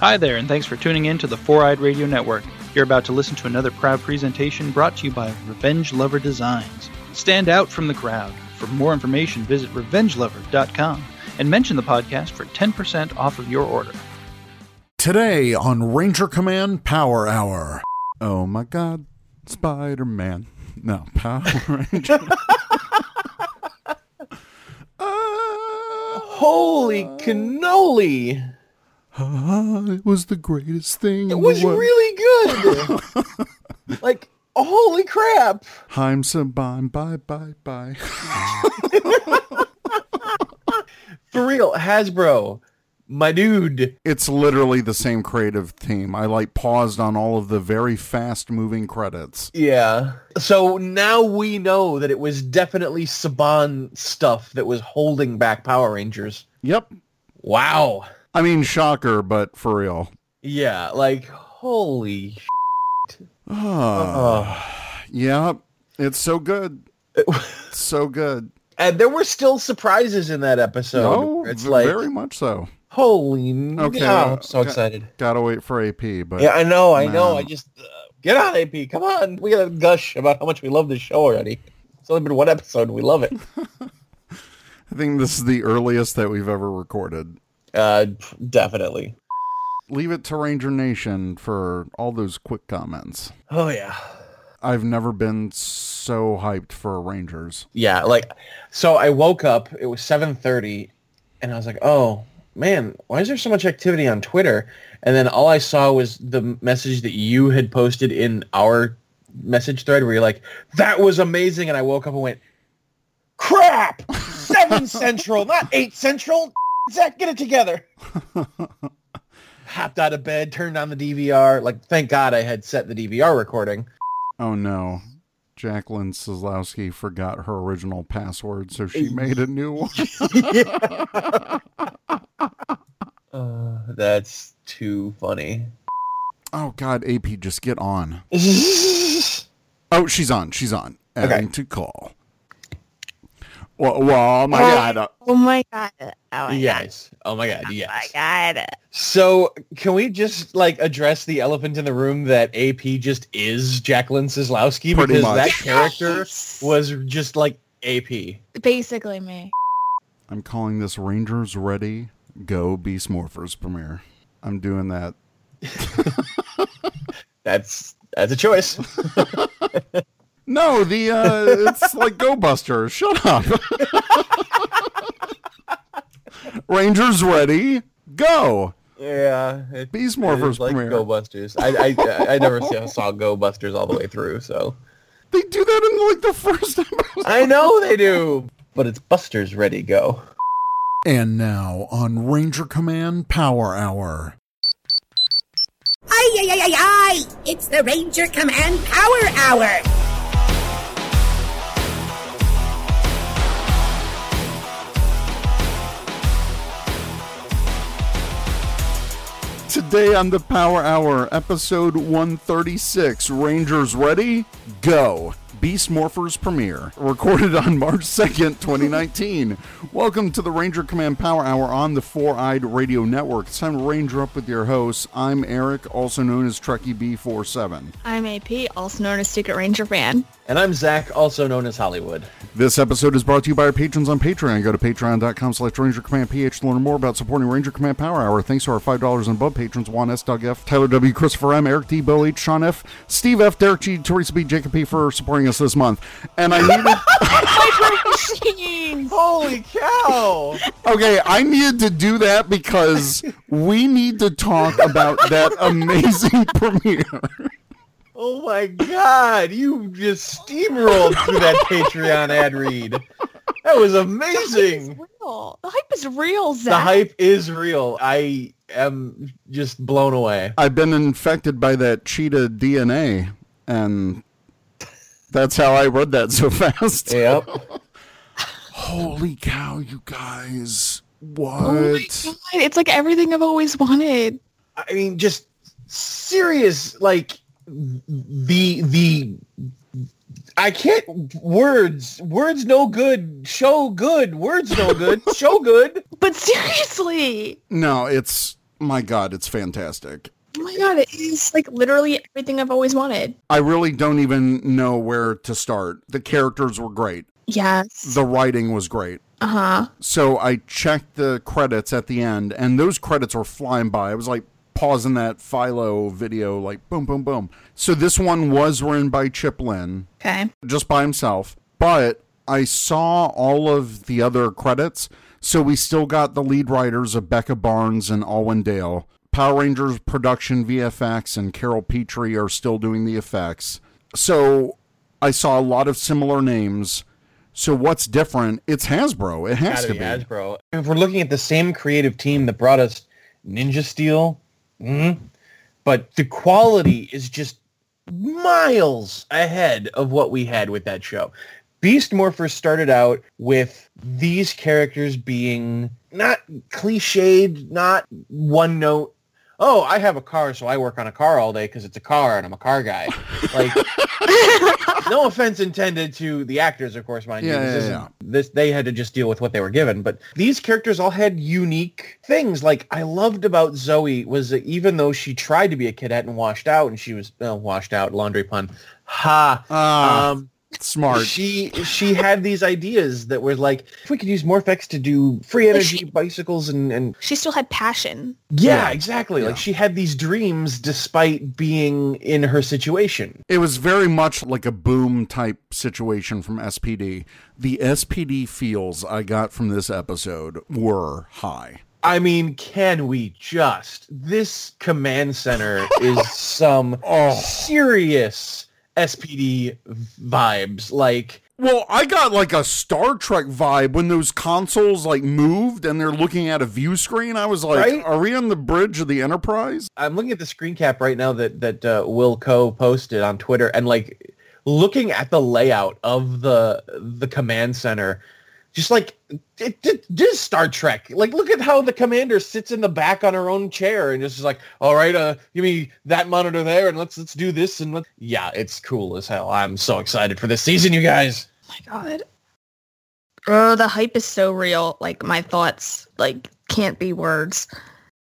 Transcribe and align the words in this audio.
Hi 0.00 0.16
there, 0.18 0.36
and 0.36 0.46
thanks 0.46 0.66
for 0.66 0.76
tuning 0.76 1.06
in 1.06 1.16
to 1.18 1.26
the 1.26 1.36
Four 1.38 1.64
Eyed 1.64 1.78
Radio 1.80 2.06
Network. 2.06 2.44
You're 2.74 2.84
about 2.84 3.04
to 3.06 3.12
listen 3.12 3.34
to 3.36 3.46
another 3.46 3.70
proud 3.70 4.00
presentation 4.00 4.70
brought 4.70 4.96
to 4.98 5.06
you 5.06 5.10
by 5.12 5.28
Revenge 5.46 5.92
Lover 5.94 6.18
Designs. 6.18 6.90
Stand 7.14 7.48
out 7.48 7.68
from 7.68 7.86
the 7.88 7.94
crowd. 7.94 8.32
For 8.58 8.66
more 8.68 8.92
information, 8.92 9.42
visit 9.44 9.70
revengelover.com 9.70 11.02
and 11.38 11.50
mention 11.50 11.76
the 11.76 11.82
podcast 11.82 12.30
for 12.30 12.44
10% 12.46 13.16
off 13.16 13.38
of 13.38 13.50
your 13.50 13.64
order. 13.64 13.92
Today 14.98 15.54
on 15.54 15.82
Ranger 15.82 16.28
Command 16.28 16.84
Power 16.84 17.26
Hour. 17.26 17.80
Oh 18.20 18.46
my 18.46 18.64
god, 18.64 19.06
Spider 19.46 20.04
Man. 20.04 20.46
No, 20.82 21.06
Power 21.14 21.42
Ranger. 21.92 22.18
Holy 26.38 27.04
cannoli! 27.18 28.55
Ah, 29.18 29.82
it 29.86 30.04
was 30.04 30.26
the 30.26 30.36
greatest 30.36 31.00
thing. 31.00 31.30
It 31.30 31.38
was 31.38 31.64
really 31.64 32.16
good. 32.16 33.00
like, 34.02 34.28
holy 34.54 35.04
crap! 35.04 35.64
Haim 35.88 36.22
Saban, 36.22 36.92
bye 36.92 37.16
bye 37.16 37.54
bye. 37.64 37.94
For 41.28 41.46
real, 41.46 41.72
Hasbro, 41.72 42.60
my 43.08 43.32
dude. 43.32 43.98
It's 44.04 44.28
literally 44.28 44.82
the 44.82 44.92
same 44.94 45.22
creative 45.22 45.74
team. 45.76 46.14
I 46.14 46.26
like 46.26 46.52
paused 46.54 47.00
on 47.00 47.16
all 47.16 47.38
of 47.38 47.48
the 47.48 47.60
very 47.60 47.96
fast 47.96 48.50
moving 48.50 48.86
credits. 48.86 49.50
Yeah. 49.54 50.12
So 50.38 50.76
now 50.76 51.22
we 51.22 51.58
know 51.58 51.98
that 51.98 52.10
it 52.10 52.18
was 52.18 52.42
definitely 52.42 53.06
Saban 53.06 53.96
stuff 53.96 54.52
that 54.52 54.66
was 54.66 54.80
holding 54.80 55.38
back 55.38 55.64
Power 55.64 55.92
Rangers. 55.92 56.46
Yep. 56.62 56.92
Wow. 57.42 58.04
I 58.36 58.42
mean, 58.42 58.62
shocker, 58.62 59.22
but 59.22 59.56
for 59.56 59.76
real. 59.76 60.10
Yeah, 60.42 60.90
like 60.90 61.24
holy. 61.26 62.36
Ah, 63.48 65.04
yeah, 65.10 65.54
it's 65.98 66.18
so 66.18 66.38
good. 66.38 66.82
so 67.72 68.08
good. 68.08 68.50
And 68.78 68.98
there 68.98 69.08
were 69.08 69.24
still 69.24 69.58
surprises 69.58 70.28
in 70.30 70.40
that 70.40 70.58
episode. 70.58 71.06
Oh, 71.06 71.44
it's 71.46 71.62
v- 71.62 71.68
like 71.70 71.86
very 71.86 72.10
much 72.10 72.36
so. 72.36 72.68
holy. 72.90 73.52
Okay, 73.52 73.82
Okay, 73.82 74.06
I'm 74.06 74.42
so 74.42 74.60
okay. 74.60 74.68
excited. 74.68 75.08
Gotta 75.16 75.40
wait 75.40 75.62
for 75.62 75.82
AP, 75.82 76.28
but 76.28 76.40
Yeah, 76.42 76.50
I 76.50 76.62
know, 76.62 76.92
I 76.94 77.06
know. 77.06 77.36
I 77.38 77.42
just 77.42 77.68
uh, 77.78 77.82
get 78.22 78.36
on 78.36 78.54
AP. 78.56 78.90
Come 78.90 79.02
on, 79.02 79.36
we 79.36 79.50
gotta 79.52 79.70
gush 79.70 80.14
about 80.16 80.40
how 80.40 80.46
much 80.46 80.60
we 80.60 80.68
love 80.68 80.88
this 80.88 81.00
show 81.00 81.16
already. 81.16 81.58
It's 82.00 82.10
only 82.10 82.22
been 82.22 82.34
one 82.34 82.48
episode. 82.48 82.82
and 82.82 82.92
We 82.92 83.02
love 83.02 83.22
it. 83.22 83.32
I 84.30 84.94
think 84.94 85.18
this 85.18 85.38
is 85.38 85.44
the 85.44 85.62
earliest 85.64 86.14
that 86.16 86.28
we've 86.30 86.48
ever 86.48 86.70
recorded. 86.70 87.38
Uh, 87.76 88.06
definitely. 88.48 89.14
Leave 89.88 90.10
it 90.10 90.24
to 90.24 90.36
Ranger 90.36 90.70
Nation 90.70 91.36
for 91.36 91.86
all 91.98 92.10
those 92.10 92.38
quick 92.38 92.66
comments. 92.66 93.32
Oh 93.50 93.68
yeah, 93.68 93.96
I've 94.62 94.82
never 94.82 95.12
been 95.12 95.52
so 95.52 96.38
hyped 96.42 96.72
for 96.72 97.00
Rangers. 97.00 97.66
yeah. 97.72 98.02
Like, 98.02 98.32
so 98.70 98.96
I 98.96 99.10
woke 99.10 99.44
up. 99.44 99.68
It 99.78 99.86
was 99.86 100.00
seven 100.00 100.34
thirty, 100.34 100.90
and 101.40 101.52
I 101.52 101.56
was 101.56 101.66
like, 101.66 101.78
oh 101.82 102.24
man, 102.56 102.96
why 103.06 103.20
is 103.20 103.28
there 103.28 103.36
so 103.36 103.50
much 103.50 103.64
activity 103.64 104.08
on 104.08 104.20
Twitter? 104.20 104.66
And 105.04 105.14
then 105.14 105.28
all 105.28 105.46
I 105.46 105.58
saw 105.58 105.92
was 105.92 106.18
the 106.18 106.56
message 106.62 107.02
that 107.02 107.12
you 107.12 107.50
had 107.50 107.70
posted 107.70 108.10
in 108.10 108.44
our 108.54 108.96
message 109.44 109.84
thread, 109.84 110.02
where 110.02 110.14
you're 110.14 110.22
like, 110.22 110.40
that 110.78 110.98
was 110.98 111.18
amazing, 111.20 111.68
and 111.68 111.76
I 111.76 111.82
woke 111.82 112.06
up 112.08 112.14
and 112.14 112.22
went, 112.22 112.40
crap, 113.36 114.02
seven 114.22 114.86
central, 114.88 115.44
not 115.44 115.68
eight 115.72 115.94
central. 115.94 116.52
Zach, 116.90 117.18
get 117.18 117.28
it 117.28 117.38
together. 117.38 117.86
Hopped 119.66 119.98
out 119.98 120.12
of 120.12 120.22
bed, 120.22 120.52
turned 120.52 120.78
on 120.78 120.88
the 120.88 120.96
DVR. 120.96 121.62
Like, 121.62 121.84
thank 121.84 122.08
God 122.08 122.32
I 122.34 122.42
had 122.42 122.64
set 122.64 122.88
the 122.88 122.94
DVR 122.94 123.36
recording. 123.36 123.86
Oh 124.38 124.54
no. 124.54 125.00
Jacqueline 125.56 126.12
Sizlowski 126.12 126.92
forgot 126.92 127.46
her 127.46 127.54
original 127.54 128.04
password, 128.04 128.70
so 128.70 128.86
she 128.86 129.08
made 129.08 129.38
a 129.38 129.46
new 129.46 129.72
one. 129.72 129.90
Uh, 133.32 133.76
that's 133.88 134.54
too 134.64 135.14
funny. 135.20 135.66
Oh 136.54 136.72
god, 136.78 137.04
AP, 137.06 137.38
just 137.38 137.60
get 137.60 137.78
on. 137.78 138.22
Oh, 139.92 140.06
she's 140.06 140.30
on. 140.30 140.52
She's 140.52 140.72
on. 140.72 140.96
Adding 141.14 141.50
to 141.50 141.66
call. 141.66 142.12
Well, 143.78 144.00
well 144.02 144.44
oh 144.44 144.46
my 144.48 144.60
god. 144.60 144.96
uh, 144.96 145.08
Oh 145.26 145.34
my 145.34 145.62
god. 145.72 145.90
Oh 146.00 146.48
my 146.48 146.52
yes. 146.54 147.10
Oh 147.24 147.36
my 147.36 147.48
God. 147.48 147.64
god. 147.64 147.72
Yes. 147.72 147.90
Oh 147.90 147.94
my 147.94 148.08
god. 148.54 148.66
So 148.90 149.52
can 149.76 149.92
we 149.94 150.08
just 150.08 150.54
like 150.54 150.78
address 150.78 151.24
the 151.24 151.40
elephant 151.40 151.76
in 151.76 151.84
the 151.84 151.92
room 151.92 152.24
that 152.24 152.50
AP 152.56 153.00
just 153.00 153.26
is 153.32 153.80
Jacqueline 153.80 154.26
Sislowski 154.28 154.94
Pretty 154.94 155.14
because 155.14 155.22
much. 155.22 155.36
that 155.36 155.50
character 155.64 156.26
was 156.62 156.94
just 157.04 157.36
like 157.36 157.58
AP. 157.82 158.36
Basically 158.62 159.20
me. 159.20 159.50
I'm 160.28 160.42
calling 160.42 160.78
this 160.78 160.98
Rangers 160.98 161.56
Ready 161.56 162.08
Go 162.44 162.76
Beast 162.76 163.10
Morphers 163.10 163.58
premiere. 163.58 164.02
I'm 164.42 164.60
doing 164.60 164.88
that. 164.88 165.14
That's 167.44 167.94
that's 168.16 168.32
a 168.32 168.36
choice. 168.36 168.76
No, 170.46 170.84
the 170.84 171.10
uh 171.10 171.70
it's 171.70 171.94
like 171.94 172.18
Go 172.18 172.36
Buster. 172.36 172.88
Shut 172.88 173.24
up. 173.26 173.44
Rangers 176.68 177.22
Ready 177.22 177.82
Go. 178.14 178.74
yeah. 178.98 179.62
It, 179.72 179.92
Beast 179.92 180.18
Morphers 180.18 180.58
like 180.58 180.72
premiere. 180.72 180.90
Go 180.90 181.04
Busters. 181.04 181.56
I 181.56 181.94
I 181.98 182.34
I 182.34 182.38
never 182.38 182.60
saw, 182.60 182.86
saw 182.86 183.10
Go 183.12 183.36
Busters 183.36 183.74
all 183.74 183.86
the 183.86 183.96
way 183.96 184.06
through, 184.06 184.40
so 184.40 184.76
They 185.32 185.42
do 185.42 185.64
that 185.64 185.90
in 185.92 186.08
like 186.08 186.20
the 186.22 186.32
first 186.32 186.78
episode. 186.78 187.24
I 187.26 187.44
know 187.46 187.80
they 187.80 187.96
do. 187.96 188.48
But 188.74 188.86
it's 188.86 188.98
Busters 188.98 189.54
ready 189.54 189.82
go. 189.82 190.22
And 191.04 191.36
now 191.38 191.88
on 191.90 192.26
Ranger 192.26 192.64
Command 192.66 193.28
Power 193.28 193.74
Hour. 193.76 194.36
Ay, 196.08 196.36
ay, 196.40 196.48
ay, 196.50 196.60
ay, 196.62 196.74
ay! 196.76 197.22
It's 197.44 197.68
the 197.68 197.82
Ranger 197.82 198.26
Command 198.26 198.84
Power 198.84 199.28
Hour! 199.36 200.05
Today 209.90 210.16
on 210.16 210.30
the 210.30 210.40
Power 210.40 210.82
Hour, 210.82 211.28
episode 211.32 211.94
136, 211.94 213.30
Rangers 213.30 213.94
Ready? 213.94 214.44
Go! 214.80 215.32
Beast 215.60 215.90
Morphers 215.90 216.38
premiere, 216.40 216.92
recorded 216.96 217.54
on 217.54 217.78
March 217.78 218.00
2nd, 218.00 218.60
2019. 218.60 219.56
Welcome 219.92 220.30
to 220.32 220.42
the 220.42 220.50
Ranger 220.50 220.82
Command 220.82 221.18
Power 221.18 221.44
Hour 221.44 221.64
on 221.64 221.94
the 221.94 222.02
Four 222.02 222.36
Eyed 222.36 222.64
Radio 222.64 223.04
Network. 223.04 223.46
It's 223.46 223.58
time 223.58 223.78
to 223.78 223.84
Ranger 223.84 224.22
up 224.22 224.34
with 224.34 224.48
your 224.48 224.66
hosts. 224.66 225.06
I'm 225.14 225.44
Eric, 225.44 225.92
also 225.94 226.22
known 226.22 226.46
as 226.46 226.60
Trekkie 226.60 226.94
B47. 226.94 227.92
I'm 228.04 228.26
AP, 228.26 228.76
also 228.76 229.02
known 229.02 229.20
as 229.20 229.28
Secret 229.28 229.56
Ranger 229.56 229.86
fan. 229.86 230.24
And 230.48 230.58
I'm 230.58 230.74
Zach, 230.74 231.14
also 231.16 231.48
known 231.48 231.66
as 231.66 231.76
Hollywood. 231.76 232.24
This 232.54 232.78
episode 232.78 233.16
is 233.16 233.24
brought 233.24 233.44
to 233.44 233.48
you 233.50 233.54
by 233.56 233.64
our 233.64 233.72
patrons 233.72 234.08
on 234.08 234.20
Patreon. 234.20 234.62
Go 234.62 234.70
to 234.70 234.78
patreon.com 234.78 235.52
slash 235.52 235.76
Ranger 235.78 236.00
Command 236.00 236.30
PH 236.30 236.60
to 236.60 236.68
learn 236.68 236.82
more 236.82 236.94
about 236.94 237.16
supporting 237.16 237.48
Ranger 237.48 237.72
Command 237.72 237.98
Power 237.98 238.22
Hour. 238.22 238.42
Thanks 238.42 238.64
to 238.66 238.72
our 238.72 238.78
$5 238.78 239.26
and 239.26 239.36
above 239.36 239.54
patrons, 239.54 239.90
Juan 239.90 240.10
S. 240.10 240.22
Doug 240.22 240.44
F., 240.44 240.64
Tyler 240.64 240.86
W., 240.86 241.12
Christopher 241.12 241.54
M., 241.54 241.66
Eric 241.66 241.88
D., 241.88 242.00
Bill 242.00 242.24
H., 242.24 242.38
Sean 242.38 242.62
F., 242.62 242.84
Steve 243.08 243.40
F., 243.40 243.58
Derek 243.58 243.80
G., 243.80 243.98
Teresa 243.98 244.32
B., 244.32 244.44
Jacob 244.44 244.72
P. 244.72 244.84
for 244.84 245.10
supporting 245.10 245.45
us 245.46 245.58
this 245.58 245.76
month. 245.76 246.00
And 246.36 246.54
I 246.54 246.60
needed... 246.60 246.86
Holy 249.08 249.62
cow! 249.62 250.58
okay, 250.86 251.20
I 251.24 251.42
needed 251.42 251.78
to 251.80 251.90
do 251.90 252.18
that 252.18 252.48
because 252.48 253.24
we 253.48 253.86
need 253.86 254.18
to 254.20 254.30
talk 254.30 254.78
about 254.78 255.18
that 255.30 255.52
amazing 255.60 256.44
premiere. 256.54 257.02
Oh 258.14 258.42
my 258.42 258.66
god, 258.66 259.52
you 259.52 259.88
just 259.88 260.40
steamrolled 260.40 261.14
through 261.24 261.40
that 261.40 261.56
Patreon 261.66 262.30
ad 262.30 262.54
read. 262.54 262.92
That 263.64 263.76
was 263.76 263.94
amazing. 263.94 264.96
real. 264.96 265.58
The 265.62 265.70
hype 265.70 265.92
is 265.92 266.06
real, 266.06 266.54
Zach. 266.54 266.70
The 266.70 266.78
hype 266.78 267.14
is 267.18 267.50
real. 267.50 267.98
I 268.00 268.54
am 268.70 269.28
just 269.50 269.84
blown 269.84 270.14
away. 270.14 270.52
I've 270.56 270.74
been 270.74 270.92
infected 270.92 271.60
by 271.60 271.76
that 271.76 272.04
cheetah 272.04 272.48
DNA, 272.48 273.32
and 273.66 274.22
that's 275.30 275.56
how 275.56 275.72
I 275.74 275.86
read 275.86 276.12
that 276.12 276.32
so 276.32 276.50
fast. 276.50 277.12
Yep. 277.12 277.48
Holy 278.72 279.36
cow, 279.36 279.78
you 279.78 280.02
guys. 280.04 281.02
What? 281.20 281.54
Oh 281.54 281.82
my 281.92 281.98
god. 281.98 282.62
It's 282.62 282.76
like 282.76 282.88
everything 282.94 283.32
I've 283.34 283.42
always 283.42 283.76
wanted. 283.78 284.38
I 284.76 284.92
mean, 284.92 285.18
just 285.18 285.48
serious, 285.86 287.00
like 287.00 287.38
the 287.66 288.82
the 288.82 289.36
I 290.58 290.70
can't 290.70 291.34
words 291.42 292.20
words 292.22 292.64
no 292.64 292.86
good 292.86 293.42
show 293.44 293.90
good 293.90 294.34
words 294.36 294.76
no 294.76 294.94
good 294.94 295.22
show 295.36 295.58
good 295.58 296.04
But 296.20 296.34
seriously. 296.34 297.60
no, 297.70 298.06
it's 298.06 298.56
my 298.78 299.02
god, 299.02 299.32
it's 299.34 299.48
fantastic. 299.48 300.30
Oh 300.58 300.62
my 300.62 300.76
god, 300.76 300.98
it 300.98 301.12
is 301.14 301.52
like 301.54 301.68
literally 301.70 302.24
everything 302.34 302.60
I've 302.60 302.70
always 302.70 302.94
wanted. 302.94 303.34
I 303.50 303.58
really 303.58 303.92
don't 303.92 304.18
even 304.18 304.60
know 304.76 304.96
where 304.96 305.34
to 305.34 305.54
start. 305.54 305.98
The 306.08 306.20
characters 306.20 306.80
were 306.80 306.88
great. 306.90 307.26
Yes. 307.46 308.14
The 308.14 308.24
writing 308.24 308.72
was 308.72 308.88
great. 308.88 309.20
Uh 309.40 309.46
huh. 309.46 309.88
So 310.00 310.38
I 310.38 310.56
checked 310.66 311.16
the 311.16 311.40
credits 311.44 311.92
at 311.92 312.06
the 312.06 312.22
end, 312.22 312.52
and 312.54 312.78
those 312.78 312.98
credits 312.98 313.34
were 313.34 313.44
flying 313.44 313.90
by. 313.90 314.10
I 314.12 314.14
was 314.14 314.28
like 314.28 314.44
pausing 314.74 315.14
that 315.14 315.40
Philo 315.40 316.08
video, 316.10 316.58
like 316.58 316.86
boom, 316.88 317.04
boom, 317.06 317.22
boom. 317.22 317.50
So 317.74 317.94
this 317.94 318.18
one 318.18 318.50
was 318.50 318.82
written 318.82 319.08
by 319.10 319.28
Chip 319.28 319.60
Lynn, 319.60 320.06
Okay. 320.20 320.50
just 320.66 320.88
by 320.88 321.02
himself, 321.02 321.56
but 321.78 322.22
I 322.48 322.64
saw 322.64 323.26
all 323.26 323.68
of 323.68 324.06
the 324.06 324.22
other 324.22 324.50
credits. 324.50 325.08
So 325.40 325.62
we 325.62 325.76
still 325.76 326.06
got 326.06 326.34
the 326.34 326.42
lead 326.42 326.70
writers 326.70 327.14
of 327.14 327.28
Becca 327.30 327.56
Barnes 327.56 328.10
and 328.10 328.24
Alwyn 328.24 328.62
Dale. 328.62 329.06
Power 329.36 329.60
Rangers 329.60 329.98
production 329.98 330.64
VFX 330.64 331.36
and 331.36 331.52
Carol 331.52 331.82
Petrie 331.82 332.38
are 332.38 332.48
still 332.48 332.78
doing 332.78 333.04
the 333.04 333.16
effects. 333.16 333.82
So 334.14 334.78
I 335.20 335.30
saw 335.30 335.58
a 335.58 335.60
lot 335.60 335.88
of 335.88 335.98
similar 335.98 336.40
names. 336.40 337.04
So 337.52 337.74
what's 337.74 338.06
different? 338.06 338.62
It's 338.66 338.86
Hasbro. 338.86 339.52
It 339.52 339.58
has 339.58 339.84
Gotta 339.84 339.92
be. 339.92 339.98
Hasbro. 339.98 340.56
If 340.72 340.86
we're 340.86 340.94
looking 340.94 341.20
at 341.20 341.28
the 341.28 341.36
same 341.36 341.74
creative 341.74 342.16
team 342.16 342.46
that 342.46 342.56
brought 342.56 342.80
us 342.80 343.02
Ninja 343.46 343.84
Steel, 343.84 344.40
mhm, 344.80 345.18
but 345.84 346.14
the 346.14 346.24
quality 346.24 347.10
is 347.12 347.28
just 347.28 347.58
miles 348.10 349.26
ahead 349.30 349.88
of 349.88 350.12
what 350.12 350.30
we 350.30 350.46
had 350.46 350.70
with 350.70 350.86
that 350.86 351.04
show. 351.04 351.30
Beast 351.82 352.12
Morphers 352.12 352.52
started 352.52 352.88
out 352.88 353.22
with 353.36 353.90
these 354.02 354.54
characters 354.54 355.14
being 355.14 355.90
not 356.10 356.38
cliched, 356.70 357.70
not 357.70 358.06
one 358.28 358.78
note. 358.78 359.12
Oh, 359.58 359.82
I 359.82 359.98
have 359.98 360.16
a 360.16 360.20
car, 360.20 360.52
so 360.52 360.66
I 360.66 360.76
work 360.76 360.98
on 360.98 361.06
a 361.06 361.12
car 361.12 361.38
all 361.38 361.52
day 361.52 361.66
because 361.66 361.84
it's 361.84 361.96
a 361.96 362.00
car 362.00 362.36
and 362.36 362.44
I'm 362.44 362.52
a 362.52 362.58
car 362.58 362.82
guy. 362.82 363.08
Like, 363.54 363.72
no 365.10 365.26
offense 365.26 365.60
intended 365.60 366.12
to 366.14 366.44
the 366.44 366.60
actors, 366.60 366.94
of 366.94 367.06
course, 367.06 367.26
mind 367.26 367.46
Yeah, 367.46 367.54
you. 367.54 367.60
This 367.60 367.72
yeah, 367.72 367.78
isn't- 367.78 367.92
yeah. 367.92 368.08
This 368.28 368.48
they 368.50 368.70
had 368.72 368.84
to 368.84 368.92
just 368.92 369.14
deal 369.14 369.28
with 369.28 369.40
what 369.40 369.52
they 369.52 369.60
were 369.60 369.70
given. 369.70 370.02
But 370.02 370.18
these 370.34 370.60
characters 370.60 370.98
all 371.00 371.10
had 371.10 371.38
unique 371.40 372.18
things. 372.24 372.62
Like 372.62 372.86
I 372.90 373.02
loved 373.02 373.44
about 373.44 373.72
Zoey 373.74 374.26
was 374.26 374.50
that 374.50 374.64
even 374.64 374.96
though 374.96 375.12
she 375.12 375.32
tried 375.34 375.70
to 375.70 375.76
be 375.76 375.86
a 375.86 375.92
cadet 375.92 376.26
and 376.26 376.36
washed 376.36 376.66
out, 376.68 376.88
and 376.88 376.98
she 377.00 377.14
was 377.14 377.32
well, 377.38 377.58
washed 377.58 377.92
out, 377.92 378.12
laundry 378.12 378.44
pun. 378.44 378.68
Ha. 379.04 379.64
Ah, 379.70 380.30
um, 380.32 380.50
smart. 380.82 381.26
she 381.26 381.70
she 381.84 382.14
had 382.14 382.42
these 382.42 382.62
ideas 382.62 383.26
that 383.28 383.42
were 383.42 383.54
like, 383.56 383.84
if 384.04 384.10
we 384.10 384.18
could 384.18 384.28
use 384.28 384.42
Morph-X 384.42 384.86
to 384.88 384.98
do 384.98 385.40
free 385.44 385.68
energy 385.68 385.98
she- 385.98 386.04
bicycles 386.04 386.68
and 386.68 386.92
and 386.92 387.14
She 387.20 387.34
still 387.36 387.52
had 387.52 387.68
passion. 387.70 388.36
yeah, 388.50 388.84
Yeah. 388.84 388.90
exactly. 388.90 389.42
Yeah. 389.42 389.48
Like 389.48 389.56
she 389.56 389.72
had 389.72 389.94
these 389.94 390.14
dreams 390.14 390.78
despite 390.78 391.56
being 391.56 392.16
in 392.16 392.42
her 392.42 392.62
situation. 392.62 393.42
It 393.48 393.58
was 393.58 393.76
very 393.78 394.08
much 394.08 394.44
like 394.44 394.66
a 394.66 394.72
boom 394.72 395.26
type 395.26 395.58
situation 395.74 396.42
from 396.42 396.58
SPD. 396.58 397.24
The 397.58 397.78
SPD 397.82 398.48
feels 398.48 399.04
I 399.04 399.22
got 399.22 399.52
from 399.52 399.68
this 399.68 399.88
episode 399.90 400.58
were 400.68 401.26
high. 401.30 401.80
I 402.02 402.20
mean, 402.20 402.54
can 402.54 403.08
we 403.08 403.34
just? 403.38 404.06
This 404.10 404.72
command 404.78 405.34
center 405.34 405.86
is 406.00 406.30
some 406.32 406.98
Oh. 407.02 407.34
serious 407.34 408.66
SPD 408.96 409.76
vibes. 410.20 410.90
Like, 410.92 411.42
Well, 411.58 411.84
I 411.88 412.06
got 412.06 412.32
like 412.32 412.52
a 412.52 412.64
Star 412.64 413.16
Trek 413.16 413.46
vibe 413.46 413.92
when 413.92 414.08
those 414.08 414.32
consoles 414.32 415.04
like 415.06 415.22
moved 415.22 415.84
and 415.84 416.00
they're 416.00 416.10
looking 416.12 416.48
at 416.48 416.62
a 416.62 416.66
view 416.66 416.96
screen. 416.96 417.36
I 417.36 417.46
was 417.46 417.62
like, 417.64 417.78
Right? 417.78 418.02
are 418.04 418.18
we 418.18 418.34
on 418.34 418.48
the 418.48 418.56
bridge 418.56 419.00
of 419.00 419.08
the 419.08 419.22
Enterprise? 419.22 419.88
I'm 419.96 420.16
looking 420.16 420.32
at 420.32 420.38
the 420.38 420.46
screen 420.46 420.74
cap 420.74 421.00
right 421.00 421.16
now 421.16 421.32
that 421.34 421.60
that 421.60 421.84
uh, 421.84 422.04
Will 422.06 422.36
Co 422.36 422.70
posted 422.70 423.22
on 423.22 423.38
Twitter, 423.38 423.68
and 423.68 423.86
like 423.86 424.34
looking 424.64 425.10
at 425.12 425.30
the 425.30 425.40
layout 425.40 425.98
of 426.02 426.40
the 426.40 426.82
the 426.98 427.28
command 427.28 427.76
center, 427.76 428.20
just 428.76 428.90
like 428.90 429.16
it, 429.58 429.78
it 429.82 430.04
just 430.14 430.42
Star 430.42 430.68
Trek. 430.68 431.08
Like, 431.08 431.32
look 431.32 431.48
at 431.48 431.62
how 431.62 431.80
the 431.80 431.94
commander 431.94 432.38
sits 432.38 432.70
in 432.70 432.82
the 432.82 432.90
back 432.90 433.24
on 433.24 433.32
her 433.32 433.48
own 433.48 433.70
chair 433.70 434.12
and 434.12 434.22
just 434.22 434.36
is 434.36 434.44
like, 434.44 434.60
all 434.82 434.94
right, 434.94 435.14
uh, 435.14 435.34
give 435.54 435.64
me 435.64 435.90
that 436.04 436.28
monitor 436.28 436.62
there, 436.62 436.86
and 436.86 436.98
let's 436.98 437.16
let's 437.16 437.32
do 437.32 437.52
this, 437.52 437.80
and 437.80 437.94
let 437.94 438.04
yeah, 438.18 438.50
it's 438.54 438.78
cool 438.78 439.16
as 439.16 439.26
hell. 439.26 439.50
I'm 439.50 439.78
so 439.78 439.98
excited 439.98 440.38
for 440.38 440.46
this 440.46 440.60
season, 440.60 440.92
you 440.92 441.00
guys. 441.00 441.48
Oh 441.64 441.72
my 441.72 442.00
god. 442.02 442.22
Bro, 443.46 443.76
the 443.76 443.88
hype 443.88 444.14
is 444.14 444.26
so 444.26 444.52
real. 444.52 444.98
Like 445.00 445.22
my 445.22 445.40
thoughts 445.40 446.06
like 446.18 446.50
can't 446.68 446.98
be 446.98 447.14
words. 447.14 447.66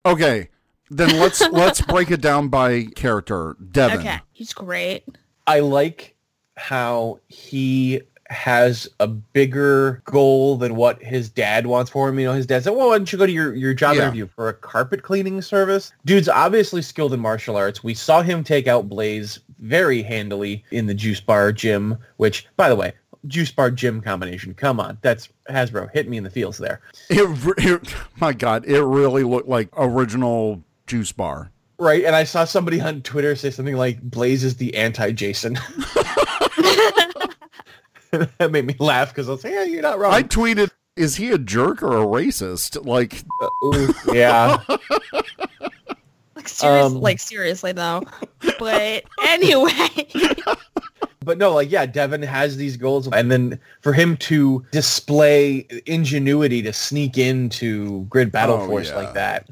Okay, 0.05 0.49
then 0.91 1.17
let's 1.20 1.41
let's 1.52 1.81
break 1.81 2.11
it 2.11 2.20
down 2.20 2.49
by 2.49 2.87
character. 2.97 3.56
Devon. 3.70 4.00
Okay. 4.00 4.19
He's 4.32 4.52
great. 4.52 5.05
I 5.47 5.61
like 5.61 6.17
how 6.56 7.20
he 7.29 8.02
has 8.31 8.88
a 9.00 9.09
bigger 9.09 10.03
goal 10.05 10.56
than 10.56 10.77
what 10.77 11.03
his 11.03 11.29
dad 11.29 11.67
wants 11.67 11.91
for 11.91 12.09
him. 12.09 12.19
You 12.19 12.27
know, 12.27 12.32
his 12.32 12.47
dad 12.47 12.62
said, 12.62 12.71
well, 12.71 12.88
why 12.88 12.97
don't 12.97 13.12
you 13.12 13.19
go 13.19 13.27
to 13.27 13.32
your, 13.32 13.55
your 13.55 13.75
job 13.75 13.97
Yeah. 13.97 14.03
interview 14.03 14.29
for 14.29 14.49
a 14.49 14.55
carpet 14.55 15.03
cleaning 15.03 15.43
service? 15.43 15.93
Dude's 16.05 16.29
obviously 16.29 16.81
skilled 16.81 17.12
in 17.12 17.19
martial 17.21 17.56
arts. 17.56 17.82
We 17.82 17.93
saw 17.93 18.23
him 18.23 18.44
take 18.44 18.69
out 18.69 18.88
Blaze 18.88 19.41
very 19.59 20.00
handily 20.03 20.65
in 20.71 20.87
the 20.87 20.94
juice 20.94 21.21
bar 21.21 21.50
gym, 21.53 21.99
which, 22.19 22.47
by 22.56 22.69
the 22.69 22.77
way, 22.77 22.93
juice 23.27 23.50
bar 23.50 23.71
gym 23.71 24.00
combination. 24.00 24.55
Come 24.55 24.79
on. 24.79 24.97
That's 25.03 25.29
Hasbro. 25.50 25.91
Hit 25.93 26.09
me 26.09 26.17
in 26.17 26.23
the 26.25 26.31
feels 26.31 26.56
there. 26.56 26.81
It, 27.09 27.29
it, 27.59 27.94
my 28.21 28.33
God, 28.33 28.65
it 28.65 28.81
really 28.83 29.25
looked 29.25 29.49
like 29.49 29.69
original 29.76 30.62
juice 30.87 31.11
bar. 31.12 31.50
Right. 31.79 32.05
And 32.05 32.15
I 32.15 32.25
saw 32.25 32.44
somebody 32.44 32.81
on 32.81 33.03
Twitter 33.03 33.35
say 33.35 33.50
something 33.50 33.76
like 33.76 34.00
Blaze 34.03 34.44
is 34.44 34.56
the 34.56 34.76
anti-Jason. 34.76 35.59
that 38.39 38.51
made 38.51 38.67
me 38.67 38.75
laugh 38.79 39.09
because 39.11 39.29
I 39.29 39.33
was 39.33 39.45
like, 39.45 39.53
yeah, 39.53 39.65
you're 39.65 39.83
not 39.83 39.99
wrong. 39.99 40.12
I 40.12 40.23
tweeted, 40.23 40.71
"Is 40.97 41.17
he 41.17 41.31
a 41.31 41.39
jerk 41.39 41.83
or 41.83 41.97
a 41.99 42.05
racist?" 42.07 42.85
Like, 42.87 43.23
Uh, 43.41 43.93
yeah. 44.12 44.59
Like 46.37 46.49
serious, 46.49 46.87
Um, 46.87 47.01
like 47.01 47.19
seriously 47.21 47.73
though. 47.73 48.03
But 48.59 49.05
anyway, 49.27 50.09
But 51.23 51.37
no, 51.37 51.53
like 51.53 51.71
yeah, 51.71 51.85
Devon 51.85 52.23
has 52.23 52.57
these 52.57 52.79
goals, 52.79 53.07
and 53.12 53.31
then 53.31 53.61
for 53.83 53.93
him 53.93 54.17
to 54.19 54.65
display 54.73 55.67
ingenuity 55.85 56.62
to 56.62 56.73
sneak 56.73 57.19
into 57.19 58.05
Grid 58.07 58.33
Battle 58.33 58.57
Oh, 58.57 58.67
Force 58.67 58.89
yeah. 58.89 58.97
like 58.97 59.12
that, 59.15 59.47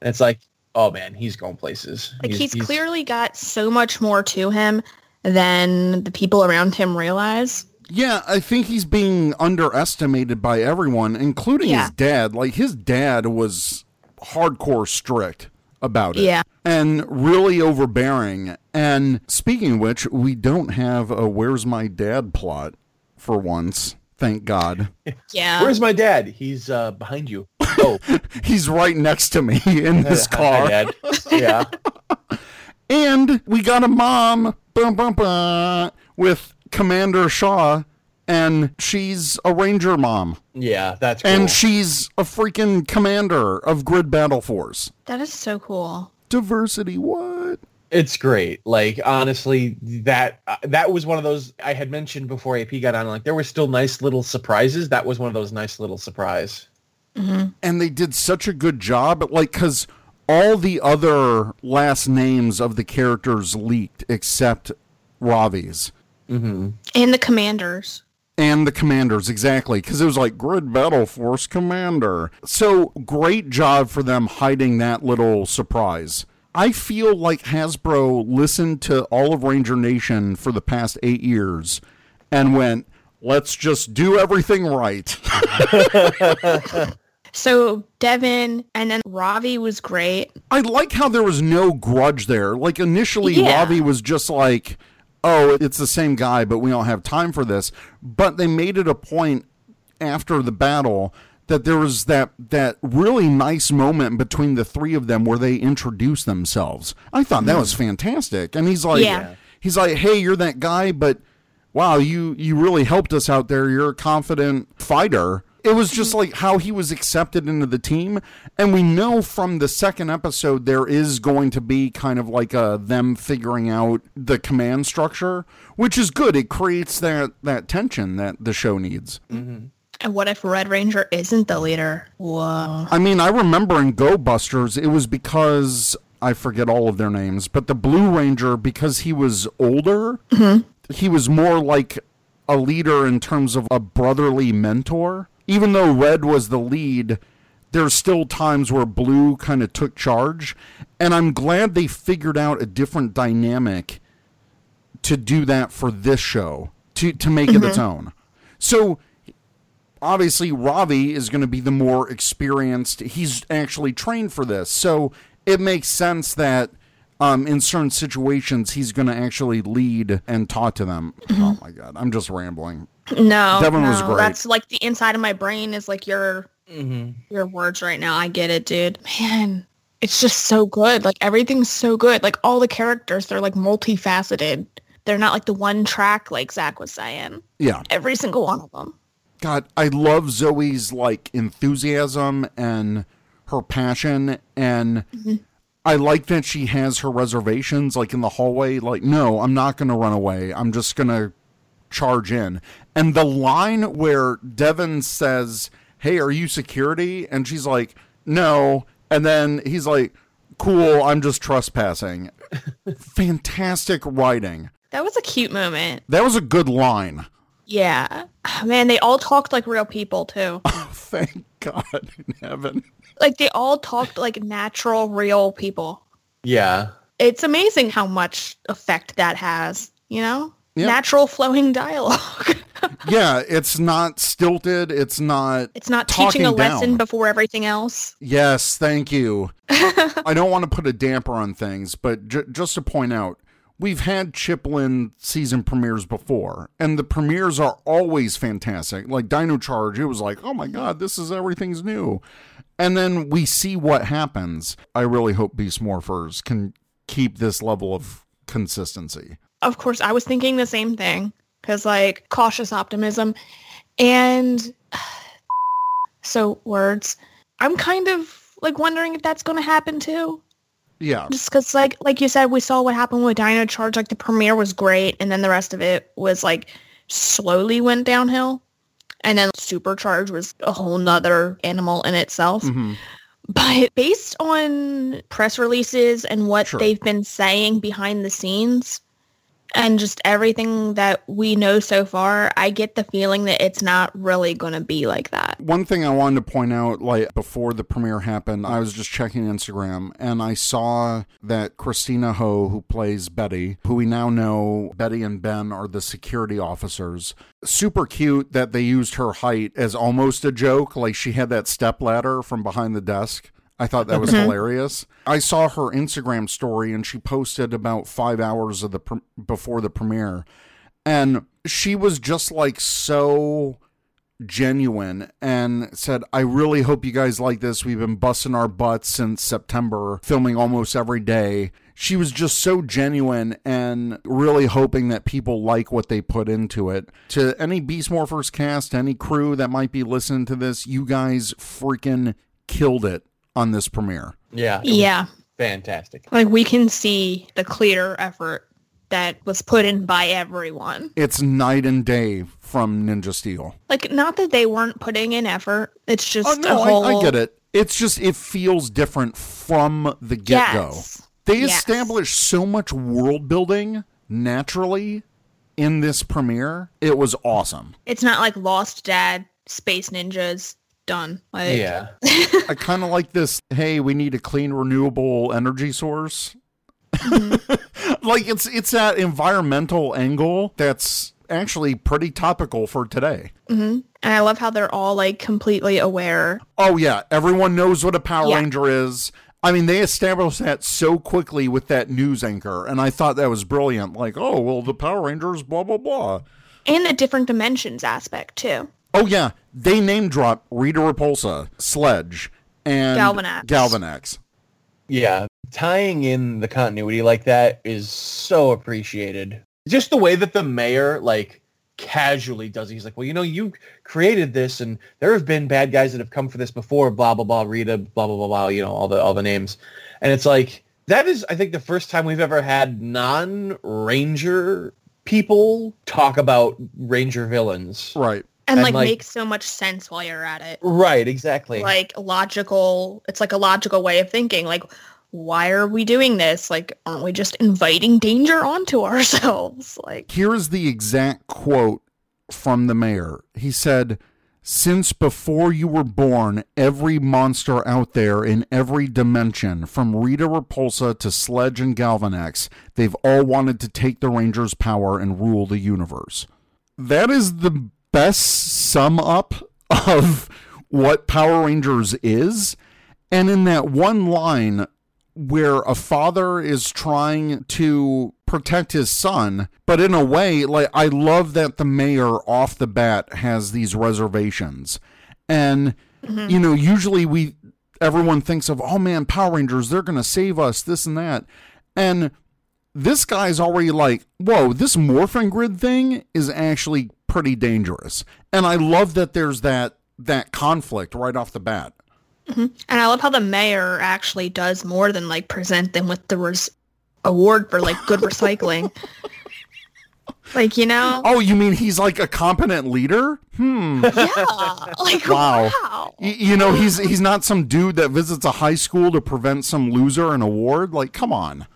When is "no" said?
91.42-91.72, 173.16-173.58, 199.02-199.40, 208.26-208.86, 356.62-356.76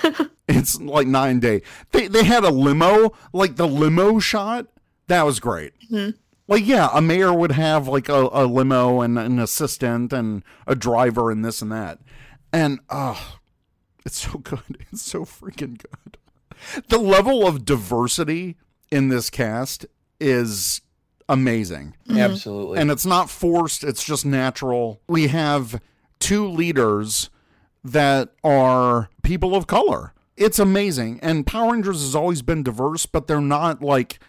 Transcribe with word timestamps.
it's 0.48 0.80
like 0.80 1.06
nine 1.06 1.40
day. 1.40 1.62
They 1.92 2.08
they 2.08 2.24
had 2.24 2.42
a 2.44 2.50
limo, 2.50 3.12
like 3.32 3.56
the 3.56 3.68
limo 3.68 4.18
shot. 4.18 4.66
That 5.08 5.24
was 5.24 5.40
great. 5.40 5.72
Mm-hmm. 5.90 6.10
Like, 6.48 6.66
yeah, 6.66 6.90
a 6.92 7.02
mayor 7.02 7.32
would 7.32 7.52
have 7.52 7.88
like 7.88 8.08
a, 8.08 8.28
a 8.32 8.46
limo 8.46 9.00
and 9.00 9.18
an 9.18 9.38
assistant 9.38 10.12
and 10.12 10.42
a 10.66 10.74
driver 10.74 11.30
and 11.30 11.44
this 11.44 11.60
and 11.60 11.72
that. 11.72 11.98
And 12.52 12.80
oh, 12.88 13.38
it's 14.04 14.18
so 14.18 14.38
good. 14.38 14.60
It's 14.92 15.02
so 15.02 15.24
freaking 15.24 15.78
good. 15.78 16.18
The 16.88 16.98
level 16.98 17.46
of 17.46 17.64
diversity 17.64 18.56
in 18.90 19.08
this 19.08 19.30
cast 19.30 19.86
is 20.20 20.80
amazing 21.28 21.94
mm-hmm. 22.08 22.18
Absolutely. 22.18 22.78
and 22.78 22.90
it's 22.90 23.04
not 23.04 23.28
forced 23.28 23.82
it's 23.82 24.04
just 24.04 24.24
natural 24.24 25.00
we 25.08 25.26
have 25.26 25.80
two 26.20 26.46
leaders 26.46 27.30
that 27.82 28.30
are 28.44 29.08
people 29.22 29.56
of 29.56 29.66
color 29.66 30.12
it's 30.36 30.58
amazing 30.58 31.18
and 31.22 31.46
power 31.46 31.72
rangers 31.72 32.00
has 32.00 32.14
always 32.14 32.42
been 32.42 32.62
diverse 32.62 33.06
but 33.06 33.26
they're 33.26 33.40
not 33.40 33.82
like 33.82 34.20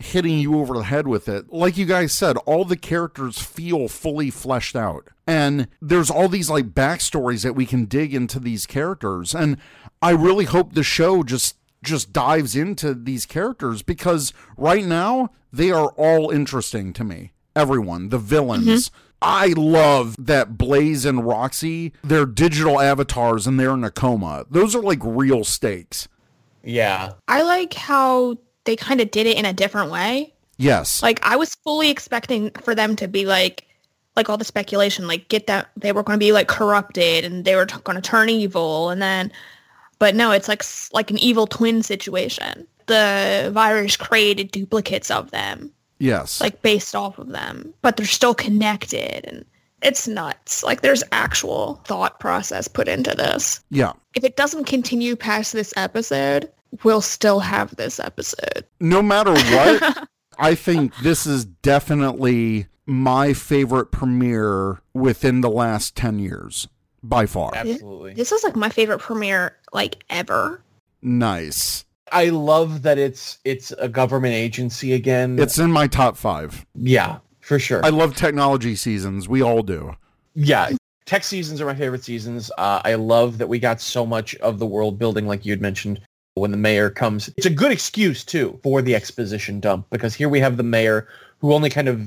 hitting 0.00 0.38
you 0.38 0.58
over 0.58 0.74
the 0.74 0.84
head 0.84 1.06
with 1.06 1.28
it 1.28 1.52
like 1.52 1.76
you 1.76 1.86
guys 1.86 2.12
said 2.12 2.36
all 2.38 2.64
the 2.64 2.76
characters 2.76 3.38
feel 3.38 3.86
fully 3.86 4.30
fleshed 4.30 4.74
out 4.74 5.08
and 5.26 5.68
there's 5.80 6.10
all 6.10 6.28
these 6.28 6.48
like 6.50 6.70
backstories 6.70 7.42
that 7.42 7.54
we 7.54 7.66
can 7.66 7.84
dig 7.84 8.14
into 8.14 8.40
these 8.40 8.66
characters 8.66 9.34
and 9.34 9.56
i 10.00 10.10
really 10.10 10.46
hope 10.46 10.72
the 10.72 10.82
show 10.82 11.22
just 11.22 11.56
just 11.82 12.12
dives 12.12 12.54
into 12.54 12.94
these 12.94 13.24
characters 13.26 13.82
because 13.82 14.32
right 14.56 14.84
now 14.84 15.30
they 15.52 15.70
are 15.70 15.88
all 15.96 16.30
interesting 16.30 16.92
to 16.94 17.04
me. 17.04 17.32
Everyone, 17.56 18.10
the 18.10 18.18
villains. 18.18 18.88
Mm-hmm. 18.90 18.96
I 19.22 19.46
love 19.56 20.16
that 20.18 20.56
Blaze 20.56 21.04
and 21.04 21.26
Roxy, 21.26 21.92
they're 22.02 22.26
digital 22.26 22.80
avatars 22.80 23.46
and 23.46 23.58
they're 23.58 23.74
in 23.74 23.84
a 23.84 23.90
coma. 23.90 24.46
Those 24.50 24.74
are 24.74 24.82
like 24.82 25.00
real 25.02 25.44
stakes. 25.44 26.08
yeah. 26.62 27.12
I 27.28 27.42
like 27.42 27.74
how 27.74 28.36
they 28.70 28.76
kind 28.76 29.00
of 29.00 29.10
did 29.10 29.26
it 29.26 29.36
in 29.36 29.44
a 29.44 29.52
different 29.52 29.90
way. 29.90 30.32
Yes. 30.56 31.02
Like 31.02 31.18
I 31.26 31.34
was 31.34 31.56
fully 31.56 31.90
expecting 31.90 32.50
for 32.62 32.72
them 32.72 32.94
to 32.96 33.08
be 33.08 33.26
like 33.26 33.66
like 34.14 34.28
all 34.28 34.38
the 34.38 34.44
speculation 34.44 35.08
like 35.08 35.28
get 35.28 35.48
that 35.48 35.70
they 35.76 35.90
were 35.90 36.04
going 36.04 36.18
to 36.18 36.24
be 36.24 36.30
like 36.30 36.46
corrupted 36.46 37.24
and 37.24 37.44
they 37.44 37.56
were 37.56 37.66
t- 37.66 37.80
going 37.82 38.00
to 38.00 38.02
turn 38.02 38.28
evil 38.28 38.90
and 38.90 39.02
then 39.02 39.32
but 39.98 40.14
no 40.14 40.30
it's 40.30 40.46
like 40.46 40.62
like 40.92 41.10
an 41.10 41.18
evil 41.18 41.48
twin 41.48 41.82
situation. 41.82 42.64
The 42.86 43.50
virus 43.52 43.96
created 43.96 44.52
duplicates 44.52 45.10
of 45.10 45.32
them 45.32 45.72
yes. 45.98 46.40
like 46.40 46.62
based 46.62 46.94
off 46.94 47.18
of 47.18 47.30
them, 47.30 47.74
but 47.82 47.96
they're 47.96 48.06
still 48.06 48.34
connected 48.34 49.24
and 49.24 49.44
it's 49.82 50.06
nuts. 50.06 50.62
Like 50.62 50.82
there's 50.82 51.02
actual 51.10 51.80
thought 51.86 52.20
process 52.20 52.68
put 52.68 52.86
into 52.86 53.16
this. 53.16 53.64
yeah. 53.70 53.94
If 54.14 54.22
it 54.22 54.36
doesn't 54.36 54.64
continue 54.64 55.16
past 55.16 55.52
this 55.52 55.74
episode, 55.76 56.52
we'll 56.84 57.00
still 57.00 57.40
have 57.40 57.74
this 57.76 57.98
episode. 58.00 58.64
No 58.80 59.02
matter 59.02 59.32
what, 59.32 60.08
I 60.38 60.54
think 60.54 60.96
this 60.98 61.26
is 61.26 61.44
definitely 61.44 62.66
my 62.86 63.32
favorite 63.32 63.86
premiere 63.92 64.80
within 64.94 65.40
the 65.42 65.50
last 65.50 65.96
10 65.96 66.18
years 66.18 66.68
by 67.02 67.26
far. 67.26 67.52
Absolutely. 67.54 68.14
This 68.14 68.32
is 68.32 68.42
like 68.44 68.56
my 68.56 68.68
favorite 68.68 68.98
premiere 68.98 69.56
like 69.72 70.02
ever. 70.10 70.62
Nice. 71.02 71.84
I 72.12 72.30
love 72.30 72.82
that 72.82 72.98
it's 72.98 73.38
it's 73.44 73.70
a 73.72 73.88
government 73.88 74.34
agency 74.34 74.92
again. 74.94 75.38
It's 75.38 75.58
in 75.58 75.70
my 75.70 75.86
top 75.86 76.16
5. 76.16 76.66
yeah, 76.74 77.18
for 77.40 77.58
sure. 77.58 77.84
I 77.84 77.90
love 77.90 78.16
technology 78.16 78.74
seasons. 78.74 79.28
We 79.28 79.42
all 79.42 79.62
do. 79.62 79.94
yeah, 80.34 80.70
tech 81.06 81.22
seasons 81.22 81.60
are 81.60 81.66
my 81.66 81.74
favorite 81.74 82.02
seasons. 82.02 82.50
Uh, 82.58 82.80
I 82.84 82.94
love 82.94 83.38
that 83.38 83.48
we 83.48 83.60
got 83.60 83.80
so 83.80 84.04
much 84.04 84.34
of 84.36 84.58
the 84.58 84.66
world 84.66 84.98
building, 84.98 85.26
like 85.28 85.46
you 85.46 85.52
had 85.52 85.60
mentioned, 85.60 86.00
when 86.40 86.50
the 86.50 86.56
mayor 86.56 86.90
comes. 86.90 87.30
It's 87.36 87.46
a 87.46 87.50
good 87.50 87.70
excuse 87.72 88.24
too 88.24 88.58
for 88.62 88.82
the 88.82 88.94
exposition 88.94 89.60
dump 89.60 89.86
because 89.90 90.14
here 90.14 90.28
we 90.28 90.40
have 90.40 90.56
the 90.56 90.62
mayor 90.62 91.06
who 91.40 91.54
only 91.54 91.70
kind 91.70 91.88
of 91.88 91.98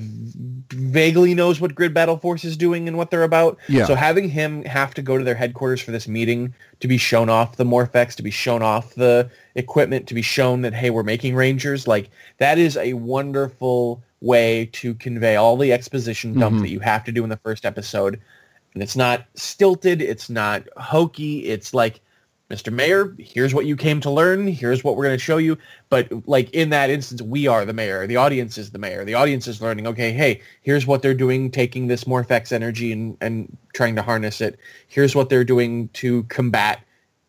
vaguely 0.71 1.33
knows 1.33 1.59
what 1.59 1.73
Grid 1.73 1.93
Battle 1.93 2.17
Force 2.17 2.43
is 2.43 2.55
doing 2.55 2.87
and 2.87 2.97
what 2.97 3.09
they're 3.09 3.23
about. 3.23 3.57
Yeah. 3.67 3.85
So 3.85 3.95
having 3.95 4.29
him 4.29 4.63
have 4.65 4.93
to 4.93 5.01
go 5.01 5.17
to 5.17 5.23
their 5.23 5.33
headquarters 5.35 5.81
for 5.81 5.91
this 5.91 6.07
meeting 6.07 6.53
to 6.81 6.87
be 6.87 6.97
shown 6.97 7.29
off 7.29 7.55
the 7.57 7.63
Morph-X, 7.63 8.15
to 8.17 8.23
be 8.23 8.29
shown 8.29 8.61
off 8.61 8.93
the 8.93 9.29
equipment, 9.55 10.07
to 10.07 10.13
be 10.13 10.21
shown 10.21 10.61
that 10.61 10.73
hey, 10.73 10.89
we're 10.91 11.03
making 11.03 11.33
Rangers, 11.35 11.87
like 11.87 12.11
that 12.37 12.59
is 12.59 12.77
a 12.77 12.93
wonderful 12.93 14.03
way 14.21 14.69
to 14.73 14.93
convey 14.95 15.35
all 15.35 15.57
the 15.57 15.73
exposition 15.73 16.39
dump 16.39 16.57
Mhm. 16.57 16.61
that 16.61 16.69
you 16.69 16.79
have 16.79 17.03
to 17.03 17.11
do 17.11 17.23
in 17.23 17.29
the 17.29 17.37
first 17.37 17.65
episode. 17.65 18.19
And 18.73 18.81
it's 18.81 18.95
not 18.95 19.25
stilted, 19.35 20.01
it's 20.01 20.29
not 20.29 20.63
hokey, 20.77 21.39
it's 21.45 21.73
like 21.73 22.01
Mr. 22.49 22.71
Mayor, 22.71 23.15
here's 23.17 23.53
what 23.53 23.65
you 23.65 23.75
came 23.75 23.99
to 24.01 24.11
learn. 24.11 24.47
Here's 24.47 24.83
what 24.83 24.95
we're 24.95 25.05
going 25.05 25.15
to 25.15 25.23
show 25.23 25.37
you. 25.37 25.57
But 25.89 26.11
like 26.27 26.51
in 26.51 26.69
that 26.69 26.89
instance, 26.89 27.21
we 27.21 27.47
are 27.47 27.65
the 27.65 27.73
mayor. 27.73 28.05
The 28.05 28.17
audience 28.17 28.57
is 28.57 28.71
the 28.71 28.77
mayor. 28.77 29.05
The 29.05 29.15
audience 29.15 29.47
is 29.47 29.61
learning, 29.61 29.87
okay, 29.87 30.11
hey, 30.11 30.41
here's 30.61 30.85
what 30.85 31.01
they're 31.01 31.13
doing, 31.13 31.49
taking 31.49 31.87
this 31.87 32.03
Morph-X 32.03 32.51
energy 32.51 32.91
and, 32.91 33.17
and 33.21 33.57
trying 33.73 33.95
to 33.95 34.01
harness 34.01 34.41
it. 34.41 34.59
Here's 34.87 35.15
what 35.15 35.29
they're 35.29 35.43
doing 35.43 35.87
to 35.93 36.23
combat 36.23 36.81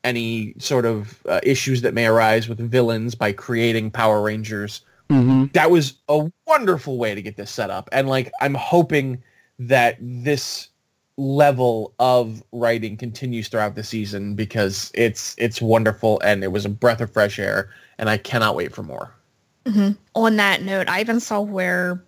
any 0.02 0.54
sort 0.58 0.84
of 0.84 1.24
uh, 1.26 1.40
issues 1.42 1.80
that 1.82 1.94
may 1.94 2.06
arise 2.06 2.48
with 2.48 2.58
villains 2.58 3.14
by 3.14 3.32
creating 3.32 3.90
Power 3.90 4.20
Rangers 4.20 4.82
Mm-hmm. 5.10 5.52
that 5.52 5.70
was 5.70 5.98
a 6.08 6.30
wonderful 6.46 6.96
way 6.96 7.14
to 7.14 7.20
get 7.20 7.36
this 7.36 7.50
set 7.50 7.68
up 7.68 7.90
and 7.92 8.08
like 8.08 8.32
i'm 8.40 8.54
hoping 8.54 9.22
that 9.58 9.98
this 10.00 10.70
level 11.16 11.94
of 11.98 12.42
writing 12.52 12.96
continues 12.96 13.48
throughout 13.48 13.76
the 13.76 13.84
season 13.84 14.34
because 14.34 14.90
it's 14.94 15.34
it's 15.38 15.62
wonderful 15.62 16.20
and 16.24 16.42
it 16.42 16.50
was 16.50 16.64
a 16.64 16.68
breath 16.68 17.00
of 17.00 17.10
fresh 17.12 17.38
air 17.38 17.70
and 17.98 18.10
i 18.10 18.16
cannot 18.16 18.56
wait 18.56 18.74
for 18.74 18.82
more 18.82 19.14
hmm 19.66 19.92
On 20.14 20.36
that 20.36 20.62
note, 20.62 20.88
I 20.88 21.00
even 21.00 21.20
saw 21.20 21.40
where 21.40 22.02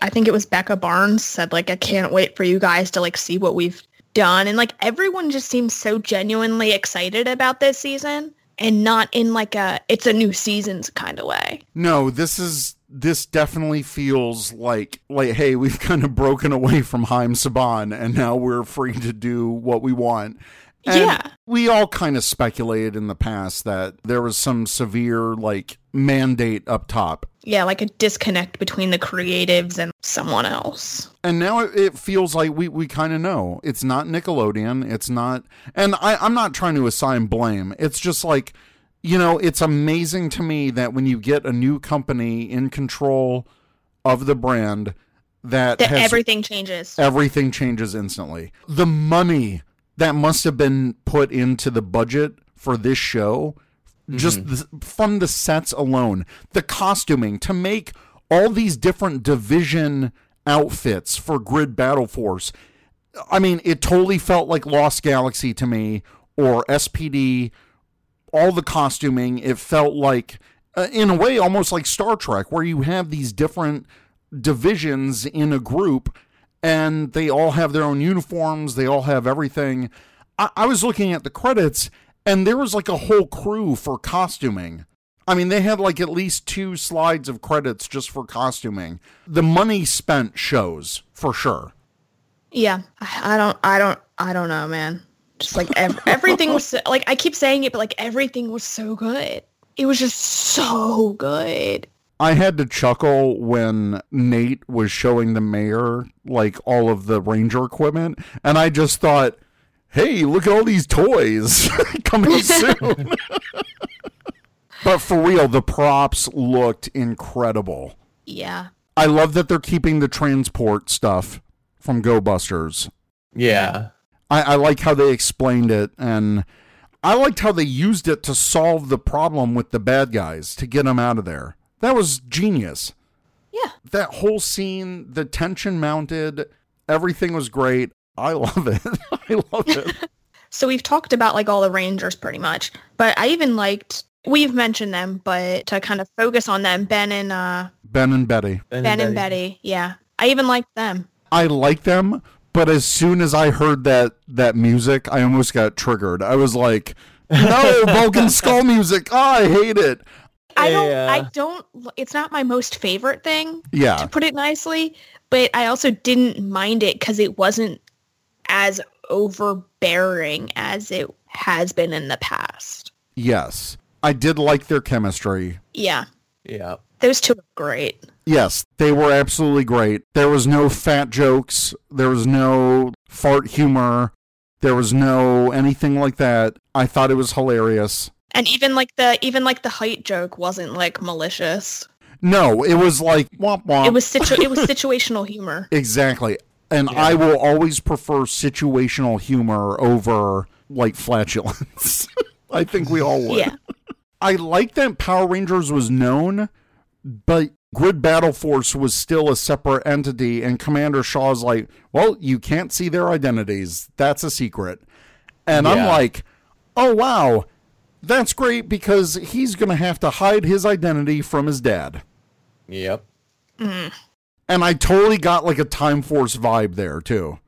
I 0.00 0.08
think 0.08 0.26
it 0.26 0.32
was 0.32 0.46
Becca 0.46 0.76
Barnes 0.76 1.24
said 1.24 1.52
like, 1.52 1.70
I 1.70 1.76
can't 1.76 2.12
wait 2.12 2.36
for 2.36 2.44
you 2.44 2.58
guys 2.58 2.90
to 2.92 3.00
like 3.00 3.16
see 3.16 3.38
what 3.38 3.54
we've 3.54 3.82
done. 4.14 4.46
And 4.46 4.56
like 4.56 4.72
everyone 4.80 5.30
just 5.30 5.48
seems 5.48 5.74
so 5.74 5.98
genuinely 5.98 6.72
excited 6.72 7.28
about 7.28 7.60
this 7.60 7.78
season 7.78 8.32
and 8.58 8.84
not 8.84 9.08
in 9.12 9.34
like 9.34 9.54
a, 9.54 9.80
it's 9.88 10.06
a 10.06 10.12
new 10.12 10.32
seasons 10.32 10.90
kind 10.90 11.18
of 11.18 11.26
way. 11.26 11.60
No, 11.74 12.10
this 12.10 12.38
is 12.38 12.74
this 12.92 13.26
definitely 13.26 13.82
feels 13.82 14.52
like 14.52 15.00
like 15.08 15.32
hey, 15.32 15.56
we've 15.56 15.80
kind 15.80 16.04
of 16.04 16.14
broken 16.14 16.52
away 16.52 16.82
from 16.82 17.04
Haim 17.04 17.34
Saban 17.34 17.98
and 17.98 18.14
now 18.14 18.36
we're 18.36 18.64
free 18.64 18.92
to 18.92 19.12
do 19.12 19.48
what 19.48 19.82
we 19.82 19.92
want. 19.92 20.38
And 20.84 21.00
Yeah. 21.00 21.20
We 21.46 21.68
all 21.68 21.86
kind 21.86 22.16
of 22.16 22.24
speculated 22.24 22.96
in 22.96 23.06
the 23.06 23.14
past 23.14 23.64
that 23.64 23.94
there 24.04 24.22
was 24.22 24.36
some 24.36 24.66
severe 24.66 25.34
like 25.34 25.78
mandate 25.92 26.66
up 26.68 26.88
top. 26.88 27.26
Yeah. 27.44 27.64
Like 27.64 27.80
a 27.82 27.86
disconnect 27.86 28.58
between 28.58 28.90
the 28.90 28.98
creatives 28.98 29.78
and 29.78 29.92
someone 30.02 30.46
else. 30.46 31.10
And 31.24 31.38
now 31.38 31.60
it, 31.60 31.74
it 31.74 31.98
feels 31.98 32.34
like 32.34 32.52
we, 32.52 32.68
we 32.68 32.86
kind 32.86 33.12
of 33.12 33.20
know. 33.20 33.60
It's 33.62 33.84
not 33.84 34.06
Nickelodeon. 34.06 34.90
It's 34.90 35.08
not 35.08 35.44
and 35.74 35.94
I, 36.00 36.16
I'm 36.16 36.34
not 36.34 36.54
trying 36.54 36.74
to 36.76 36.86
assign 36.86 37.26
blame. 37.26 37.74
It's 37.78 38.00
just 38.00 38.24
like 38.24 38.52
you 39.02 39.18
know, 39.18 39.38
it's 39.38 39.60
amazing 39.60 40.30
to 40.30 40.42
me 40.42 40.70
that 40.70 40.94
when 40.94 41.06
you 41.06 41.18
get 41.18 41.44
a 41.44 41.52
new 41.52 41.80
company 41.80 42.50
in 42.50 42.70
control 42.70 43.46
of 44.04 44.26
the 44.26 44.34
brand 44.34 44.94
that, 45.44 45.78
That 45.78 45.88
has 45.88 46.00
everything 46.02 46.42
changes. 46.42 46.96
everything 46.98 47.50
changes 47.50 47.94
instantly. 47.94 48.52
The 48.68 48.86
money 48.86 49.62
that 49.96 50.14
must 50.14 50.44
have 50.44 50.56
been 50.56 50.94
put 51.04 51.32
into 51.32 51.70
the 51.70 51.82
budget 51.82 52.34
for 52.54 52.76
this 52.76 52.98
show, 52.98 53.56
just 54.10 54.44
mm-hmm. 54.44 54.54
th- 54.54 54.66
from 54.82 55.18
the 55.18 55.28
sets 55.28 55.72
alone, 55.72 56.24
the 56.52 56.62
costuming 56.62 57.38
to 57.40 57.52
make 57.52 57.92
all 58.30 58.50
these 58.50 58.76
different 58.76 59.24
division 59.24 60.12
outfits 60.46 61.16
for 61.16 61.38
Grid 61.38 61.74
Battle 61.74 62.06
Force. 62.06 62.52
I 63.30 63.40
mean, 63.40 63.60
it 63.64 63.80
totally 63.80 64.18
felt 64.18 64.48
like 64.48 64.64
Lost 64.64 65.02
Galaxy 65.02 65.52
to 65.54 65.66
me 65.66 66.02
or 66.36 66.64
SPD. 66.68 67.50
All 68.32 68.52
the 68.52 68.62
costuming, 68.62 69.38
it 69.38 69.58
felt 69.58 69.94
like, 69.94 70.38
uh, 70.76 70.88
in 70.92 71.10
a 71.10 71.14
way, 71.14 71.38
almost 71.38 71.70
like 71.72 71.86
Star 71.86 72.16
Trek, 72.16 72.50
where 72.50 72.62
you 72.62 72.82
have 72.82 73.10
these 73.10 73.32
different 73.32 73.86
divisions 74.38 75.26
in 75.26 75.52
a 75.52 75.60
group 75.60 76.16
and 76.62 77.12
they 77.12 77.28
all 77.28 77.52
have 77.52 77.72
their 77.72 77.82
own 77.82 78.00
uniforms, 78.00 78.74
they 78.74 78.86
all 78.86 79.02
have 79.02 79.26
everything. 79.26 79.90
I, 80.38 80.50
I 80.56 80.66
was 80.66 80.82
looking 80.82 81.12
at 81.12 81.24
the 81.24 81.30
credits 81.30 81.90
and 82.24 82.46
there 82.46 82.56
was 82.56 82.74
like 82.74 82.88
a 82.88 82.96
whole 82.96 83.26
crew 83.26 83.76
for 83.76 83.98
costuming. 83.98 84.86
I 85.26 85.34
mean, 85.34 85.48
they 85.48 85.60
had 85.60 85.78
like 85.78 86.00
at 86.00 86.08
least 86.08 86.46
two 86.46 86.76
slides 86.76 87.28
of 87.28 87.40
credits 87.40 87.88
just 87.88 88.10
for 88.10 88.24
costuming. 88.24 89.00
The 89.26 89.42
money 89.42 89.84
spent 89.84 90.38
shows 90.38 91.02
for 91.12 91.32
sure. 91.32 91.72
Yeah, 92.50 92.82
I, 93.00 93.34
I 93.34 93.36
don't, 93.36 93.58
I 93.62 93.78
don't, 93.78 93.98
I 94.18 94.32
don't 94.32 94.48
know, 94.48 94.68
man. 94.68 95.02
Just 95.42 95.56
like 95.56 95.68
ev- 95.76 95.98
everything 96.06 96.54
was 96.54 96.64
so, 96.64 96.78
like 96.86 97.04
I 97.08 97.14
keep 97.16 97.34
saying 97.34 97.64
it, 97.64 97.72
but 97.72 97.78
like 97.78 97.94
everything 97.98 98.50
was 98.50 98.62
so 98.64 98.94
good. 98.94 99.42
It 99.76 99.86
was 99.86 99.98
just 99.98 100.18
so 100.18 101.14
good. 101.14 101.86
I 102.20 102.34
had 102.34 102.56
to 102.58 102.66
chuckle 102.66 103.40
when 103.40 104.00
Nate 104.12 104.68
was 104.68 104.92
showing 104.92 105.34
the 105.34 105.40
mayor 105.40 106.04
like 106.24 106.56
all 106.64 106.88
of 106.88 107.06
the 107.06 107.20
ranger 107.20 107.64
equipment, 107.64 108.18
and 108.44 108.56
I 108.56 108.70
just 108.70 109.00
thought, 109.00 109.36
"Hey, 109.88 110.24
look 110.24 110.46
at 110.46 110.52
all 110.52 110.62
these 110.64 110.86
toys 110.86 111.68
coming 112.04 112.38
soon." 112.42 113.14
but 114.84 114.98
for 114.98 115.20
real, 115.20 115.48
the 115.48 115.62
props 115.62 116.28
looked 116.32 116.86
incredible. 116.88 117.96
Yeah, 118.24 118.68
I 118.96 119.06
love 119.06 119.34
that 119.34 119.48
they're 119.48 119.58
keeping 119.58 119.98
the 119.98 120.08
transport 120.08 120.90
stuff 120.90 121.42
from 121.80 122.00
Go 122.02 122.20
Busters. 122.20 122.88
yeah 123.34 123.88
I, 124.32 124.40
I 124.42 124.54
like 124.54 124.80
how 124.80 124.94
they 124.94 125.10
explained 125.10 125.70
it, 125.70 125.90
and 125.98 126.44
I 127.02 127.14
liked 127.14 127.40
how 127.40 127.52
they 127.52 127.64
used 127.64 128.08
it 128.08 128.22
to 128.22 128.34
solve 128.34 128.88
the 128.88 128.98
problem 128.98 129.54
with 129.54 129.72
the 129.72 129.78
bad 129.78 130.10
guys 130.10 130.54
to 130.56 130.66
get 130.66 130.84
them 130.86 130.98
out 130.98 131.18
of 131.18 131.24
there. 131.26 131.56
That 131.80 131.94
was 131.94 132.20
genius. 132.20 132.94
yeah. 133.52 133.72
That 133.90 134.14
whole 134.14 134.40
scene, 134.40 135.12
the 135.12 135.24
tension 135.26 135.78
mounted, 135.78 136.46
everything 136.88 137.34
was 137.34 137.48
great. 137.50 137.92
I 138.16 138.32
love 138.46 138.66
it. 138.66 138.80
I 139.12 139.34
love 139.52 139.68
it. 139.68 140.08
So 140.54 140.68
we've 140.68 140.82
talked 140.82 141.14
about 141.14 141.34
like 141.34 141.48
all 141.48 141.62
the 141.62 141.70
Rangers 141.70 142.14
pretty 142.14 142.38
much, 142.38 142.72
but 142.98 143.18
I 143.18 143.28
even 143.28 143.56
liked. 143.56 144.04
We've 144.26 144.52
mentioned 144.52 144.92
them, 144.92 145.22
but 145.24 145.64
to 145.68 145.80
kind 145.80 145.98
of 145.98 146.10
focus 146.18 146.46
on 146.46 146.60
them, 146.60 146.84
Ben 146.84 147.10
and 147.10 147.32
uh, 147.32 147.70
ben 147.84 148.12
and 148.12 148.28
Betty. 148.28 148.60
Ben, 148.68 148.82
Ben 148.82 149.00
and 149.00 149.14
Betty. 149.14 149.60
Yeah, 149.62 149.94
I 150.18 150.26
even 150.28 150.46
liked 150.46 150.68
them. 150.74 151.08
I 151.32 151.46
like 151.46 151.84
them, 151.84 152.22
but 152.52 152.68
as 152.68 152.84
soon 152.84 153.20
as 153.20 153.34
I 153.34 153.50
heard 153.50 153.84
that 153.84 154.12
that 154.28 154.56
music, 154.56 155.10
I 155.12 155.22
almost 155.22 155.54
got 155.54 155.76
triggered. 155.76 156.22
I 156.22 156.36
was 156.36 156.54
like, 156.54 156.94
"No, 157.30 157.82
Vulcan 157.86 158.30
skull 158.38 158.64
music! 158.64 159.08
Oh, 159.10 159.16
I 159.16 159.48
hate 159.48 159.78
it." 159.78 160.00
I 160.56 160.70
don't. 160.70 160.90
Yeah. 160.90 161.10
I 161.10 161.28
don't. 161.32 161.64
It's 161.96 162.12
not 162.12 162.30
my 162.30 162.42
most 162.42 162.76
favorite 162.76 163.24
thing. 163.24 163.62
Yeah, 163.72 163.96
to 163.96 164.06
put 164.06 164.22
it 164.22 164.34
nicely, 164.34 164.94
but 165.30 165.50
I 165.54 165.66
also 165.66 165.90
didn't 165.90 166.46
mind 166.48 166.82
it 166.82 167.00
because 167.00 167.18
it 167.18 167.38
wasn't 167.38 167.80
as 168.48 168.80
overbearing 169.08 170.50
as 170.56 170.90
it 170.90 171.08
has 171.26 171.72
been 171.72 171.92
in 171.92 172.08
the 172.08 172.18
past. 172.18 172.92
yes, 173.14 173.76
I 174.02 174.12
did 174.12 174.38
like 174.38 174.66
their 174.66 174.80
chemistry. 174.80 175.58
Yeah, 175.74 176.04
yeah 176.44 176.76
those 177.02 177.20
two 177.20 177.34
are 177.34 177.44
great. 177.54 178.02
Yes, 178.24 178.64
they 178.78 178.92
were 178.92 179.12
absolutely 179.12 179.64
great. 179.64 180.02
There 180.14 180.28
was 180.28 180.46
no 180.46 180.68
fat 180.68 181.10
jokes. 181.10 181.74
There 181.90 182.08
was 182.08 182.26
no 182.26 182.92
fart 183.08 183.48
humor. 183.48 184.12
There 184.60 184.74
was 184.74 184.94
no 184.94 185.50
anything 185.50 185.98
like 185.98 186.16
that. 186.16 186.56
I 186.74 186.86
thought 186.86 187.10
it 187.10 187.16
was 187.16 187.32
hilarious. 187.32 188.10
And 188.30 188.48
even 188.48 188.74
like 188.74 188.94
the 188.96 189.18
even 189.20 189.44
like 189.44 189.62
the 189.62 189.68
height 189.68 190.04
joke 190.04 190.38
wasn't 190.38 190.72
like 190.72 191.02
malicious. 191.02 191.86
No, 192.22 192.62
it 192.62 192.74
was 192.74 193.00
like 193.00 193.28
womp 193.32 193.66
womp. 193.66 193.86
It 193.86 193.92
was 193.92 194.06
situ- 194.06 194.40
it 194.40 194.48
was 194.48 194.60
situational 194.72 195.26
humor. 195.26 195.68
exactly. 195.70 196.38
And 196.70 196.88
I 196.88 197.12
will 197.12 197.38
always 197.38 197.80
prefer 197.80 198.20
situational 198.20 199.20
humor 199.20 199.78
over 199.78 200.46
like 200.70 200.94
flatulence. 200.94 202.08
I 202.50 202.64
think 202.64 202.88
we 202.88 203.02
all 203.02 203.20
would. 203.28 203.38
Yeah. 203.38 203.56
I 204.22 204.36
like 204.36 204.74
that 204.74 204.96
Power 204.98 205.26
Rangers 205.26 205.70
was 205.72 205.90
known, 205.90 206.48
but 207.04 207.50
Grid 207.74 208.02
Battle 208.02 208.32
Force 208.32 208.74
was 208.74 208.94
still 208.94 209.30
a 209.30 209.36
separate 209.36 209.86
entity, 209.86 210.42
and 210.42 210.58
Commander 210.58 211.02
Shaw's 211.02 211.42
like, 211.42 211.68
well, 211.92 212.16
you 212.20 212.38
can't 212.38 212.72
see 212.72 212.88
their 212.88 213.08
identities. 213.08 213.88
That's 213.96 214.22
a 214.22 214.30
secret. 214.30 214.80
And 215.46 215.66
I'm 215.66 215.86
like, 215.86 216.24
oh, 216.76 216.94
wow, 216.94 217.46
that's 218.02 218.32
great 218.32 218.68
because 218.68 219.14
he's 219.14 219.56
going 219.56 219.70
to 219.70 219.76
have 219.76 219.98
to 220.00 220.10
hide 220.10 220.44
his 220.44 220.66
identity 220.66 221.22
from 221.22 221.46
his 221.46 221.60
dad. 221.60 222.02
yep 222.68 223.04
mm-hmm. 223.58 223.88
And 224.48 224.64
I 224.64 224.74
totally 224.74 225.18
got 225.18 225.44
like 225.44 225.58
a 225.58 225.64
Time 225.64 226.02
Force 226.02 226.36
vibe 226.36 226.74
there, 226.74 227.00
too. 227.00 227.38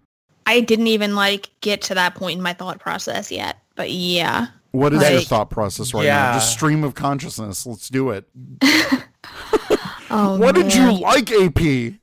I 0.47 0.61
didn't 0.61 0.87
even 0.87 1.15
like 1.15 1.51
get 1.61 1.83
to 1.83 1.95
that 1.95 2.15
point 2.15 2.39
in 2.39 2.43
my 2.43 2.55
thought 2.55 2.81
process 2.81 3.31
yet. 3.31 3.59
But 3.75 3.91
yeah. 3.91 4.49
What 4.71 4.93
is 4.93 5.09
your 5.09 5.21
thought 5.21 5.51
process 5.51 5.93
right 5.93 6.03
now? 6.03 6.07
Yeah. 6.07 6.35
Just 6.35 6.53
stream 6.53 6.83
of 6.83 6.95
consciousness. 6.95 7.67
Let's 7.67 7.89
do 7.89 8.11
it. 8.11 8.29
Oh 10.11 10.39
What 10.39 10.55
did 10.55 10.75
you 10.75 10.93
like, 10.93 11.31
AP? 11.33 11.95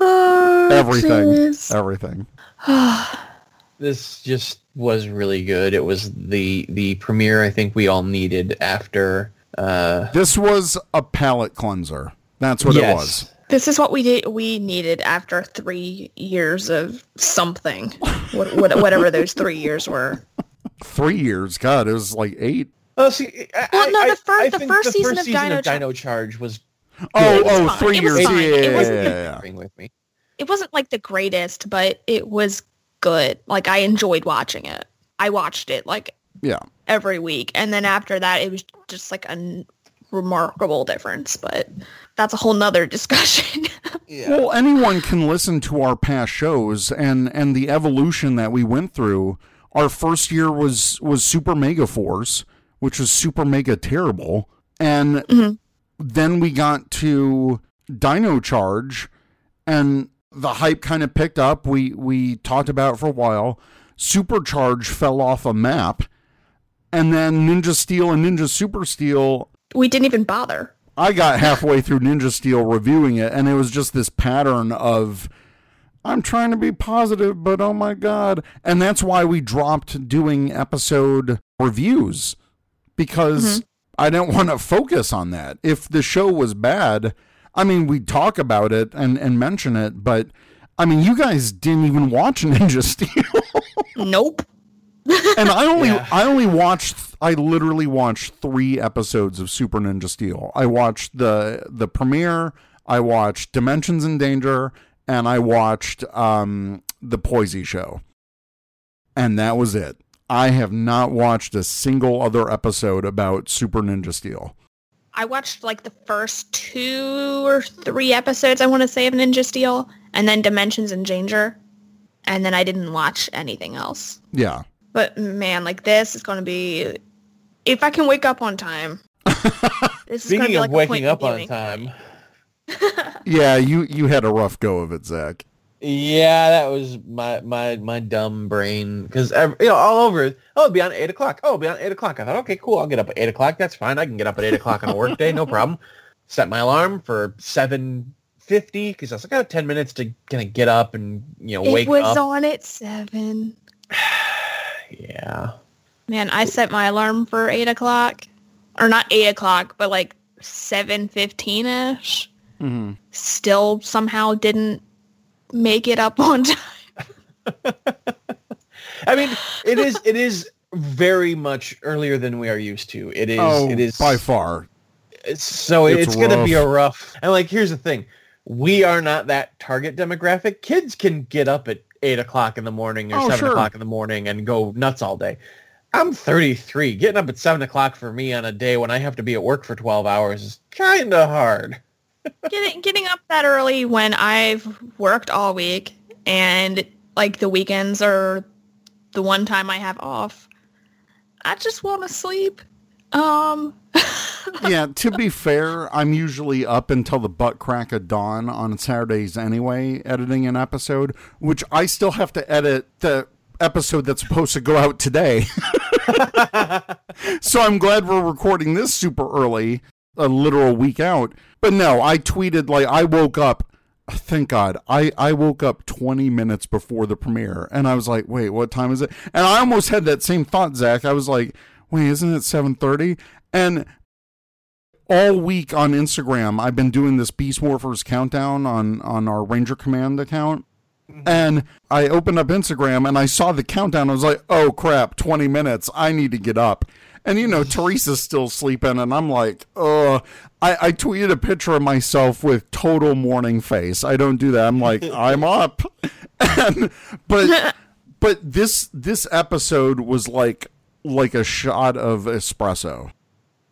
Oh, 0.00 0.68
Everything. 0.70 1.10
jeez. 1.10 1.74
Everything. 1.74 2.26
this 3.78 4.22
just 4.22 4.60
was 4.74 5.08
really 5.08 5.44
good 5.44 5.74
it 5.74 5.84
was 5.84 6.12
the 6.12 6.66
the 6.68 6.94
premiere 6.96 7.42
i 7.42 7.50
think 7.50 7.74
we 7.74 7.88
all 7.88 8.02
needed 8.02 8.56
after 8.60 9.32
uh 9.56 10.10
This 10.12 10.38
was 10.38 10.78
a 10.94 11.02
palate 11.02 11.54
cleanser. 11.54 12.12
That's 12.38 12.64
what 12.64 12.76
it 12.76 12.94
was. 12.94 13.32
This 13.48 13.66
is 13.66 13.78
what 13.78 13.90
we 13.90 14.02
did. 14.02 14.26
We 14.26 14.58
needed 14.58 15.00
after 15.00 15.42
three 15.42 16.12
years 16.16 16.68
of 16.68 17.02
something, 17.16 17.90
what, 18.32 18.54
what, 18.54 18.78
whatever 18.80 19.10
those 19.10 19.32
three 19.32 19.56
years 19.56 19.88
were. 19.88 20.22
Three 20.84 21.18
years. 21.18 21.58
God, 21.58 21.88
it 21.88 21.92
was 21.92 22.14
like 22.14 22.36
eight. 22.38 22.68
Oh, 22.98 23.08
see, 23.10 23.46
I, 23.54 23.68
Well, 23.72 23.90
no, 23.92 24.10
the 24.10 24.16
fir- 24.16 24.40
I 24.40 24.48
the 24.50 24.58
think 24.58 24.70
first 24.70 24.84
the 24.86 24.92
season 24.92 25.10
first 25.16 25.20
of 25.20 25.24
season 25.26 25.42
Dino 25.44 25.58
of 25.58 25.64
Dino 25.64 25.92
Charge 25.92 26.38
was 26.38 26.60
Oh, 27.00 27.06
oh 27.14 27.34
It 27.38 27.44
was 27.44 27.52
oh, 27.60 27.68
fine. 27.68 27.78
three 27.78 27.98
It 27.98 28.02
was 28.04 28.12
years. 28.18 28.26
fine. 28.26 28.36
Yeah, 28.38 28.42
It 28.42 28.64
yeah, 28.64 28.74
wasn't- 28.76 28.96
yeah, 29.04 29.40
yeah. 29.44 29.52
With 29.52 29.78
me. 29.78 29.90
It 30.38 30.48
wasn't 30.48 30.72
like 30.74 30.90
the 30.90 30.98
greatest, 30.98 31.70
but 31.70 32.02
it 32.06 32.28
was 32.28 32.62
good. 33.00 33.38
Like 33.46 33.68
I 33.68 33.78
enjoyed 33.78 34.24
watching 34.24 34.64
it. 34.66 34.84
I 35.18 35.30
watched 35.30 35.70
it 35.70 35.86
like 35.86 36.10
Yeah. 36.42 36.58
every 36.88 37.18
week, 37.18 37.50
and 37.54 37.72
then 37.72 37.84
after 37.84 38.18
that, 38.20 38.42
it 38.42 38.50
was 38.50 38.64
just 38.88 39.10
like 39.12 39.24
a 39.26 39.30
n- 39.32 39.64
remarkable 40.10 40.84
difference, 40.84 41.36
but 41.36 41.68
that's 42.16 42.32
a 42.34 42.36
whole 42.36 42.54
nother 42.54 42.86
discussion. 42.96 43.64
Well, 44.08 44.52
anyone 44.52 45.00
can 45.00 45.28
listen 45.28 45.60
to 45.62 45.82
our 45.82 45.96
past 45.96 46.32
shows 46.32 46.90
and 46.90 47.32
and 47.34 47.54
the 47.54 47.68
evolution 47.68 48.36
that 48.36 48.50
we 48.52 48.64
went 48.64 48.92
through. 48.94 49.38
Our 49.72 49.88
first 49.88 50.32
year 50.32 50.50
was 50.50 51.00
was 51.00 51.22
Super 51.24 51.54
Mega 51.54 51.86
Force, 51.86 52.44
which 52.78 52.98
was 52.98 53.10
super 53.10 53.44
mega 53.44 53.76
terrible, 53.76 54.48
and 54.78 55.16
mm-hmm. 55.16 55.52
then 55.98 56.40
we 56.40 56.50
got 56.50 56.90
to 56.92 57.60
Dino 57.86 58.40
Charge, 58.40 59.08
and 59.66 60.10
the 60.30 60.54
hype 60.54 60.80
kind 60.80 61.02
of 61.02 61.14
picked 61.14 61.38
up. 61.38 61.66
We 61.66 61.92
we 61.92 62.36
talked 62.36 62.68
about 62.68 62.94
it 62.94 62.98
for 62.98 63.08
a 63.08 63.12
while. 63.12 63.58
Supercharge 63.96 64.86
fell 64.86 65.20
off 65.20 65.44
a 65.44 65.52
map, 65.52 66.02
and 66.92 67.12
then 67.12 67.48
Ninja 67.48 67.74
Steel 67.74 68.10
and 68.10 68.24
Ninja 68.24 68.48
Super 68.48 68.84
Steel 68.84 69.50
we 69.74 69.88
didn't 69.88 70.06
even 70.06 70.24
bother. 70.24 70.74
I 70.96 71.12
got 71.12 71.40
halfway 71.40 71.80
through 71.80 72.00
Ninja 72.00 72.32
Steel 72.32 72.64
reviewing 72.64 73.16
it, 73.16 73.32
and 73.32 73.48
it 73.48 73.54
was 73.54 73.70
just 73.70 73.92
this 73.92 74.08
pattern 74.08 74.72
of 74.72 75.28
I'm 76.04 76.22
trying 76.22 76.50
to 76.50 76.56
be 76.56 76.72
positive, 76.72 77.42
but 77.44 77.60
oh 77.60 77.72
my 77.72 77.94
god. 77.94 78.42
And 78.64 78.80
that's 78.80 79.02
why 79.02 79.24
we 79.24 79.40
dropped 79.40 80.08
doing 80.08 80.52
episode 80.52 81.38
reviews 81.60 82.36
because 82.98 83.62
I 83.96 84.10
didn't 84.10 84.34
want 84.34 84.50
to 84.50 84.58
focus 84.58 85.12
on 85.14 85.30
that. 85.30 85.56
If 85.62 85.88
the 85.88 86.02
show 86.02 86.30
was 86.30 86.52
bad, 86.52 87.14
I 87.54 87.64
mean, 87.64 87.86
we'd 87.86 88.06
talk 88.06 88.38
about 88.38 88.72
it 88.72 88.92
and, 88.92 89.16
and 89.16 89.38
mention 89.38 89.74
it, 89.76 90.04
but 90.04 90.26
I 90.76 90.84
mean, 90.84 91.00
you 91.00 91.16
guys 91.16 91.50
didn't 91.50 91.86
even 91.86 92.10
watch 92.10 92.42
Ninja 92.44 92.82
Steel. 92.82 93.24
Nope. 93.96 94.42
and 95.38 95.48
I 95.48 95.64
only 95.64 95.88
Yeah. 95.88 96.06
I 96.12 96.24
only 96.24 96.46
watched 96.46 96.96
I 97.20 97.32
literally 97.32 97.86
watched 97.86 98.34
three 98.42 98.78
episodes 98.78 99.40
of 99.40 99.50
Super 99.50 99.78
Ninja 99.80 100.08
Steel. 100.08 100.52
I 100.54 100.66
watched 100.66 101.16
the 101.16 101.64
the 101.68 101.88
premiere, 101.88 102.52
I 102.86 103.00
watched 103.00 103.52
Dimensions 103.52 104.04
in 104.04 104.18
Danger, 104.18 104.72
and 105.06 105.26
I 105.26 105.38
watched 105.38 106.04
um 106.14 106.82
the 107.00 107.18
Poisey 107.18 107.64
show. 107.64 108.02
And 109.16 109.38
that 109.38 109.56
was 109.56 109.74
it. 109.74 109.96
I 110.30 110.50
have 110.50 110.72
not 110.72 111.10
watched 111.10 111.54
a 111.54 111.64
single 111.64 112.20
other 112.22 112.50
episode 112.50 113.04
about 113.04 113.48
Super 113.48 113.80
Ninja 113.80 114.12
Steel. 114.12 114.54
I 115.14 115.24
watched 115.24 115.64
like 115.64 115.82
the 115.82 115.92
first 116.06 116.52
two 116.52 117.44
or 117.44 117.62
three 117.62 118.12
episodes, 118.12 118.60
I 118.60 118.66
want 118.66 118.82
to 118.82 118.88
say, 118.88 119.06
of 119.06 119.14
Ninja 119.14 119.44
Steel, 119.44 119.88
and 120.12 120.28
then 120.28 120.42
Dimensions 120.42 120.92
in 120.92 121.02
Danger, 121.02 121.58
and 122.24 122.44
then 122.44 122.54
I 122.54 122.62
didn't 122.62 122.92
watch 122.92 123.28
anything 123.32 123.74
else. 123.74 124.20
Yeah. 124.32 124.62
But 124.92 125.16
man, 125.16 125.64
like 125.64 125.84
this 125.84 126.14
is 126.14 126.22
going 126.22 126.38
to 126.38 126.44
be, 126.44 126.96
if 127.64 127.82
I 127.82 127.90
can 127.90 128.06
wake 128.06 128.24
up 128.24 128.42
on 128.42 128.56
time. 128.56 129.00
this 129.26 129.44
is 129.44 129.52
gonna 130.08 130.18
Speaking 130.18 130.46
be 130.46 130.54
of 130.56 130.60
like 130.62 130.70
a 130.70 130.74
waking 130.74 131.06
up 131.06 131.22
on 131.22 131.46
time, 131.46 131.90
Yeah, 133.24 133.56
you 133.56 133.84
you 133.84 134.06
had 134.06 134.24
a 134.24 134.30
rough 134.30 134.58
go 134.58 134.78
of 134.78 134.92
it, 134.92 135.04
Zach. 135.04 135.44
Yeah, 135.80 136.50
that 136.50 136.66
was 136.66 136.98
my 137.06 137.40
my 137.42 137.76
my 137.76 138.00
dumb 138.00 138.48
brain 138.48 139.04
because 139.04 139.30
you 139.30 139.66
know 139.66 139.74
all 139.74 140.06
over. 140.06 140.34
Oh, 140.56 140.64
it'll 140.64 140.72
be 140.72 140.80
on 140.80 140.92
eight 140.92 141.10
o'clock. 141.10 141.40
Oh, 141.44 141.48
it'll 141.48 141.58
be 141.58 141.68
on 141.68 141.78
eight 141.78 141.92
o'clock. 141.92 142.18
I 142.18 142.24
thought, 142.24 142.36
okay, 142.36 142.56
cool. 142.56 142.78
I'll 142.78 142.88
get 142.88 142.98
up 142.98 143.10
at 143.10 143.18
eight 143.18 143.28
o'clock. 143.28 143.58
That's 143.58 143.76
fine. 143.76 143.96
I 143.98 144.04
can 144.04 144.16
get 144.16 144.26
up 144.26 144.38
at 144.38 144.44
eight 144.44 144.54
o'clock 144.54 144.82
on 144.82 144.90
a 144.90 144.96
work 144.96 145.16
day, 145.18 145.32
no 145.32 145.46
problem. 145.46 145.78
Set 146.26 146.48
my 146.48 146.58
alarm 146.58 147.00
for 147.00 147.34
seven 147.38 148.12
fifty 148.38 148.90
because 148.90 149.12
I 149.12 149.16
was 149.16 149.24
like, 149.24 149.32
I 149.32 149.36
have 149.36 149.48
ten 149.48 149.68
minutes 149.68 149.92
to 149.94 150.12
kind 150.30 150.44
of 150.44 150.52
get 150.52 150.66
up 150.66 150.94
and 150.94 151.22
you 151.40 151.62
know 151.62 151.70
wake 151.70 151.86
up. 151.86 151.94
It 151.94 152.00
was 152.00 152.16
up. 152.16 152.24
on 152.24 152.44
at 152.44 152.64
seven. 152.64 153.56
Yeah. 154.90 155.52
Man, 156.08 156.30
I 156.30 156.46
set 156.46 156.70
my 156.70 156.86
alarm 156.86 157.26
for 157.26 157.50
eight 157.50 157.68
o'clock, 157.68 158.22
or 158.80 158.88
not 158.88 159.04
eight 159.10 159.26
o'clock, 159.26 159.74
but 159.76 159.90
like 159.90 160.16
seven 160.40 161.08
fifteen 161.08 161.66
ish. 161.66 162.30
Mm-hmm. 162.58 162.92
Still 163.10 163.82
somehow 163.82 164.32
didn't 164.32 164.82
make 165.52 165.88
it 165.88 165.98
up 165.98 166.20
on 166.20 166.44
time. 166.44 166.58
I 169.06 169.14
mean, 169.14 169.30
it 169.64 169.78
is 169.78 169.98
it 170.04 170.16
is 170.16 170.48
very 170.74 171.34
much 171.34 171.76
earlier 171.82 172.18
than 172.18 172.38
we 172.38 172.48
are 172.48 172.58
used 172.58 172.90
to. 172.90 173.12
It 173.14 173.30
is 173.30 173.40
oh, 173.40 173.70
it 173.70 173.80
is 173.80 173.96
by 173.96 174.16
far. 174.16 174.68
It's, 175.24 175.42
so 175.42 175.86
It's 175.86 176.08
it's, 176.08 176.16
going 176.16 176.30
to 176.30 176.44
be 176.44 176.54
a 176.54 176.66
rough. 176.66 177.14
And 177.22 177.32
like, 177.32 177.46
here's 177.46 177.70
the 177.70 177.76
thing: 177.76 178.06
we 178.44 178.84
are 178.84 179.02
not 179.02 179.26
that 179.28 179.58
target 179.58 179.96
demographic. 179.96 180.62
Kids 180.62 180.94
can 180.94 181.22
get 181.24 181.48
up 181.48 181.68
at 181.68 181.82
eight 182.02 182.18
o'clock 182.18 182.58
in 182.58 182.64
the 182.64 182.72
morning 182.72 183.12
or 183.12 183.18
Oh, 183.18 183.22
seven 183.28 183.38
sure. 183.38 183.48
o'clock 183.50 183.74
in 183.74 183.80
the 183.80 183.86
morning 183.86 184.28
and 184.28 184.46
go 184.46 184.72
nuts 184.76 185.02
all 185.02 185.16
day. 185.16 185.36
I'm 185.94 186.12
33. 186.12 186.94
Getting 186.96 187.16
up 187.16 187.28
at 187.28 187.38
seven 187.38 187.62
o'clock 187.62 187.96
for 187.96 188.12
me 188.12 188.32
on 188.32 188.44
a 188.44 188.52
day 188.52 188.76
when 188.76 188.90
I 188.90 188.98
have 188.98 189.16
to 189.16 189.22
be 189.22 189.34
at 189.34 189.42
work 189.42 189.64
for 189.64 189.74
12 189.74 190.06
hours 190.06 190.42
is 190.42 190.60
kind 190.70 191.14
of 191.14 191.28
hard. 191.28 191.80
Getting 192.50 192.80
getting 192.80 193.06
up 193.06 193.20
that 193.28 193.44
early 193.44 193.84
when 193.84 194.14
I've 194.14 194.78
worked 194.98 195.30
all 195.30 195.54
week 195.54 195.92
and 196.26 196.84
like 197.16 197.38
the 197.38 197.48
weekends 197.48 198.02
are 198.02 198.44
the 199.12 199.22
one 199.22 199.46
time 199.46 199.70
I 199.70 199.78
have 199.78 199.98
off. 200.00 200.48
I 201.44 201.54
just 201.56 201.82
want 201.82 202.02
to 202.02 202.08
sleep. 202.08 202.62
Um 203.12 203.74
yeah, 204.68 204.86
to 204.94 205.10
be 205.10 205.28
fair, 205.28 205.94
I'm 205.94 206.12
usually 206.12 206.64
up 206.66 206.90
until 206.90 207.18
the 207.18 207.28
butt 207.28 207.58
crack 207.58 207.92
of 207.92 208.06
dawn 208.08 208.48
on 208.48 208.76
Saturdays 208.78 209.36
anyway, 209.36 210.02
editing 210.04 210.46
an 210.46 210.56
episode, 210.56 211.16
which 211.38 211.64
I 211.72 211.86
still 211.86 212.12
have 212.12 212.32
to 212.34 212.50
edit 212.50 212.86
the 213.00 213.26
episode 213.60 214.04
that's 214.04 214.22
supposed 214.22 214.52
to 214.52 214.60
go 214.60 214.76
out 214.76 214.98
today. 214.98 215.46
so 217.40 217.60
I'm 217.60 217.78
glad 217.78 218.06
we're 218.06 218.22
recording 218.22 218.74
this 218.74 218.94
super 218.94 219.28
early, 219.30 219.82
a 220.18 220.28
literal 220.28 220.76
week 220.76 221.00
out. 221.00 221.32
But 221.60 221.72
no, 221.72 222.02
I 222.02 222.18
tweeted 222.18 222.68
like 222.68 222.86
I 222.86 223.04
woke 223.04 223.38
up 223.38 223.68
thank 224.10 224.48
God. 224.48 224.78
I, 224.88 225.12
I 225.18 225.32
woke 225.32 225.62
up 225.62 225.84
20 225.86 226.30
minutes 226.30 226.66
before 226.66 227.06
the 227.06 227.16
premiere 227.16 227.68
and 227.70 227.86
I 227.86 227.94
was 227.94 228.08
like, 228.08 228.26
wait, 228.26 228.50
what 228.50 228.70
time 228.70 228.92
is 228.92 229.02
it? 229.02 229.10
And 229.34 229.44
I 229.44 229.58
almost 229.58 229.90
had 229.90 230.04
that 230.06 230.22
same 230.22 230.44
thought, 230.44 230.76
Zach. 230.76 231.04
I 231.04 231.12
was 231.12 231.28
like, 231.28 231.54
wait, 231.90 232.06
isn't 232.06 232.34
it 232.34 232.40
7.30? 232.40 233.18
And 233.52 233.84
all 235.08 235.40
week 235.40 235.72
on 235.72 235.92
Instagram, 235.92 236.60
I've 236.60 236.76
been 236.76 236.90
doing 236.90 237.16
this 237.16 237.30
Beast 237.30 237.60
Morphers 237.60 238.04
countdown 238.04 238.66
on, 238.66 239.00
on 239.02 239.28
our 239.28 239.44
Ranger 239.44 239.76
Command 239.76 240.20
account. 240.20 240.64
Mm-hmm. 241.10 241.22
And 241.26 241.64
I 241.90 242.08
opened 242.08 242.38
up 242.38 242.48
Instagram 242.48 243.08
and 243.08 243.16
I 243.16 243.26
saw 243.26 243.52
the 243.52 243.64
countdown. 243.64 244.10
I 244.10 244.12
was 244.12 244.24
like, 244.24 244.42
oh 244.48 244.72
crap, 244.72 245.16
20 245.16 245.48
minutes. 245.48 245.88
I 245.94 246.12
need 246.12 246.30
to 246.32 246.38
get 246.38 246.58
up. 246.58 246.84
And 247.28 247.38
you 247.38 247.46
know, 247.46 247.62
Teresa's 247.62 248.22
still 248.22 248.48
sleeping, 248.48 248.98
and 248.98 249.12
I'm 249.12 249.28
like, 249.28 249.66
oh, 249.76 250.22
I, 250.62 250.78
I 250.80 250.92
tweeted 250.92 251.30
a 251.30 251.36
picture 251.36 251.74
of 251.74 251.82
myself 251.82 252.42
with 252.42 252.70
total 252.70 253.14
morning 253.14 253.60
face. 253.60 254.02
I 254.02 254.16
don't 254.16 254.38
do 254.38 254.50
that. 254.52 254.66
I'm 254.66 254.80
like, 254.80 255.04
I'm 255.12 255.44
up. 255.44 255.82
And, 256.40 256.92
but 257.26 257.74
but 258.20 258.38
this 258.52 258.88
this 258.94 259.26
episode 259.32 259.98
was 259.98 260.28
like 260.28 260.68
like 261.02 261.34
a 261.34 261.42
shot 261.42 261.96
of 261.96 262.22
espresso. 262.26 263.10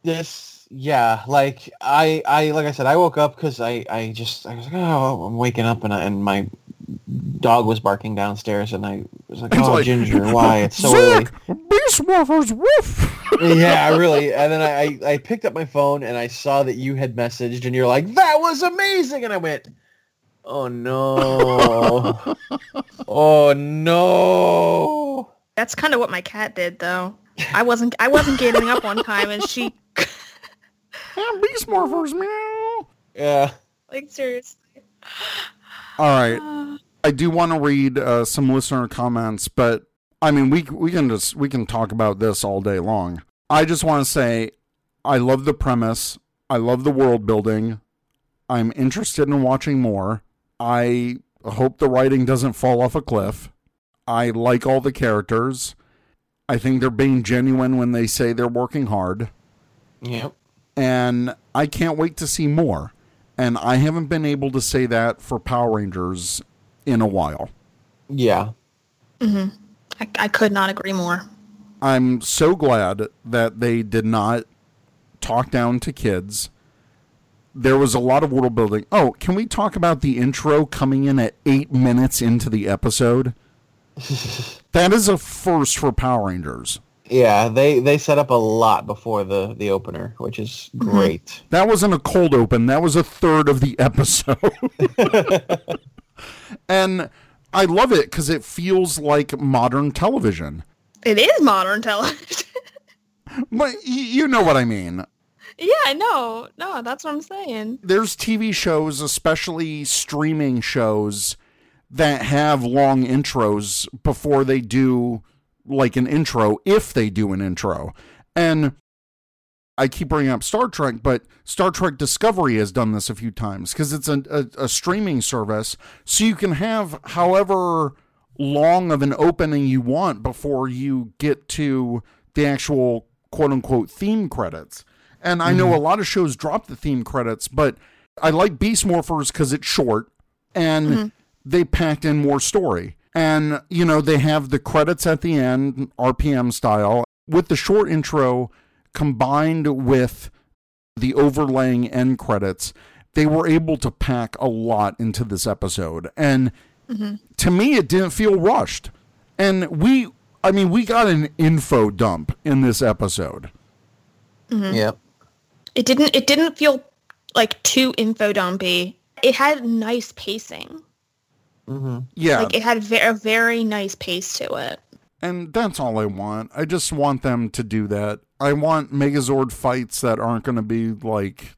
This, 0.02 0.66
yeah, 0.68 1.22
like 1.28 1.70
I, 1.80 2.22
I, 2.26 2.50
like 2.50 2.66
I 2.66 2.72
said, 2.72 2.86
I 2.86 2.96
woke 2.96 3.18
up 3.18 3.36
because 3.36 3.60
I, 3.60 3.84
I 3.88 4.12
just, 4.12 4.46
I 4.46 4.56
was 4.56 4.64
like, 4.64 4.74
oh, 4.74 5.22
I'm 5.26 5.36
waking 5.36 5.64
up 5.64 5.84
and, 5.84 5.94
I, 5.94 6.02
and 6.02 6.24
my 6.24 6.48
dog 7.40 7.66
was 7.66 7.80
barking 7.80 8.14
downstairs 8.14 8.72
and 8.72 8.86
I 8.86 9.04
was 9.28 9.42
like, 9.42 9.56
oh, 9.56 9.72
like, 9.72 9.84
Ginger, 9.84 10.20
why? 10.32 10.58
It's 10.58 10.76
so 10.76 10.94
early. 10.96 11.26
Beast 11.46 12.02
Morphers, 12.02 12.52
woof. 12.52 13.30
yeah, 13.40 13.96
really. 13.96 14.32
And 14.32 14.52
then 14.52 14.62
I, 14.62 14.82
I, 15.06 15.12
I 15.12 15.18
picked 15.18 15.44
up 15.44 15.52
my 15.52 15.64
phone 15.64 16.02
and 16.02 16.16
I 16.16 16.26
saw 16.26 16.62
that 16.62 16.74
you 16.74 16.94
had 16.94 17.16
messaged 17.16 17.64
and 17.64 17.74
you're 17.74 17.86
like, 17.86 18.14
that 18.14 18.36
was 18.40 18.62
amazing. 18.62 19.24
And 19.24 19.32
I 19.32 19.36
went, 19.36 19.68
oh 20.44 20.68
no. 20.68 22.36
oh 23.08 23.52
no. 23.52 25.32
that's 25.56 25.74
kind 25.74 25.94
of 25.94 26.00
what 26.00 26.10
my 26.10 26.20
cat 26.20 26.54
did 26.54 26.78
though. 26.78 27.16
I 27.52 27.62
wasn't 27.62 27.94
I 27.98 28.08
wasn't 28.08 28.38
getting 28.38 28.68
up 28.68 28.82
one 28.82 29.02
time 29.02 29.28
and 29.30 29.46
she 29.46 29.74
Beast 31.14 31.66
Morphers, 31.66 32.12
meow. 32.12 32.88
Yeah. 33.14 33.50
like 33.90 34.10
seriously. 34.10 34.60
All 35.98 36.06
right. 36.20 36.78
I 37.04 37.10
do 37.10 37.30
want 37.30 37.52
to 37.52 37.60
read 37.60 37.98
uh, 37.98 38.24
some 38.24 38.52
listener 38.52 38.88
comments, 38.88 39.48
but 39.48 39.84
I 40.20 40.30
mean, 40.30 40.50
we 40.50 40.62
we 40.62 40.90
can 40.90 41.08
just 41.08 41.36
we 41.36 41.48
can 41.48 41.66
talk 41.66 41.92
about 41.92 42.18
this 42.18 42.42
all 42.44 42.60
day 42.60 42.80
long. 42.80 43.22
I 43.48 43.64
just 43.64 43.84
want 43.84 44.04
to 44.04 44.10
say, 44.10 44.50
I 45.04 45.18
love 45.18 45.44
the 45.44 45.54
premise. 45.54 46.18
I 46.50 46.56
love 46.56 46.84
the 46.84 46.90
world 46.90 47.26
building. 47.26 47.80
I'm 48.48 48.72
interested 48.76 49.28
in 49.28 49.42
watching 49.42 49.80
more. 49.80 50.22
I 50.58 51.16
hope 51.44 51.78
the 51.78 51.88
writing 51.88 52.24
doesn't 52.24 52.54
fall 52.54 52.82
off 52.82 52.94
a 52.94 53.02
cliff. 53.02 53.52
I 54.08 54.30
like 54.30 54.66
all 54.66 54.80
the 54.80 54.92
characters. 54.92 55.74
I 56.48 56.58
think 56.58 56.80
they're 56.80 56.90
being 56.90 57.22
genuine 57.24 57.76
when 57.76 57.90
they 57.92 58.06
say 58.06 58.32
they're 58.32 58.46
working 58.46 58.86
hard 58.86 59.30
Yep. 60.02 60.32
and 60.76 61.34
I 61.56 61.66
can't 61.66 61.98
wait 61.98 62.16
to 62.18 62.26
see 62.28 62.46
more. 62.46 62.92
And 63.38 63.58
I 63.58 63.76
haven't 63.76 64.06
been 64.06 64.24
able 64.24 64.50
to 64.52 64.60
say 64.60 64.86
that 64.86 65.20
for 65.20 65.38
Power 65.38 65.76
Rangers 65.76 66.40
in 66.86 67.00
a 67.00 67.06
while. 67.06 67.50
Yeah. 68.08 68.50
Mm-hmm. 69.20 69.54
I, 70.00 70.08
I 70.18 70.28
could 70.28 70.52
not 70.52 70.70
agree 70.70 70.92
more. 70.92 71.22
I'm 71.82 72.20
so 72.20 72.56
glad 72.56 73.02
that 73.24 73.60
they 73.60 73.82
did 73.82 74.06
not 74.06 74.44
talk 75.20 75.50
down 75.50 75.80
to 75.80 75.92
kids. 75.92 76.50
There 77.54 77.78
was 77.78 77.94
a 77.94 77.98
lot 77.98 78.22
of 78.22 78.32
world 78.32 78.54
building. 78.54 78.86
Oh, 78.92 79.14
can 79.18 79.34
we 79.34 79.46
talk 79.46 79.76
about 79.76 80.00
the 80.00 80.18
intro 80.18 80.66
coming 80.66 81.04
in 81.04 81.18
at 81.18 81.34
eight 81.44 81.72
minutes 81.72 82.22
into 82.22 82.50
the 82.50 82.68
episode? 82.68 83.34
that 84.72 84.92
is 84.92 85.08
a 85.08 85.16
first 85.18 85.78
for 85.78 85.92
Power 85.92 86.28
Rangers. 86.28 86.80
Yeah, 87.08 87.48
they 87.48 87.78
they 87.78 87.98
set 87.98 88.18
up 88.18 88.30
a 88.30 88.34
lot 88.34 88.86
before 88.86 89.24
the 89.24 89.54
the 89.54 89.70
opener, 89.70 90.14
which 90.18 90.38
is 90.38 90.70
mm-hmm. 90.74 90.90
great. 90.90 91.42
That 91.50 91.68
wasn't 91.68 91.94
a 91.94 91.98
cold 91.98 92.34
open. 92.34 92.66
That 92.66 92.82
was 92.82 92.96
a 92.96 93.04
third 93.04 93.48
of 93.48 93.60
the 93.60 93.76
episode. 93.78 94.38
and 96.68 97.10
I 97.52 97.64
love 97.64 97.92
it 97.92 98.10
because 98.10 98.28
it 98.28 98.44
feels 98.44 98.98
like 98.98 99.38
modern 99.38 99.92
television. 99.92 100.64
It 101.04 101.18
is 101.18 101.40
modern 101.40 101.82
television. 101.82 102.46
But 103.50 103.74
y- 103.86 103.92
you 103.92 104.28
know 104.28 104.42
what 104.42 104.56
I 104.56 104.64
mean. 104.64 105.04
yeah, 105.58 105.92
no, 105.94 106.48
no, 106.56 106.80
that's 106.80 107.04
what 107.04 107.12
I'm 107.12 107.20
saying. 107.20 107.80
There's 107.82 108.16
TV 108.16 108.54
shows, 108.54 109.00
especially 109.00 109.84
streaming 109.84 110.60
shows, 110.62 111.36
that 111.90 112.22
have 112.22 112.62
long 112.62 113.04
intros 113.04 113.86
before 114.02 114.44
they 114.44 114.60
do 114.60 115.22
like 115.66 115.96
an 115.96 116.06
intro, 116.06 116.58
if 116.64 116.92
they 116.92 117.10
do 117.10 117.32
an 117.32 117.40
intro. 117.40 117.92
And 118.34 118.72
I 119.78 119.88
keep 119.88 120.08
bringing 120.08 120.30
up 120.30 120.42
Star 120.42 120.68
Trek, 120.68 120.96
but 121.02 121.22
Star 121.44 121.70
Trek 121.70 121.98
Discovery 121.98 122.56
has 122.56 122.72
done 122.72 122.92
this 122.92 123.10
a 123.10 123.14
few 123.14 123.30
times 123.30 123.72
because 123.72 123.92
it's 123.92 124.08
a, 124.08 124.22
a, 124.30 124.64
a 124.64 124.68
streaming 124.68 125.20
service. 125.20 125.76
So 126.04 126.24
you 126.24 126.34
can 126.34 126.52
have 126.52 126.98
however 127.04 127.94
long 128.38 128.90
of 128.90 129.02
an 129.02 129.14
opening 129.18 129.66
you 129.66 129.80
want 129.80 130.22
before 130.22 130.68
you 130.68 131.12
get 131.18 131.48
to 131.48 132.02
the 132.34 132.46
actual 132.46 133.06
quote 133.30 133.52
unquote 133.52 133.90
theme 133.90 134.28
credits. 134.28 134.84
And 135.22 135.42
I 135.42 135.52
know 135.52 135.66
mm-hmm. 135.66 135.74
a 135.74 135.80
lot 135.80 135.98
of 135.98 136.06
shows 136.06 136.36
drop 136.36 136.66
the 136.66 136.76
theme 136.76 137.02
credits, 137.02 137.48
but 137.48 137.76
I 138.22 138.30
like 138.30 138.58
Beast 138.58 138.86
Morphers 138.86 139.32
because 139.32 139.52
it's 139.52 139.66
short 139.66 140.08
and 140.54 140.88
mm-hmm. 140.88 141.06
they 141.44 141.64
packed 141.64 142.04
in 142.04 142.18
more 142.18 142.40
story. 142.40 142.95
And, 143.16 143.62
you 143.70 143.86
know, 143.86 144.02
they 144.02 144.18
have 144.18 144.50
the 144.50 144.58
credits 144.58 145.06
at 145.06 145.22
the 145.22 145.36
end, 145.36 145.90
RPM 145.98 146.52
style, 146.52 147.04
with 147.26 147.48
the 147.48 147.56
short 147.56 147.90
intro 147.90 148.50
combined 148.92 149.86
with 149.86 150.30
the 150.96 151.14
overlaying 151.14 151.88
end 151.88 152.18
credits. 152.18 152.74
They 153.14 153.24
were 153.24 153.48
able 153.48 153.78
to 153.78 153.90
pack 153.90 154.36
a 154.38 154.48
lot 154.48 155.00
into 155.00 155.24
this 155.24 155.46
episode. 155.46 156.10
And 156.14 156.52
mm-hmm. 156.90 157.14
to 157.38 157.50
me, 157.50 157.76
it 157.76 157.88
didn't 157.88 158.10
feel 158.10 158.38
rushed. 158.38 158.90
And 159.38 159.66
we, 159.70 160.08
I 160.44 160.52
mean, 160.52 160.68
we 160.68 160.84
got 160.84 161.06
an 161.06 161.30
info 161.38 161.88
dump 161.88 162.36
in 162.44 162.60
this 162.60 162.82
episode. 162.82 163.50
Mm-hmm. 164.50 164.74
Yep. 164.74 164.98
It 165.74 165.86
didn't. 165.86 166.14
It 166.14 166.26
didn't 166.26 166.58
feel 166.58 166.84
like 167.34 167.62
too 167.62 167.94
info 167.96 168.34
dumpy. 168.34 168.98
It 169.22 169.34
had 169.36 169.64
nice 169.64 170.12
pacing. 170.16 170.82
Mm-hmm. 171.68 171.98
Yeah. 172.14 172.40
Like 172.42 172.54
it 172.54 172.62
had 172.62 172.78
a 172.92 173.12
very 173.12 173.64
nice 173.64 173.94
pace 173.94 174.38
to 174.38 174.54
it. 174.54 174.80
And 175.22 175.52
that's 175.52 175.80
all 175.80 175.98
I 175.98 176.06
want. 176.06 176.50
I 176.54 176.64
just 176.64 176.92
want 176.92 177.22
them 177.22 177.48
to 177.50 177.64
do 177.64 177.86
that. 177.88 178.20
I 178.38 178.52
want 178.52 178.92
Megazord 178.92 179.50
fights 179.50 180.00
that 180.02 180.20
aren't 180.20 180.44
going 180.44 180.56
to 180.56 180.62
be 180.62 180.92
like 180.92 181.56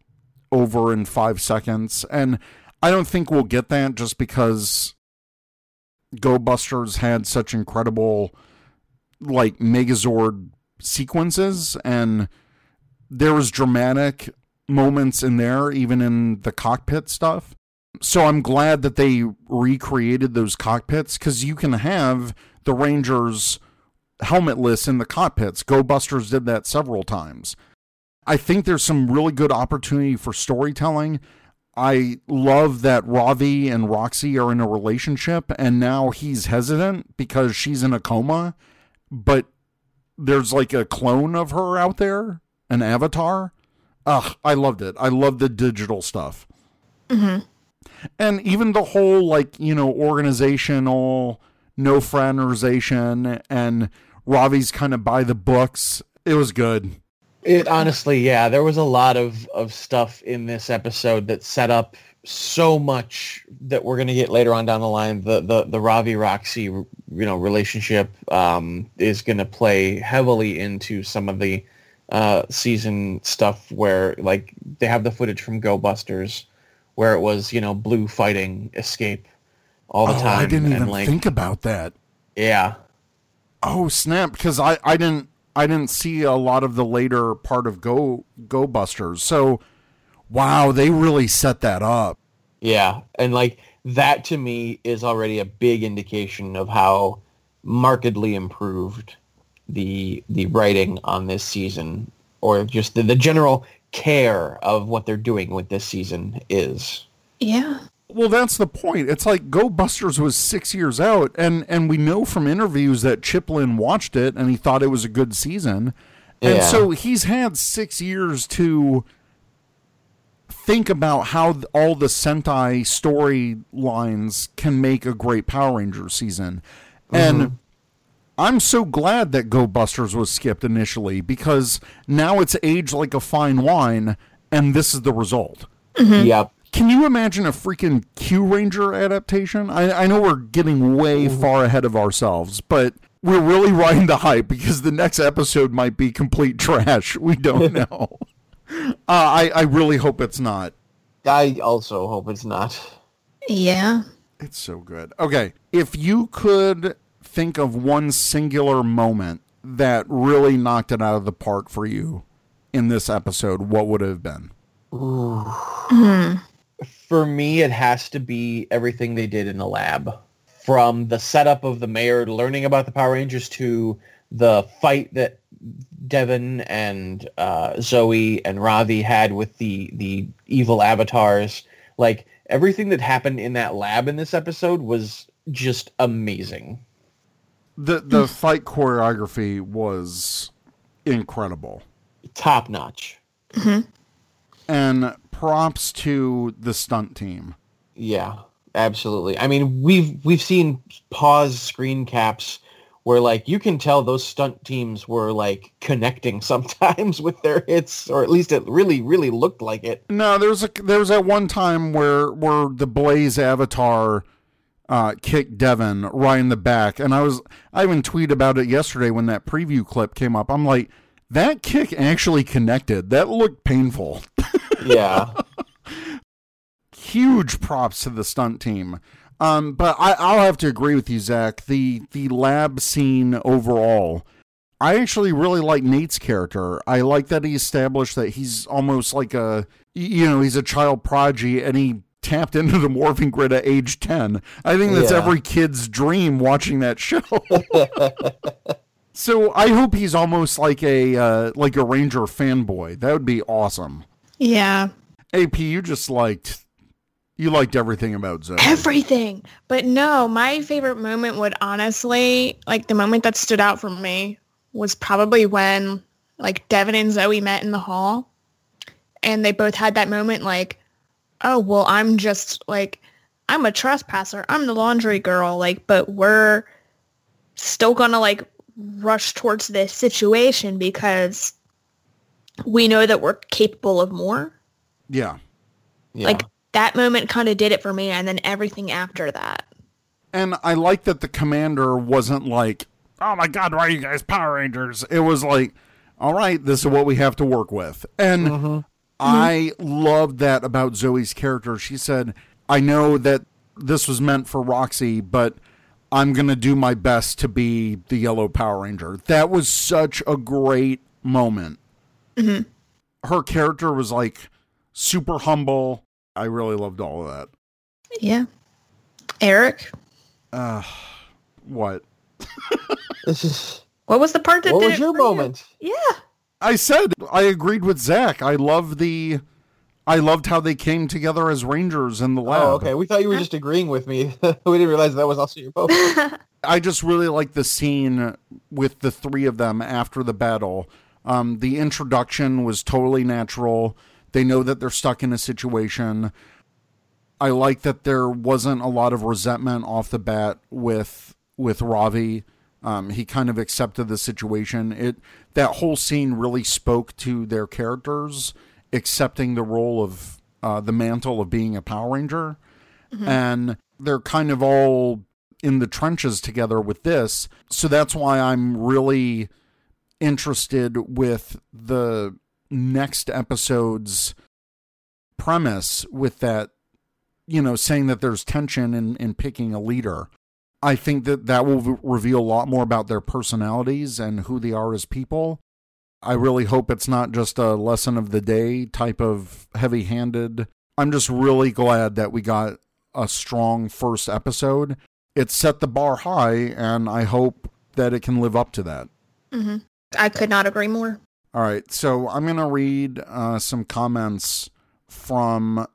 over 0.52 0.92
in 0.92 1.04
five 1.04 1.40
seconds. 1.40 2.04
And 2.10 2.38
I 2.82 2.90
don't 2.90 3.08
think 3.08 3.30
we'll 3.30 3.42
get 3.42 3.68
that 3.68 3.96
just 3.96 4.16
because 4.16 4.94
Go 6.20 6.38
Busters 6.38 6.96
had 6.96 7.26
such 7.26 7.52
incredible 7.52 8.34
like 9.20 9.58
Megazord 9.58 10.50
sequences 10.80 11.76
and 11.84 12.28
there 13.10 13.34
was 13.34 13.50
dramatic 13.50 14.30
moments 14.68 15.22
in 15.22 15.38
there, 15.38 15.72
even 15.72 16.00
in 16.00 16.42
the 16.42 16.52
cockpit 16.52 17.08
stuff. 17.08 17.54
So 18.00 18.24
I'm 18.24 18.42
glad 18.42 18.82
that 18.82 18.96
they 18.96 19.24
recreated 19.48 20.34
those 20.34 20.56
cockpits 20.56 21.18
because 21.18 21.44
you 21.44 21.54
can 21.54 21.74
have 21.74 22.34
the 22.64 22.74
Rangers 22.74 23.58
helmetless 24.22 24.88
in 24.88 24.98
the 24.98 25.06
cockpits. 25.06 25.62
Go 25.62 25.82
Busters 25.82 26.30
did 26.30 26.44
that 26.46 26.66
several 26.66 27.02
times. 27.02 27.56
I 28.26 28.36
think 28.36 28.64
there's 28.64 28.84
some 28.84 29.10
really 29.10 29.32
good 29.32 29.52
opportunity 29.52 30.16
for 30.16 30.32
storytelling. 30.32 31.20
I 31.76 32.18
love 32.26 32.82
that 32.82 33.06
Ravi 33.06 33.68
and 33.68 33.88
Roxy 33.88 34.38
are 34.38 34.50
in 34.52 34.60
a 34.60 34.68
relationship 34.68 35.52
and 35.58 35.78
now 35.78 36.10
he's 36.10 36.46
hesitant 36.46 37.16
because 37.16 37.54
she's 37.54 37.82
in 37.82 37.92
a 37.92 38.00
coma, 38.00 38.54
but 39.10 39.46
there's 40.18 40.52
like 40.52 40.72
a 40.72 40.84
clone 40.84 41.36
of 41.36 41.52
her 41.52 41.78
out 41.78 41.98
there, 41.98 42.42
an 42.68 42.82
avatar. 42.82 43.52
Ugh, 44.04 44.36
I 44.44 44.54
loved 44.54 44.82
it. 44.82 44.96
I 44.98 45.08
love 45.08 45.38
the 45.38 45.48
digital 45.48 46.02
stuff. 46.02 46.46
Mm-hmm. 47.08 47.46
And 48.18 48.40
even 48.42 48.72
the 48.72 48.84
whole 48.84 49.26
like, 49.26 49.58
you 49.58 49.74
know, 49.74 49.92
organizational 49.92 51.40
no 51.78 52.00
fraternization 52.00 53.40
and 53.48 53.88
Ravi's 54.26 54.70
kind 54.70 54.92
of 54.92 55.04
by 55.04 55.22
the 55.22 55.34
books. 55.34 56.02
It 56.26 56.34
was 56.34 56.52
good. 56.52 56.90
It 57.44 57.68
honestly, 57.68 58.20
yeah, 58.20 58.50
there 58.50 58.64
was 58.64 58.76
a 58.76 58.82
lot 58.82 59.16
of 59.16 59.46
of 59.48 59.72
stuff 59.72 60.20
in 60.22 60.44
this 60.44 60.68
episode 60.68 61.28
that 61.28 61.42
set 61.42 61.70
up 61.70 61.96
so 62.24 62.78
much 62.78 63.46
that 63.62 63.84
we're 63.84 63.96
going 63.96 64.08
to 64.08 64.14
get 64.14 64.28
later 64.28 64.52
on 64.52 64.66
down 64.66 64.80
the 64.80 64.88
line. 64.88 65.22
The 65.22 65.40
the 65.40 65.64
the 65.64 65.80
Ravi 65.80 66.16
Roxy, 66.16 66.64
you 66.64 66.86
know, 67.08 67.36
relationship 67.36 68.10
um, 68.30 68.90
is 68.98 69.22
going 69.22 69.38
to 69.38 69.46
play 69.46 69.98
heavily 70.00 70.58
into 70.58 71.02
some 71.04 71.28
of 71.28 71.38
the 71.38 71.64
uh, 72.10 72.42
season 72.50 73.20
stuff 73.22 73.70
where 73.70 74.14
like 74.18 74.52
they 74.80 74.86
have 74.86 75.04
the 75.04 75.12
footage 75.12 75.40
from 75.40 75.60
Go 75.60 75.78
Busters 75.78 76.44
where 76.98 77.14
it 77.14 77.20
was 77.20 77.52
you 77.52 77.60
know 77.60 77.74
blue 77.74 78.08
fighting 78.08 78.70
escape 78.74 79.28
all 79.86 80.08
the 80.08 80.16
oh, 80.16 80.20
time. 80.20 80.40
I 80.40 80.46
didn't 80.46 80.72
even 80.72 80.88
like 80.88 81.06
think 81.06 81.26
about 81.26 81.62
that. 81.62 81.92
yeah, 82.34 82.74
Oh 83.62 83.88
snap! 83.88 84.32
Because 84.32 84.58
I 84.58 84.78
I 84.82 84.96
didn't 84.96 85.28
I 85.54 85.68
didn't 85.68 85.90
see 85.90 86.22
a 86.22 86.32
lot 86.32 86.64
of 86.64 86.74
the 86.74 86.84
later 86.84 87.36
part 87.36 87.68
of 87.68 87.80
Go 87.80 88.24
Go 88.48 88.66
Busters. 88.66 89.22
So 89.22 89.60
wow, 90.28 90.72
they 90.72 90.90
really 90.90 91.28
set 91.28 91.60
that 91.60 91.84
up. 91.84 92.18
Yeah, 92.60 93.02
and 93.14 93.32
like 93.32 93.58
that 93.84 94.24
to 94.24 94.36
me 94.36 94.80
is 94.82 95.04
already 95.04 95.38
a 95.38 95.44
big 95.44 95.84
indication 95.84 96.56
of 96.56 96.68
how 96.68 97.20
markedly 97.62 98.34
improved 98.34 99.14
the 99.68 100.24
the 100.28 100.46
writing 100.46 100.98
on 101.04 101.28
this 101.28 101.44
season, 101.44 102.10
or 102.40 102.64
just 102.64 102.96
the, 102.96 103.04
the 103.04 103.14
general 103.14 103.64
care 103.92 104.62
of 104.64 104.88
what 104.88 105.06
they're 105.06 105.16
doing 105.16 105.50
with 105.50 105.68
this 105.68 105.84
season 105.84 106.40
is. 106.48 107.06
Yeah. 107.40 107.80
Well, 108.08 108.28
that's 108.28 108.56
the 108.56 108.66
point. 108.66 109.10
It's 109.10 109.26
like 109.26 109.50
Go 109.50 109.68
Busters 109.68 110.18
was 110.18 110.34
six 110.34 110.74
years 110.74 110.98
out, 110.98 111.34
and 111.36 111.66
and 111.68 111.90
we 111.90 111.98
know 111.98 112.24
from 112.24 112.46
interviews 112.46 113.02
that 113.02 113.22
Chip 113.22 113.50
Lynn 113.50 113.76
watched 113.76 114.16
it 114.16 114.34
and 114.34 114.48
he 114.48 114.56
thought 114.56 114.82
it 114.82 114.88
was 114.88 115.04
a 115.04 115.10
good 115.10 115.36
season, 115.36 115.92
and 116.40 116.62
so 116.62 116.90
he's 116.90 117.24
had 117.24 117.58
six 117.58 118.00
years 118.00 118.46
to 118.48 119.04
think 120.48 120.88
about 120.88 121.28
how 121.28 121.60
all 121.74 121.94
the 121.94 122.06
Sentai 122.06 122.80
storylines 122.80 124.48
can 124.56 124.80
make 124.80 125.04
a 125.04 125.12
great 125.12 125.46
Power 125.46 125.78
Rangers 125.78 126.14
season, 126.14 126.62
and. 127.12 127.40
Mm-hmm. 127.40 127.54
I'm 128.38 128.60
so 128.60 128.84
glad 128.84 129.32
that 129.32 129.50
Go 129.50 129.66
Busters 129.66 130.14
was 130.14 130.30
skipped 130.30 130.62
initially 130.62 131.20
because 131.20 131.80
now 132.06 132.38
it's 132.40 132.56
aged 132.62 132.92
like 132.92 133.12
a 133.12 133.20
fine 133.20 133.62
wine, 133.62 134.16
and 134.52 134.74
this 134.74 134.94
is 134.94 135.02
the 135.02 135.12
result. 135.12 135.66
Yep. 135.98 136.52
Can 136.70 136.88
you 136.88 137.04
imagine 137.04 137.46
a 137.46 137.50
freaking 137.50 138.04
Kyuranger 138.14 138.96
adaptation? 138.96 139.68
I, 139.70 140.04
I 140.04 140.06
know 140.06 140.20
we're 140.20 140.36
getting 140.36 140.94
way 140.96 141.28
far 141.28 141.64
ahead 141.64 141.84
of 141.84 141.96
ourselves, 141.96 142.60
but 142.60 142.94
we're 143.22 143.40
really 143.40 143.72
riding 143.72 144.06
the 144.06 144.18
hype 144.18 144.46
because 144.46 144.82
the 144.82 144.92
next 144.92 145.18
episode 145.18 145.72
might 145.72 145.96
be 145.96 146.12
complete 146.12 146.58
trash. 146.58 147.16
We 147.16 147.34
don't 147.34 147.72
know. 147.90 148.18
uh, 148.70 148.86
I, 149.08 149.50
I 149.52 149.62
really 149.62 149.96
hope 149.96 150.20
it's 150.20 150.38
not. 150.38 150.74
I 151.24 151.58
also 151.62 152.06
hope 152.06 152.28
it's 152.28 152.44
not. 152.44 152.78
Yeah. 153.48 154.02
It's 154.38 154.58
so 154.58 154.78
good. 154.78 155.12
Okay, 155.18 155.54
if 155.72 155.96
you 155.96 156.28
could 156.28 156.94
think 157.28 157.58
of 157.58 157.74
one 157.74 158.10
singular 158.10 158.82
moment 158.82 159.42
that 159.62 160.06
really 160.08 160.56
knocked 160.56 160.92
it 160.92 161.02
out 161.02 161.14
of 161.14 161.24
the 161.24 161.32
park 161.32 161.68
for 161.68 161.84
you 161.86 162.24
in 162.72 162.88
this 162.88 163.08
episode, 163.08 163.62
what 163.62 163.86
would 163.86 164.00
have 164.00 164.22
been? 164.22 164.50
For 167.08 167.26
me, 167.26 167.62
it 167.62 167.70
has 167.70 168.08
to 168.10 168.20
be 168.20 168.66
everything 168.70 169.14
they 169.14 169.26
did 169.26 169.46
in 169.46 169.58
the 169.58 169.66
lab. 169.66 170.14
From 170.64 171.08
the 171.08 171.18
setup 171.18 171.64
of 171.64 171.80
the 171.80 171.86
mayor 171.86 172.26
learning 172.26 172.64
about 172.64 172.86
the 172.86 172.92
Power 172.92 173.12
Rangers 173.12 173.48
to 173.50 173.98
the 174.30 174.66
fight 174.80 175.12
that 175.14 175.38
Devon 176.06 176.60
and 176.62 177.28
uh, 177.38 177.72
Zoey 177.74 178.40
and 178.44 178.62
Ravi 178.62 179.02
had 179.02 179.32
with 179.32 179.56
the, 179.58 179.90
the 179.94 180.28
evil 180.46 180.82
avatars. 180.82 181.62
Like, 181.96 182.26
everything 182.50 182.90
that 182.90 183.00
happened 183.00 183.40
in 183.40 183.54
that 183.54 183.74
lab 183.74 184.08
in 184.08 184.16
this 184.16 184.34
episode 184.34 184.82
was 184.82 185.26
just 185.50 185.90
amazing. 185.98 186.78
The 187.80 188.00
the 188.00 188.26
fight 188.26 188.64
choreography 188.64 189.60
was 189.60 190.50
incredible. 191.06 191.82
Top 192.34 192.68
notch. 192.68 193.18
Mm-hmm. 193.52 193.88
And 194.66 195.16
props 195.30 195.92
to 195.92 196.56
the 196.58 196.74
stunt 196.74 197.16
team. 197.16 197.54
Yeah, 197.94 198.40
absolutely. 198.74 199.38
I 199.38 199.46
mean, 199.46 199.80
we've 199.80 200.24
we've 200.24 200.42
seen 200.42 200.82
pause 201.10 201.60
screen 201.60 202.04
caps 202.04 202.58
where 203.04 203.20
like 203.20 203.46
you 203.46 203.60
can 203.60 203.78
tell 203.78 204.02
those 204.02 204.24
stunt 204.24 204.64
teams 204.64 205.06
were 205.06 205.32
like 205.32 205.72
connecting 205.80 206.40
sometimes 206.42 207.22
with 207.22 207.40
their 207.42 207.64
hits, 207.68 208.10
or 208.10 208.24
at 208.24 208.28
least 208.28 208.50
it 208.50 208.66
really 208.66 209.02
really 209.02 209.30
looked 209.30 209.62
like 209.62 209.84
it. 209.84 210.04
No, 210.10 210.36
there 210.36 210.48
was 210.48 210.64
a 210.64 210.70
there 210.82 210.98
was 210.98 211.10
that 211.10 211.24
one 211.24 211.46
time 211.46 211.92
where 211.92 212.32
where 212.32 212.68
the 212.70 212.88
Blaze 212.88 213.38
Avatar 213.38 214.24
uh, 214.88 215.14
kicked 215.20 215.58
Devon 215.58 216.02
right 216.06 216.38
in 216.38 216.48
the 216.48 216.56
back, 216.56 216.98
and 216.98 217.14
I 217.14 217.22
was 217.22 217.40
I 217.72 217.82
even 217.82 218.02
tweeted 218.02 218.30
about 218.30 218.58
it 218.58 218.68
yesterday 218.68 219.10
when 219.10 219.26
that 219.26 219.46
preview 219.46 219.86
clip 219.86 220.14
came 220.14 220.34
up. 220.34 220.50
I'm 220.50 220.64
like, 220.64 220.90
that 221.30 221.62
kick 221.62 221.92
actually 221.92 222.44
connected. 222.44 223.10
That 223.10 223.28
looked 223.28 223.64
painful. 223.64 224.22
Yeah, 224.84 225.32
Huge 226.96 227.60
props 227.60 228.04
to 228.04 228.10
the 228.10 228.22
stunt 228.22 228.60
team. 228.60 229.00
Um, 229.40 229.72
but 229.72 229.96
I, 229.98 230.12
I'll 230.12 230.44
have 230.44 230.56
to 230.58 230.68
agree 230.68 230.94
with 230.94 231.10
you, 231.10 231.20
Zach. 231.20 231.64
The 231.66 232.02
the 232.12 232.28
lab 232.28 232.80
scene 232.80 233.40
overall. 233.44 234.26
I 234.80 234.98
actually 234.98 235.32
really 235.32 235.60
like 235.60 235.82
Nate's 235.82 236.18
character. 236.18 236.80
I 236.86 237.00
like 237.00 237.26
that 237.28 237.44
he 237.44 237.54
established 237.54 238.14
that 238.14 238.30
he's 238.30 238.66
almost 238.66 239.12
like 239.12 239.34
a, 239.34 239.66
you 239.94 240.24
know, 240.26 240.40
he's 240.40 240.54
a 240.54 240.62
child 240.62 241.02
prodigy 241.02 241.62
and 241.62 241.76
he 241.76 242.02
tapped 242.22 242.56
into 242.56 242.78
the 242.78 242.88
morphing 242.88 243.30
grid 243.30 243.52
at 243.52 243.66
age 243.66 244.00
10. 244.00 244.42
I 244.64 244.76
think 244.76 244.92
that's 244.94 245.10
Yeah. 245.10 245.18
every 245.18 245.40
kid's 245.40 245.88
dream 245.88 246.38
watching 246.38 246.80
that 246.80 246.98
show. 246.98 247.22
so 249.12 249.52
I 249.54 249.68
hope 249.68 249.94
he's 249.94 250.14
almost 250.14 250.58
like 250.58 250.82
a, 250.82 251.16
uh, 251.16 251.52
like 251.54 251.76
a 251.76 251.84
Ranger 251.84 252.20
fanboy. 252.22 253.00
That 253.00 253.12
would 253.12 253.24
be 253.24 253.42
awesome. 253.42 254.04
Yeah. 254.38 254.88
AP, 255.32 255.58
you 255.58 255.82
just 255.82 256.08
liked, 256.10 256.64
you 257.36 257.50
liked 257.50 257.76
everything 257.76 258.14
about 258.14 258.42
Zoey. 258.42 258.58
Everything. 258.66 259.44
But 259.68 259.84
no, 259.84 260.26
my 260.28 260.60
favorite 260.62 260.98
moment 260.98 261.36
would 261.38 261.54
honestly, 261.60 262.58
like 262.66 262.86
the 262.86 262.94
moment 262.94 263.24
that 263.24 263.36
stood 263.36 263.60
out 263.60 263.80
for 263.80 263.90
me 263.90 264.38
was 264.72 264.94
probably 264.94 265.46
when 265.46 266.02
like 266.38 266.68
Devon 266.68 266.94
and 266.94 267.10
Zoey 267.10 267.42
met 267.42 267.62
in 267.64 267.72
the 267.72 267.78
hall 267.78 268.32
and 269.22 269.44
they 269.44 269.52
both 269.52 269.74
had 269.74 269.96
that 269.96 270.08
moment 270.08 270.42
like, 270.44 270.77
oh, 271.42 271.58
well, 271.58 271.84
I'm 271.86 272.16
just 272.16 272.62
like, 272.68 273.00
I'm 273.48 273.64
a 273.64 273.72
trespasser. 273.72 274.44
I'm 274.48 274.66
the 274.66 274.74
laundry 274.74 275.18
girl. 275.18 275.56
Like, 275.58 275.86
but 275.86 276.08
we're 276.10 276.64
still 277.54 277.94
gonna 277.94 278.20
like 278.20 278.42
rush 278.76 279.34
towards 279.34 279.68
this 279.68 279.92
situation 279.92 280.78
because 280.78 281.52
we 282.64 282.88
know 282.88 283.06
that 283.06 283.20
we're 283.20 283.34
capable 283.34 284.00
of 284.00 284.10
more. 284.10 284.52
yeah. 285.08 285.38
yeah. 286.14 286.26
Like 286.26 286.42
that 286.72 286.94
moment 286.94 287.28
kind 287.28 287.48
of 287.48 287.56
did 287.56 287.72
it 287.72 287.82
for 287.82 287.92
me 287.92 288.10
and 288.10 288.26
then 288.28 288.40
everything 288.44 288.90
after 288.90 289.30
that. 289.30 289.64
And 290.32 290.54
I 290.62 290.74
like 290.74 291.04
that 291.04 291.20
the 291.20 291.28
commander 291.28 291.96
wasn't 291.96 292.46
like, 292.46 292.86
oh 293.20 293.34
my 293.34 293.48
God, 293.48 293.74
why 293.74 293.80
are 293.80 293.90
you 293.90 294.00
guys 294.00 294.22
Power 294.22 294.54
Rangers? 294.54 295.04
It 295.10 295.20
was 295.20 295.42
like, 295.42 295.74
all 296.18 296.34
right, 296.34 296.62
this 296.62 296.80
is 296.80 296.86
what 296.86 297.06
we 297.06 297.16
have 297.16 297.36
to 297.36 297.44
work 297.44 297.72
with. 297.72 298.04
And 298.18 298.46
mm-hmm. 298.46 298.80
Mm-hmm. 299.20 299.34
I 299.34 299.72
loved 299.78 300.38
that 300.38 300.64
about 300.64 300.92
Zoey's 300.92 301.34
character. 301.34 301.76
She 301.78 301.96
said, 301.96 302.34
I 302.68 302.80
know 302.80 303.18
that 303.18 303.42
this 303.76 304.06
was 304.06 304.20
meant 304.20 304.48
for 304.48 304.62
Roxy, 304.62 305.20
but 305.20 305.54
I'm 306.12 306.32
going 306.32 306.46
to 306.48 306.56
do 306.56 306.76
my 306.76 306.94
best 306.94 307.38
to 307.40 307.48
be 307.48 307.96
the 308.08 308.16
Yellow 308.16 308.48
Power 308.48 308.82
Ranger. 308.82 309.18
That 309.26 309.50
was 309.50 309.68
such 309.68 310.22
a 310.26 310.36
great 310.36 311.00
moment. 311.22 311.78
Mm-hmm. 312.36 312.68
Her 313.28 313.42
character 313.42 313.92
was 313.92 314.12
like 314.12 314.48
super 314.92 315.38
humble. 315.38 316.04
I 316.36 316.44
really 316.44 316.76
loved 316.76 317.00
all 317.00 317.22
of 317.26 317.28
that. 317.34 317.48
Yeah. 318.20 318.44
Eric, 319.40 319.90
What? 320.52 322.02
this 323.26 323.44
is 323.44 323.80
what 324.06 324.20
was 324.20 324.32
the 324.32 324.38
part 324.40 324.62
that 324.64 324.72
what 324.74 324.80
did 324.80 324.86
was 324.90 324.94
it 324.94 325.00
your 325.00 325.12
for 325.12 325.18
you? 325.18 325.24
moment? 325.24 325.64
Yeah. 325.80 325.92
I 326.60 326.76
said 326.76 327.12
I 327.30 327.42
agreed 327.42 327.84
with 327.84 327.98
Zach. 327.98 328.42
I 328.42 328.56
love 328.56 328.98
the, 328.98 329.40
I 330.06 330.16
loved 330.16 330.46
how 330.46 330.60
they 330.60 330.74
came 330.74 331.08
together 331.08 331.50
as 331.50 331.64
Rangers 331.64 332.20
in 332.20 332.34
the 332.34 332.42
lab. 332.42 332.62
Oh, 332.62 332.70
okay. 332.72 332.94
We 332.94 333.06
thought 333.06 333.22
you 333.22 333.28
were 333.28 333.38
just 333.38 333.54
agreeing 333.54 333.88
with 333.88 334.06
me. 334.06 334.34
we 334.42 334.78
didn't 334.78 334.88
realize 334.88 335.14
that 335.14 335.26
was 335.26 335.38
also 335.38 335.60
your 335.60 335.72
moment. 335.76 336.40
I 336.64 336.80
just 336.80 337.02
really 337.02 337.28
like 337.28 337.52
the 337.52 337.64
scene 337.64 338.36
with 338.70 338.98
the 339.00 339.10
three 339.10 339.44
of 339.44 339.58
them 339.58 339.80
after 339.80 340.22
the 340.22 340.34
battle. 340.34 340.90
Um, 341.24 341.60
the 341.60 341.78
introduction 341.78 342.64
was 342.64 342.82
totally 342.82 343.22
natural. 343.22 343.96
They 344.32 344.44
know 344.44 344.62
that 344.62 344.80
they're 344.80 344.90
stuck 344.90 345.22
in 345.22 345.32
a 345.32 345.38
situation. 345.38 346.32
I 347.40 347.50
like 347.50 347.82
that 347.82 348.04
there 348.04 348.28
wasn't 348.28 348.82
a 348.82 348.88
lot 348.88 349.12
of 349.12 349.22
resentment 349.22 349.84
off 349.84 350.10
the 350.10 350.18
bat 350.18 350.58
with 350.70 351.34
with 351.56 351.82
Ravi. 351.82 352.44
Um, 352.82 353.10
he 353.10 353.24
kind 353.24 353.50
of 353.50 353.58
accepted 353.58 354.08
the 354.08 354.18
situation. 354.18 354.92
It 354.92 355.16
that 355.54 355.76
whole 355.76 355.96
scene 355.96 356.34
really 356.34 356.64
spoke 356.64 357.16
to 357.16 357.44
their 357.46 357.66
characters 357.66 358.54
accepting 358.92 359.54
the 359.54 359.62
role 359.62 360.02
of 360.02 360.40
uh, 360.62 360.80
the 360.80 360.92
mantle 360.92 361.40
of 361.40 361.50
being 361.50 361.76
a 361.76 361.82
Power 361.82 362.14
Ranger, 362.14 362.56
and 363.26 363.76
they're 363.98 364.20
kind 364.20 364.50
of 364.50 364.62
all 364.62 365.24
in 365.62 365.80
the 365.80 365.86
trenches 365.86 366.40
together 366.40 366.80
with 366.80 367.02
this. 367.02 367.48
So 367.70 367.88
that's 367.88 368.14
why 368.14 368.38
I'm 368.38 368.76
really 368.76 369.48
interested 370.20 371.18
with 371.18 371.60
the 371.72 372.36
next 372.70 373.30
episode's 373.30 374.34
premise 375.36 376.04
with 376.10 376.40
that 376.40 376.70
you 377.46 377.62
know 377.62 377.76
saying 377.76 378.08
that 378.08 378.20
there's 378.20 378.44
tension 378.44 378.92
in, 378.92 379.16
in 379.16 379.32
picking 379.34 379.72
a 379.72 379.80
leader 379.80 380.28
i 380.82 380.94
think 380.94 381.24
that 381.24 381.46
that 381.46 381.66
will 381.66 381.80
v- 381.80 381.96
reveal 382.02 382.40
a 382.40 382.40
lot 382.40 382.68
more 382.68 382.82
about 382.82 383.08
their 383.08 383.20
personalities 383.20 384.18
and 384.20 384.40
who 384.40 384.58
they 384.60 384.72
are 384.72 384.94
as 384.94 385.04
people. 385.04 385.60
I 386.20 386.32
really 386.32 386.64
hope 386.64 386.90
it's 386.90 387.06
not 387.06 387.30
just 387.30 387.58
a 387.58 387.74
lesson 387.74 388.16
of 388.16 388.30
the 388.30 388.40
day 388.40 388.86
type 388.86 389.20
of 389.20 389.68
heavy 389.74 390.04
handed 390.04 390.66
i'm 390.96 391.12
just 391.12 391.28
really 391.28 391.70
glad 391.70 392.16
that 392.16 392.32
we 392.32 392.42
got 392.42 392.78
a 393.14 393.26
strong 393.28 393.88
first 393.88 394.28
episode. 394.28 394.96
It 395.34 395.50
set 395.50 395.80
the 395.80 395.88
bar 395.88 396.16
high 396.16 396.54
and 396.76 397.08
i 397.08 397.22
hope 397.24 397.70
that 397.94 398.12
it 398.12 398.20
can 398.20 398.40
live 398.40 398.54
up 398.56 398.72
to 398.72 398.82
that. 398.84 399.08
I 400.16 400.28
could 400.28 400.48
not 400.50 400.66
agree 400.66 400.88
more. 400.88 401.20
all 401.54 401.62
right, 401.62 401.90
so 401.92 402.28
I'm 402.28 402.44
going 402.44 402.56
to 402.56 402.66
read 402.66 403.18
uh, 403.26 403.58
some 403.58 403.84
comments 403.84 404.70
from 405.08 405.86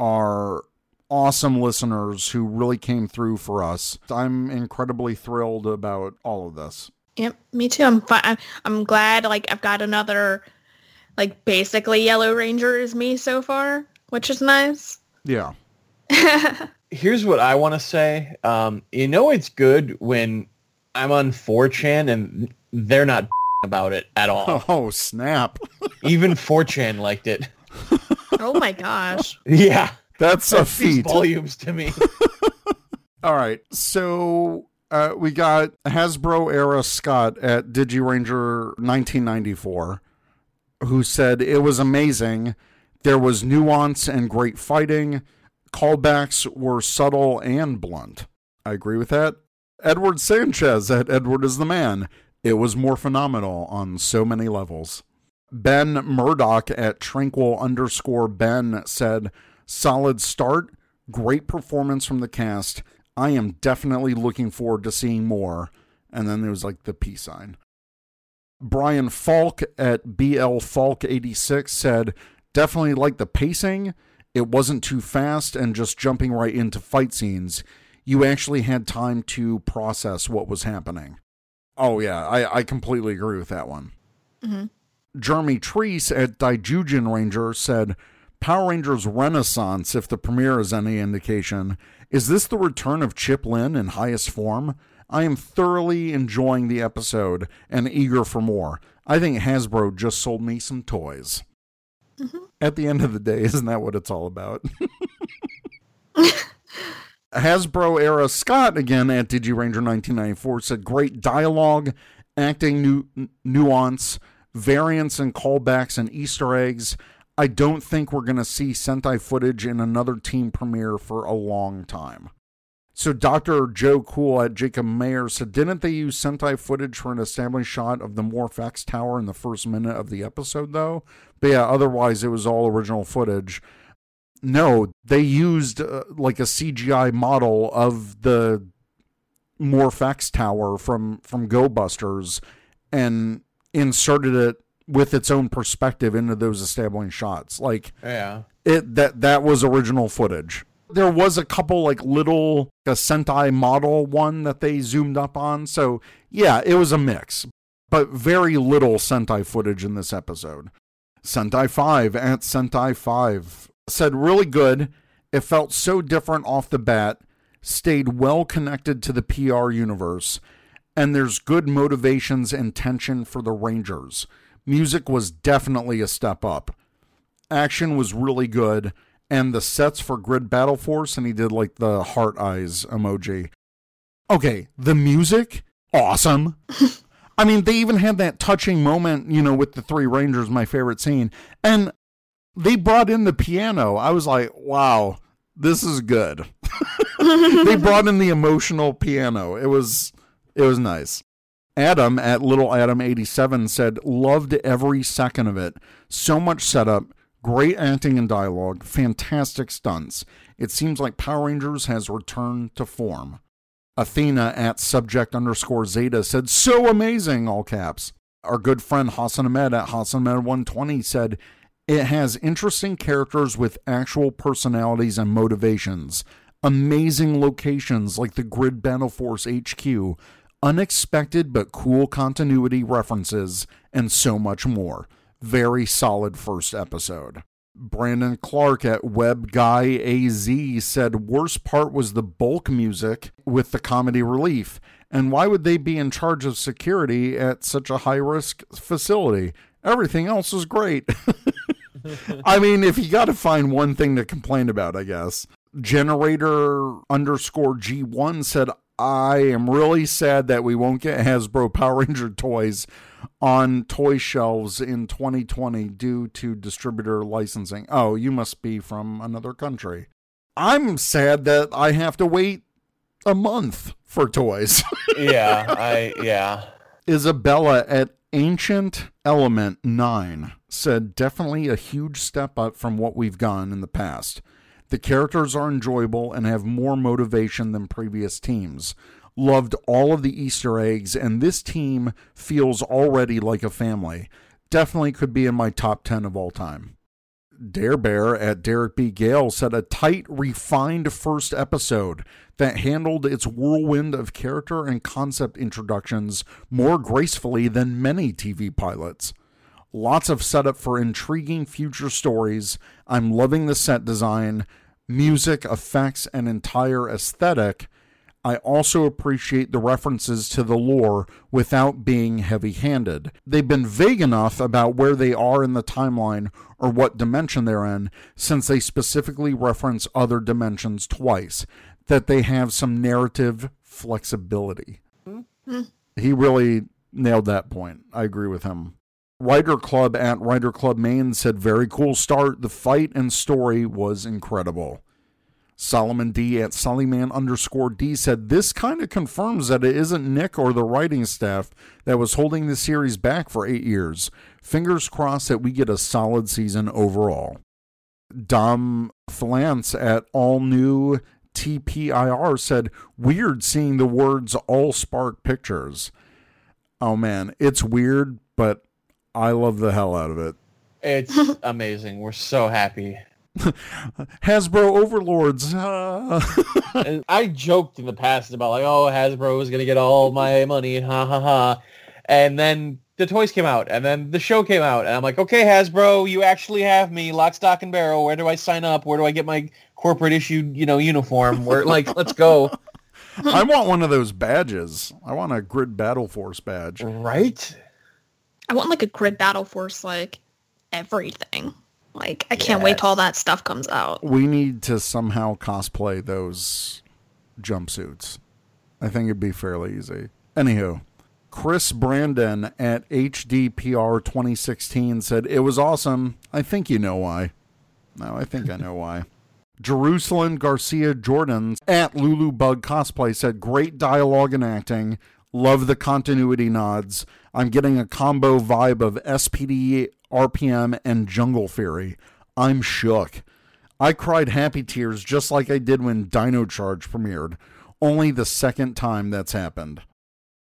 our 0.00 0.64
awesome 1.12 1.60
listeners 1.60 2.30
who 2.30 2.42
really 2.42 2.78
came 2.78 3.06
through 3.06 3.36
for 3.36 3.62
us. 3.62 3.98
I'm 4.10 4.50
incredibly 4.50 5.14
thrilled 5.14 5.66
about 5.66 6.14
all 6.24 6.48
of 6.48 6.54
this. 6.54 6.90
Yep, 7.16 7.36
me 7.52 7.68
too. 7.68 7.84
I'm 7.84 8.00
fi- 8.00 8.22
I'm, 8.24 8.38
I'm 8.64 8.84
glad 8.84 9.24
like 9.24 9.52
I've 9.52 9.60
got 9.60 9.82
another 9.82 10.42
like 11.18 11.44
basically 11.44 12.02
Yellow 12.02 12.32
Ranger 12.32 12.78
is 12.78 12.94
me 12.94 13.18
so 13.18 13.42
far, 13.42 13.84
which 14.08 14.30
is 14.30 14.40
nice. 14.40 14.98
Yeah. 15.24 15.52
Here's 16.90 17.26
what 17.26 17.40
I 17.40 17.56
want 17.56 17.74
to 17.74 17.80
say. 17.80 18.34
Um, 18.42 18.82
you 18.90 19.06
know 19.06 19.30
it's 19.30 19.50
good 19.50 19.94
when 20.00 20.46
I'm 20.94 21.12
on 21.12 21.30
4chan 21.30 22.10
and 22.10 22.54
they're 22.72 23.04
not 23.06 23.28
about 23.64 23.92
it 23.92 24.06
at 24.16 24.30
all. 24.30 24.64
Oh, 24.68 24.88
snap. 24.88 25.58
Even 26.04 26.32
4chan 26.32 27.00
liked 27.00 27.26
it. 27.26 27.48
oh 28.40 28.54
my 28.58 28.72
gosh. 28.72 29.38
Yeah. 29.44 29.90
That's 30.18 30.52
a 30.52 30.56
That 30.58 30.66
speaks 30.66 30.94
feat. 30.96 31.04
volumes 31.04 31.56
to 31.58 31.72
me. 31.72 31.92
All 33.22 33.34
right. 33.34 33.60
So 33.72 34.68
uh, 34.90 35.14
we 35.16 35.30
got 35.30 35.72
Hasbro 35.84 36.52
era 36.52 36.82
Scott 36.82 37.38
at 37.38 37.68
DigiRanger 37.68 38.78
1994 38.78 40.02
who 40.84 41.02
said 41.02 41.40
it 41.40 41.58
was 41.58 41.78
amazing. 41.78 42.54
There 43.04 43.18
was 43.18 43.44
nuance 43.44 44.08
and 44.08 44.28
great 44.28 44.58
fighting. 44.58 45.22
Callbacks 45.72 46.46
were 46.56 46.80
subtle 46.80 47.38
and 47.40 47.80
blunt. 47.80 48.26
I 48.66 48.72
agree 48.72 48.96
with 48.96 49.08
that. 49.10 49.36
Edward 49.82 50.20
Sanchez 50.20 50.90
at 50.90 51.10
Edward 51.10 51.44
is 51.44 51.58
the 51.58 51.64
Man. 51.64 52.08
It 52.44 52.54
was 52.54 52.76
more 52.76 52.96
phenomenal 52.96 53.66
on 53.70 53.98
so 53.98 54.24
many 54.24 54.48
levels. 54.48 55.02
Ben 55.50 55.92
Murdoch 55.94 56.70
at 56.76 56.98
tranquil 57.00 57.58
underscore 57.58 58.26
Ben 58.28 58.82
said, 58.86 59.30
solid 59.72 60.20
start, 60.20 60.70
great 61.10 61.46
performance 61.48 62.04
from 62.04 62.20
the 62.20 62.28
cast. 62.28 62.82
I 63.16 63.30
am 63.30 63.52
definitely 63.60 64.14
looking 64.14 64.50
forward 64.50 64.84
to 64.84 64.92
seeing 64.92 65.24
more. 65.24 65.70
And 66.12 66.28
then 66.28 66.42
there 66.42 66.50
was 66.50 66.64
like 66.64 66.84
the 66.84 66.94
peace 66.94 67.22
sign. 67.22 67.56
Brian 68.60 69.08
Falk 69.08 69.62
at 69.76 70.16
BL 70.16 70.58
Falk 70.58 71.04
86 71.04 71.72
said, 71.72 72.14
definitely 72.52 72.94
like 72.94 73.16
the 73.16 73.26
pacing. 73.26 73.94
It 74.34 74.48
wasn't 74.48 74.84
too 74.84 75.00
fast 75.00 75.56
and 75.56 75.74
just 75.74 75.98
jumping 75.98 76.32
right 76.32 76.54
into 76.54 76.78
fight 76.78 77.12
scenes. 77.12 77.64
You 78.04 78.24
actually 78.24 78.62
had 78.62 78.86
time 78.86 79.22
to 79.24 79.60
process 79.60 80.28
what 80.28 80.48
was 80.48 80.62
happening. 80.62 81.18
Oh, 81.76 81.98
yeah, 81.98 82.26
I, 82.26 82.58
I 82.58 82.62
completely 82.62 83.14
agree 83.14 83.38
with 83.38 83.48
that 83.48 83.68
one. 83.68 83.92
Mm-hmm. 84.44 84.66
Jeremy 85.18 85.58
Treese 85.58 86.16
at 86.16 86.38
Dijujin 86.38 87.12
Ranger 87.12 87.52
said, 87.52 87.96
Power 88.42 88.70
Rangers 88.70 89.06
Renaissance, 89.06 89.94
if 89.94 90.08
the 90.08 90.18
premiere 90.18 90.58
is 90.58 90.72
any 90.72 90.98
indication. 90.98 91.78
Is 92.10 92.26
this 92.26 92.48
the 92.48 92.58
return 92.58 93.00
of 93.00 93.14
Chip 93.14 93.46
Lynn 93.46 93.76
in 93.76 93.86
highest 93.86 94.30
form? 94.30 94.74
I 95.08 95.22
am 95.22 95.36
thoroughly 95.36 96.12
enjoying 96.12 96.66
the 96.66 96.82
episode 96.82 97.46
and 97.70 97.88
eager 97.88 98.24
for 98.24 98.42
more. 98.42 98.80
I 99.06 99.20
think 99.20 99.38
Hasbro 99.38 99.94
just 99.94 100.18
sold 100.18 100.42
me 100.42 100.58
some 100.58 100.82
toys. 100.82 101.44
Mm-hmm. 102.18 102.38
At 102.60 102.74
the 102.74 102.88
end 102.88 103.00
of 103.02 103.12
the 103.12 103.20
day, 103.20 103.42
isn't 103.44 103.64
that 103.66 103.80
what 103.80 103.94
it's 103.94 104.10
all 104.10 104.26
about? 104.26 104.64
Hasbro 107.32 108.02
era 108.02 108.28
Scott 108.28 108.76
again 108.76 109.08
at 109.08 109.28
DigiRanger 109.28 109.84
1994 109.84 110.60
said 110.62 110.84
great 110.84 111.20
dialogue, 111.20 111.94
acting 112.36 112.82
nu- 112.82 113.28
nuance, 113.44 114.18
variants 114.52 115.20
and 115.20 115.32
callbacks 115.32 115.96
and 115.96 116.12
Easter 116.12 116.56
eggs. 116.56 116.96
I 117.38 117.46
don't 117.46 117.82
think 117.82 118.12
we're 118.12 118.20
going 118.22 118.36
to 118.36 118.44
see 118.44 118.70
Sentai 118.70 119.20
footage 119.20 119.66
in 119.66 119.80
another 119.80 120.16
team 120.16 120.50
premiere 120.50 120.98
for 120.98 121.24
a 121.24 121.32
long 121.32 121.84
time. 121.84 122.30
So 122.94 123.14
Dr. 123.14 123.68
Joe 123.68 124.02
Cool 124.02 124.42
at 124.42 124.54
Jacob 124.54 124.84
Mayer 124.84 125.28
said, 125.28 125.50
didn't 125.50 125.80
they 125.80 125.90
use 125.90 126.20
Sentai 126.20 126.58
footage 126.58 126.98
for 126.98 127.10
an 127.10 127.18
established 127.18 127.70
shot 127.70 128.02
of 128.02 128.16
the 128.16 128.22
Morph-X 128.22 128.84
Tower 128.84 129.18
in 129.18 129.24
the 129.24 129.32
first 129.32 129.66
minute 129.66 129.96
of 129.96 130.10
the 130.10 130.22
episode, 130.22 130.72
though? 130.72 131.02
But 131.40 131.50
yeah, 131.52 131.64
otherwise 131.64 132.22
it 132.22 132.28
was 132.28 132.46
all 132.46 132.68
original 132.68 133.04
footage. 133.04 133.62
No, 134.42 134.92
they 135.02 135.20
used 135.20 135.80
uh, 135.80 136.04
like 136.10 136.38
a 136.38 136.44
CGI 136.44 137.12
model 137.14 137.70
of 137.72 138.22
the 138.22 138.66
Morph-X 139.58 140.30
Tower 140.30 140.76
from 140.76 141.18
from 141.22 141.46
Go 141.46 141.68
Busters 141.68 142.40
and 142.90 143.42
inserted 143.72 144.34
it 144.34 144.56
with 144.88 145.14
its 145.14 145.30
own 145.30 145.48
perspective 145.48 146.14
into 146.14 146.34
those 146.34 146.60
establishing 146.60 147.10
shots. 147.10 147.60
Like 147.60 147.92
Yeah. 148.02 148.42
it 148.64 148.94
that 148.94 149.20
that 149.20 149.42
was 149.42 149.62
original 149.64 150.08
footage. 150.08 150.64
There 150.90 151.10
was 151.10 151.38
a 151.38 151.44
couple 151.44 151.82
like 151.82 152.02
little 152.04 152.70
a 152.86 152.90
Sentai 152.92 153.52
model 153.52 154.04
one 154.06 154.42
that 154.42 154.60
they 154.60 154.80
zoomed 154.80 155.16
up 155.16 155.36
on. 155.36 155.66
So 155.66 156.00
yeah, 156.30 156.60
it 156.66 156.74
was 156.74 156.92
a 156.92 156.98
mix, 156.98 157.46
but 157.90 158.10
very 158.10 158.56
little 158.56 158.94
Sentai 158.96 159.44
footage 159.46 159.84
in 159.84 159.94
this 159.94 160.12
episode. 160.12 160.70
Sentai 161.24 161.70
5 161.70 162.16
at 162.16 162.40
Sentai 162.40 162.96
5 162.96 163.70
said 163.88 164.14
really 164.14 164.44
good. 164.46 164.92
It 165.32 165.40
felt 165.40 165.72
so 165.72 166.02
different 166.02 166.44
off 166.46 166.68
the 166.68 166.78
bat, 166.78 167.18
stayed 167.62 168.18
well 168.18 168.44
connected 168.44 169.02
to 169.04 169.12
the 169.12 169.22
PR 169.22 169.70
universe, 169.70 170.40
and 170.96 171.14
there's 171.14 171.38
good 171.38 171.68
motivations 171.68 172.52
and 172.52 172.74
tension 172.74 173.24
for 173.24 173.40
the 173.40 173.52
Rangers. 173.52 174.26
Music 174.66 175.08
was 175.08 175.30
definitely 175.30 176.00
a 176.00 176.06
step 176.06 176.44
up. 176.44 176.74
Action 177.50 177.96
was 177.96 178.14
really 178.14 178.46
good, 178.46 178.92
and 179.28 179.54
the 179.54 179.60
sets 179.60 180.00
for 180.00 180.16
Grid 180.16 180.48
Battle 180.48 180.76
Force, 180.76 181.16
and 181.16 181.26
he 181.26 181.32
did 181.32 181.52
like 181.52 181.76
the 181.76 182.02
heart 182.02 182.38
eyes 182.38 182.84
emoji. 182.86 183.50
Okay, 184.30 184.68
the 184.78 184.94
music, 184.94 185.62
awesome. 185.92 186.56
I 187.38 187.44
mean, 187.44 187.64
they 187.64 187.74
even 187.74 187.96
had 187.96 188.18
that 188.18 188.38
touching 188.38 188.82
moment, 188.82 189.30
you 189.30 189.42
know, 189.42 189.54
with 189.54 189.72
the 189.72 189.82
three 189.82 190.06
Rangers, 190.06 190.48
my 190.48 190.64
favorite 190.64 191.00
scene. 191.00 191.30
And 191.64 191.92
they 192.56 192.76
brought 192.76 193.10
in 193.10 193.24
the 193.24 193.32
piano. 193.32 193.96
I 193.96 194.10
was 194.10 194.26
like, 194.26 194.50
wow, 194.54 195.18
this 195.56 195.82
is 195.82 196.00
good. 196.02 196.46
they 197.64 197.76
brought 197.76 198.08
in 198.08 198.18
the 198.18 198.30
emotional 198.30 198.92
piano. 198.92 199.56
It 199.56 199.66
was 199.66 200.12
it 200.54 200.62
was 200.62 200.78
nice. 200.78 201.22
Adam 201.76 202.18
at 202.18 202.42
Little 202.42 202.74
Adam 202.74 203.00
87 203.00 203.68
said, 203.68 203.98
loved 204.04 204.54
every 204.54 205.02
second 205.02 205.46
of 205.46 205.56
it. 205.56 205.76
So 206.08 206.38
much 206.38 206.62
setup, 206.62 207.04
great 207.42 207.76
acting 207.78 208.18
and 208.18 208.28
dialogue, 208.28 208.84
fantastic 208.84 209.70
stunts. 209.70 210.24
It 210.58 210.70
seems 210.70 211.00
like 211.00 211.16
Power 211.16 211.46
Rangers 211.46 211.86
has 211.86 212.10
returned 212.10 212.74
to 212.76 212.84
form. 212.84 213.40
Athena 213.96 214.52
at 214.56 214.80
subject 214.80 215.34
underscore 215.34 215.86
Zeta 215.86 216.24
said, 216.24 216.48
so 216.48 216.88
amazing, 216.88 217.48
all 217.48 217.62
caps. 217.62 218.12
Our 218.44 218.58
good 218.58 218.82
friend 218.82 219.10
Hassan 219.10 219.46
Ahmed 219.46 219.72
at 219.72 219.90
Hassan 219.90 220.26
Ahmed 220.26 220.44
120 220.44 221.02
said, 221.02 221.38
it 221.88 222.04
has 222.04 222.36
interesting 222.36 222.96
characters 222.96 223.58
with 223.58 223.78
actual 223.86 224.30
personalities 224.30 225.18
and 225.18 225.30
motivations, 225.30 226.24
amazing 226.62 227.40
locations 227.40 228.18
like 228.18 228.34
the 228.34 228.44
Grid 228.44 228.82
Battle 228.82 229.08
Force 229.08 229.46
HQ, 229.46 230.16
unexpected 230.62 231.52
but 231.52 231.72
cool 231.72 232.06
continuity 232.06 232.84
references, 232.84 233.66
and 233.92 234.10
so 234.12 234.38
much 234.38 234.66
more. 234.66 235.08
Very 235.40 235.84
solid 235.84 236.38
first 236.38 236.72
episode. 236.74 237.42
Brandon 237.74 238.36
Clark 238.36 238.84
at 238.84 239.02
Web 239.02 239.50
Guy 239.50 239.96
AZ 239.96 240.84
said 240.84 241.28
worst 241.28 241.64
part 241.64 241.92
was 241.92 242.12
the 242.12 242.22
bulk 242.22 242.68
music 242.68 243.30
with 243.46 243.72
the 243.72 243.80
comedy 243.80 244.22
relief. 244.22 244.78
And 245.10 245.32
why 245.32 245.46
would 245.46 245.64
they 245.64 245.78
be 245.78 245.98
in 245.98 246.10
charge 246.10 246.44
of 246.44 246.56
security 246.56 247.38
at 247.38 247.64
such 247.64 247.90
a 247.90 247.98
high 247.98 248.16
risk 248.16 248.62
facility? 248.74 249.52
Everything 249.82 250.26
else 250.26 250.52
is 250.52 250.64
great. 250.64 251.08
I 252.44 252.58
mean, 252.58 252.84
if 252.84 252.98
you 252.98 253.08
got 253.08 253.26
to 253.26 253.34
find 253.34 253.72
one 253.72 253.94
thing 253.94 254.16
to 254.16 254.24
complain 254.24 254.68
about, 254.68 254.96
I 254.96 255.04
guess. 255.04 255.46
Generator 255.80 256.98
underscore 257.08 257.74
G1 257.76 258.44
said, 258.44 258.68
I 258.98 259.38
am 259.38 259.70
really 259.70 260.06
sad 260.06 260.46
that 260.48 260.64
we 260.64 260.74
won't 260.74 261.02
get 261.02 261.24
Hasbro 261.24 261.72
Power 261.72 261.96
Ranger 261.96 262.30
toys 262.30 262.86
on 263.40 263.84
toy 263.84 264.18
shelves 264.18 264.80
in 264.80 265.06
2020 265.06 265.88
due 265.88 266.28
to 266.28 266.54
distributor 266.54 267.24
licensing. 267.24 267.86
Oh, 267.88 268.14
you 268.14 268.30
must 268.30 268.62
be 268.62 268.78
from 268.78 269.20
another 269.20 269.52
country. 269.52 270.08
I'm 270.56 270.98
sad 270.98 271.44
that 271.46 271.70
I 271.72 271.92
have 271.92 272.16
to 272.18 272.26
wait 272.26 272.62
a 273.24 273.34
month 273.34 273.94
for 274.04 274.28
toys. 274.28 274.82
Yeah. 275.18 275.66
I 275.68 276.14
yeah. 276.22 276.64
Isabella 277.06 277.84
at 277.86 278.14
Ancient 278.32 279.10
Element 279.26 279.78
9 279.84 280.52
said 280.70 281.14
definitely 281.14 281.68
a 281.68 281.76
huge 281.76 282.16
step 282.18 282.58
up 282.58 282.78
from 282.78 282.96
what 282.96 283.14
we've 283.14 283.36
gone 283.36 283.72
in 283.72 283.82
the 283.82 283.86
past. 283.86 284.40
The 284.92 284.98
characters 284.98 285.56
are 285.56 285.70
enjoyable 285.70 286.34
and 286.34 286.44
have 286.44 286.66
more 286.66 286.98
motivation 286.98 287.72
than 287.72 287.88
previous 287.88 288.38
teams. 288.38 288.94
Loved 289.34 289.74
all 289.88 290.12
of 290.12 290.20
the 290.20 290.38
Easter 290.38 290.78
eggs, 290.78 291.16
and 291.16 291.40
this 291.40 291.62
team 291.62 292.12
feels 292.34 292.82
already 292.82 293.40
like 293.40 293.62
a 293.62 293.70
family. 293.70 294.28
Definitely 294.68 295.12
could 295.12 295.32
be 295.32 295.46
in 295.46 295.54
my 295.54 295.70
top 295.70 296.04
10 296.04 296.26
of 296.26 296.36
all 296.36 296.50
time. 296.50 296.98
Dare 297.70 297.96
Bear 297.96 298.36
at 298.36 298.60
Derek 298.60 298.94
B. 298.94 299.10
Gale 299.10 299.50
said 299.50 299.72
a 299.72 299.80
tight, 299.80 300.26
refined 300.28 301.10
first 301.10 301.54
episode 301.54 302.22
that 302.58 302.80
handled 302.80 303.24
its 303.24 303.46
whirlwind 303.46 304.14
of 304.14 304.34
character 304.34 304.84
and 304.84 305.02
concept 305.02 305.56
introductions 305.56 306.44
more 306.70 306.98
gracefully 306.98 307.66
than 307.66 308.02
many 308.02 308.30
TV 308.30 308.68
pilots. 308.76 309.32
Lots 309.94 310.28
of 310.28 310.42
setup 310.42 310.76
for 310.76 310.98
intriguing 310.98 311.64
future 311.64 312.10
stories. 312.10 312.78
I'm 313.06 313.30
loving 313.30 313.66
the 313.66 313.74
set 313.74 314.04
design, 314.04 314.66
music, 315.08 315.64
effects, 315.64 316.26
and 316.28 316.48
entire 316.48 317.08
aesthetic. 317.08 317.88
I 318.44 318.56
also 318.56 319.04
appreciate 319.04 319.70
the 319.70 319.78
references 319.78 320.48
to 320.48 320.64
the 320.64 320.76
lore 320.76 321.28
without 321.52 322.04
being 322.04 322.38
heavy 322.38 322.72
handed. 322.72 323.30
They've 323.46 323.66
been 323.66 323.86
vague 323.86 324.20
enough 324.20 324.58
about 324.58 324.96
where 324.96 325.14
they 325.14 325.32
are 325.32 325.62
in 325.62 325.74
the 325.74 325.82
timeline 325.82 326.50
or 326.76 326.90
what 326.90 327.16
dimension 327.16 327.64
they're 327.64 327.86
in, 327.86 328.10
since 328.34 328.66
they 328.66 328.80
specifically 328.80 329.54
reference 329.54 330.08
other 330.12 330.40
dimensions 330.40 331.06
twice, 331.06 331.66
that 332.06 332.26
they 332.26 332.42
have 332.42 332.72
some 332.72 333.00
narrative 333.00 333.70
flexibility. 333.80 335.02
Mm-hmm. 335.28 335.82
He 336.16 336.32
really 336.32 336.82
nailed 337.12 337.44
that 337.44 337.70
point. 337.70 338.00
I 338.12 338.24
agree 338.24 338.48
with 338.48 338.64
him. 338.64 338.94
Writer 339.42 339.76
Club 339.76 340.14
at 340.14 340.40
Writer 340.40 340.70
Club 340.70 340.96
Maine 340.96 341.34
said, 341.34 341.58
Very 341.58 341.88
cool 341.88 342.14
start. 342.14 342.62
The 342.62 342.68
fight 342.68 343.10
and 343.16 343.32
story 343.32 343.84
was 343.84 344.24
incredible. 344.24 345.02
Solomon 345.74 346.30
D 346.30 346.62
at 346.62 346.70
Sollyman 346.70 347.32
underscore 347.32 347.90
D 347.90 348.14
said, 348.14 348.48
This 348.48 348.72
kind 348.72 349.02
of 349.02 349.08
confirms 349.08 349.66
that 349.66 349.82
it 349.82 349.96
isn't 349.96 350.32
Nick 350.32 350.60
or 350.60 350.72
the 350.72 350.84
writing 350.84 351.24
staff 351.24 351.70
that 352.04 352.18
was 352.18 352.34
holding 352.34 352.68
the 352.68 352.76
series 352.76 353.16
back 353.16 353.50
for 353.50 353.66
eight 353.66 353.82
years. 353.82 354.30
Fingers 354.62 355.08
crossed 355.08 355.48
that 355.48 355.58
we 355.58 355.72
get 355.72 355.90
a 355.90 355.98
solid 355.98 356.48
season 356.48 356.88
overall. 356.90 357.58
Dom 358.46 359.10
Flance 359.28 359.92
at 359.92 360.24
All 360.32 360.60
New 360.60 361.18
TPIR 361.56 362.60
said, 362.60 362.90
Weird 363.18 363.64
seeing 363.64 363.96
the 363.96 364.06
words 364.06 364.54
All 364.68 364.92
Spark 364.92 365.42
Pictures. 365.42 366.12
Oh 367.00 367.16
man, 367.16 367.56
it's 367.58 367.82
weird, 367.82 368.38
but 368.56 368.84
I 369.34 369.52
love 369.52 369.78
the 369.78 369.92
hell 369.92 370.14
out 370.14 370.30
of 370.30 370.38
it. 370.38 370.54
It's 371.02 371.36
amazing. 371.62 372.20
We're 372.20 372.32
so 372.32 372.68
happy. 372.68 373.18
Hasbro 374.42 374.96
Overlords. 375.02 375.74
uh, 375.74 376.40
and 376.94 377.24
I 377.28 377.48
joked 377.48 377.98
in 377.98 378.06
the 378.06 378.12
past 378.12 378.52
about 378.52 378.70
like, 378.70 378.84
oh, 378.84 379.08
Hasbro 379.10 379.60
is 379.62 379.70
gonna 379.70 379.84
get 379.84 379.96
all 379.96 380.32
my 380.32 380.64
money, 380.64 381.00
ha 381.00 381.26
ha 381.26 381.40
ha. 381.40 381.82
And 382.26 382.58
then 382.58 382.98
the 383.16 383.26
toys 383.26 383.52
came 383.52 383.66
out, 383.66 383.88
and 383.90 384.04
then 384.04 384.30
the 384.30 384.38
show 384.38 384.62
came 384.62 384.80
out, 384.80 385.06
and 385.06 385.14
I'm 385.14 385.22
like, 385.22 385.38
okay, 385.38 385.64
Hasbro, 385.64 386.28
you 386.28 386.42
actually 386.42 386.82
have 386.82 387.12
me, 387.12 387.32
lock, 387.32 387.54
stock, 387.54 387.82
and 387.82 387.92
barrel. 387.92 388.24
Where 388.24 388.36
do 388.36 388.48
I 388.48 388.54
sign 388.54 388.84
up? 388.84 389.04
Where 389.04 389.18
do 389.18 389.26
I 389.26 389.32
get 389.32 389.44
my 389.44 389.68
corporate 389.96 390.32
issued, 390.32 390.76
you 390.76 390.86
know, 390.86 390.98
uniform? 390.98 391.66
Where, 391.66 391.84
like, 391.84 392.16
let's 392.16 392.32
go. 392.32 392.70
I 393.44 393.62
want 393.64 393.88
one 393.88 394.02
of 394.02 394.10
those 394.10 394.32
badges. 394.32 395.12
I 395.26 395.34
want 395.34 395.52
a 395.52 395.60
Grid 395.60 395.96
Battle 395.96 396.28
Force 396.28 396.60
badge. 396.60 397.02
Right? 397.02 397.76
I 398.72 398.74
want 398.74 398.88
like 398.88 399.02
a 399.02 399.06
grid 399.06 399.36
battle 399.36 399.66
force, 399.66 400.02
like 400.02 400.40
everything. 400.92 401.74
Like 402.14 402.46
I 402.50 402.56
can't 402.56 402.82
wait 402.82 402.96
till 402.96 403.10
all 403.10 403.16
that 403.16 403.36
stuff 403.36 403.62
comes 403.62 403.86
out. 403.88 404.24
We 404.24 404.46
need 404.46 404.80
to 404.84 404.98
somehow 404.98 405.56
cosplay 405.56 406.24
those 406.24 407.02
jumpsuits. 407.60 408.38
I 408.98 409.10
think 409.10 409.26
it'd 409.26 409.38
be 409.38 409.52
fairly 409.52 409.94
easy. 409.98 410.30
Anywho, 410.56 411.02
Chris 411.50 411.92
Brandon 411.92 412.72
at 412.78 413.06
HDPR 413.10 414.24
2016 414.24 415.20
said, 415.20 415.46
It 415.48 415.58
was 415.58 415.78
awesome. 415.78 416.38
I 416.50 416.62
think 416.62 416.88
you 416.88 416.98
know 416.98 417.16
why. 417.16 417.50
No, 418.16 418.36
I 418.36 418.46
think 418.46 418.70
I 418.70 418.76
know 418.76 418.94
why. 418.94 419.24
Jerusalem 419.82 420.56
Garcia 420.56 421.14
Jordan 421.14 421.76
at 421.86 422.16
Lulu 422.16 422.50
Bug 422.52 422.80
Cosplay 422.80 423.36
said, 423.36 423.60
Great 423.60 423.98
dialogue 423.98 424.54
and 424.54 424.64
acting. 424.64 425.18
Love 425.52 425.86
the 425.86 425.96
continuity 425.96 426.68
nods. 426.68 427.26
I'm 427.52 427.68
getting 427.68 427.98
a 427.98 428.06
combo 428.06 428.58
vibe 428.58 429.02
of 429.02 429.22
SPD, 429.24 430.08
RPM, 430.32 430.98
and 431.04 431.28
Jungle 431.28 431.68
Fury. 431.68 432.16
I'm 432.56 432.80
shook. 432.80 433.42
I 434.00 434.12
cried 434.14 434.48
happy 434.48 434.82
tears 434.82 435.22
just 435.22 435.50
like 435.50 435.70
I 435.70 435.78
did 435.78 436.02
when 436.02 436.24
Dino 436.24 436.64
Charge 436.64 437.10
premiered. 437.10 437.56
Only 438.00 438.30
the 438.30 438.46
second 438.46 438.96
time 438.96 439.30
that's 439.30 439.52
happened. 439.52 440.02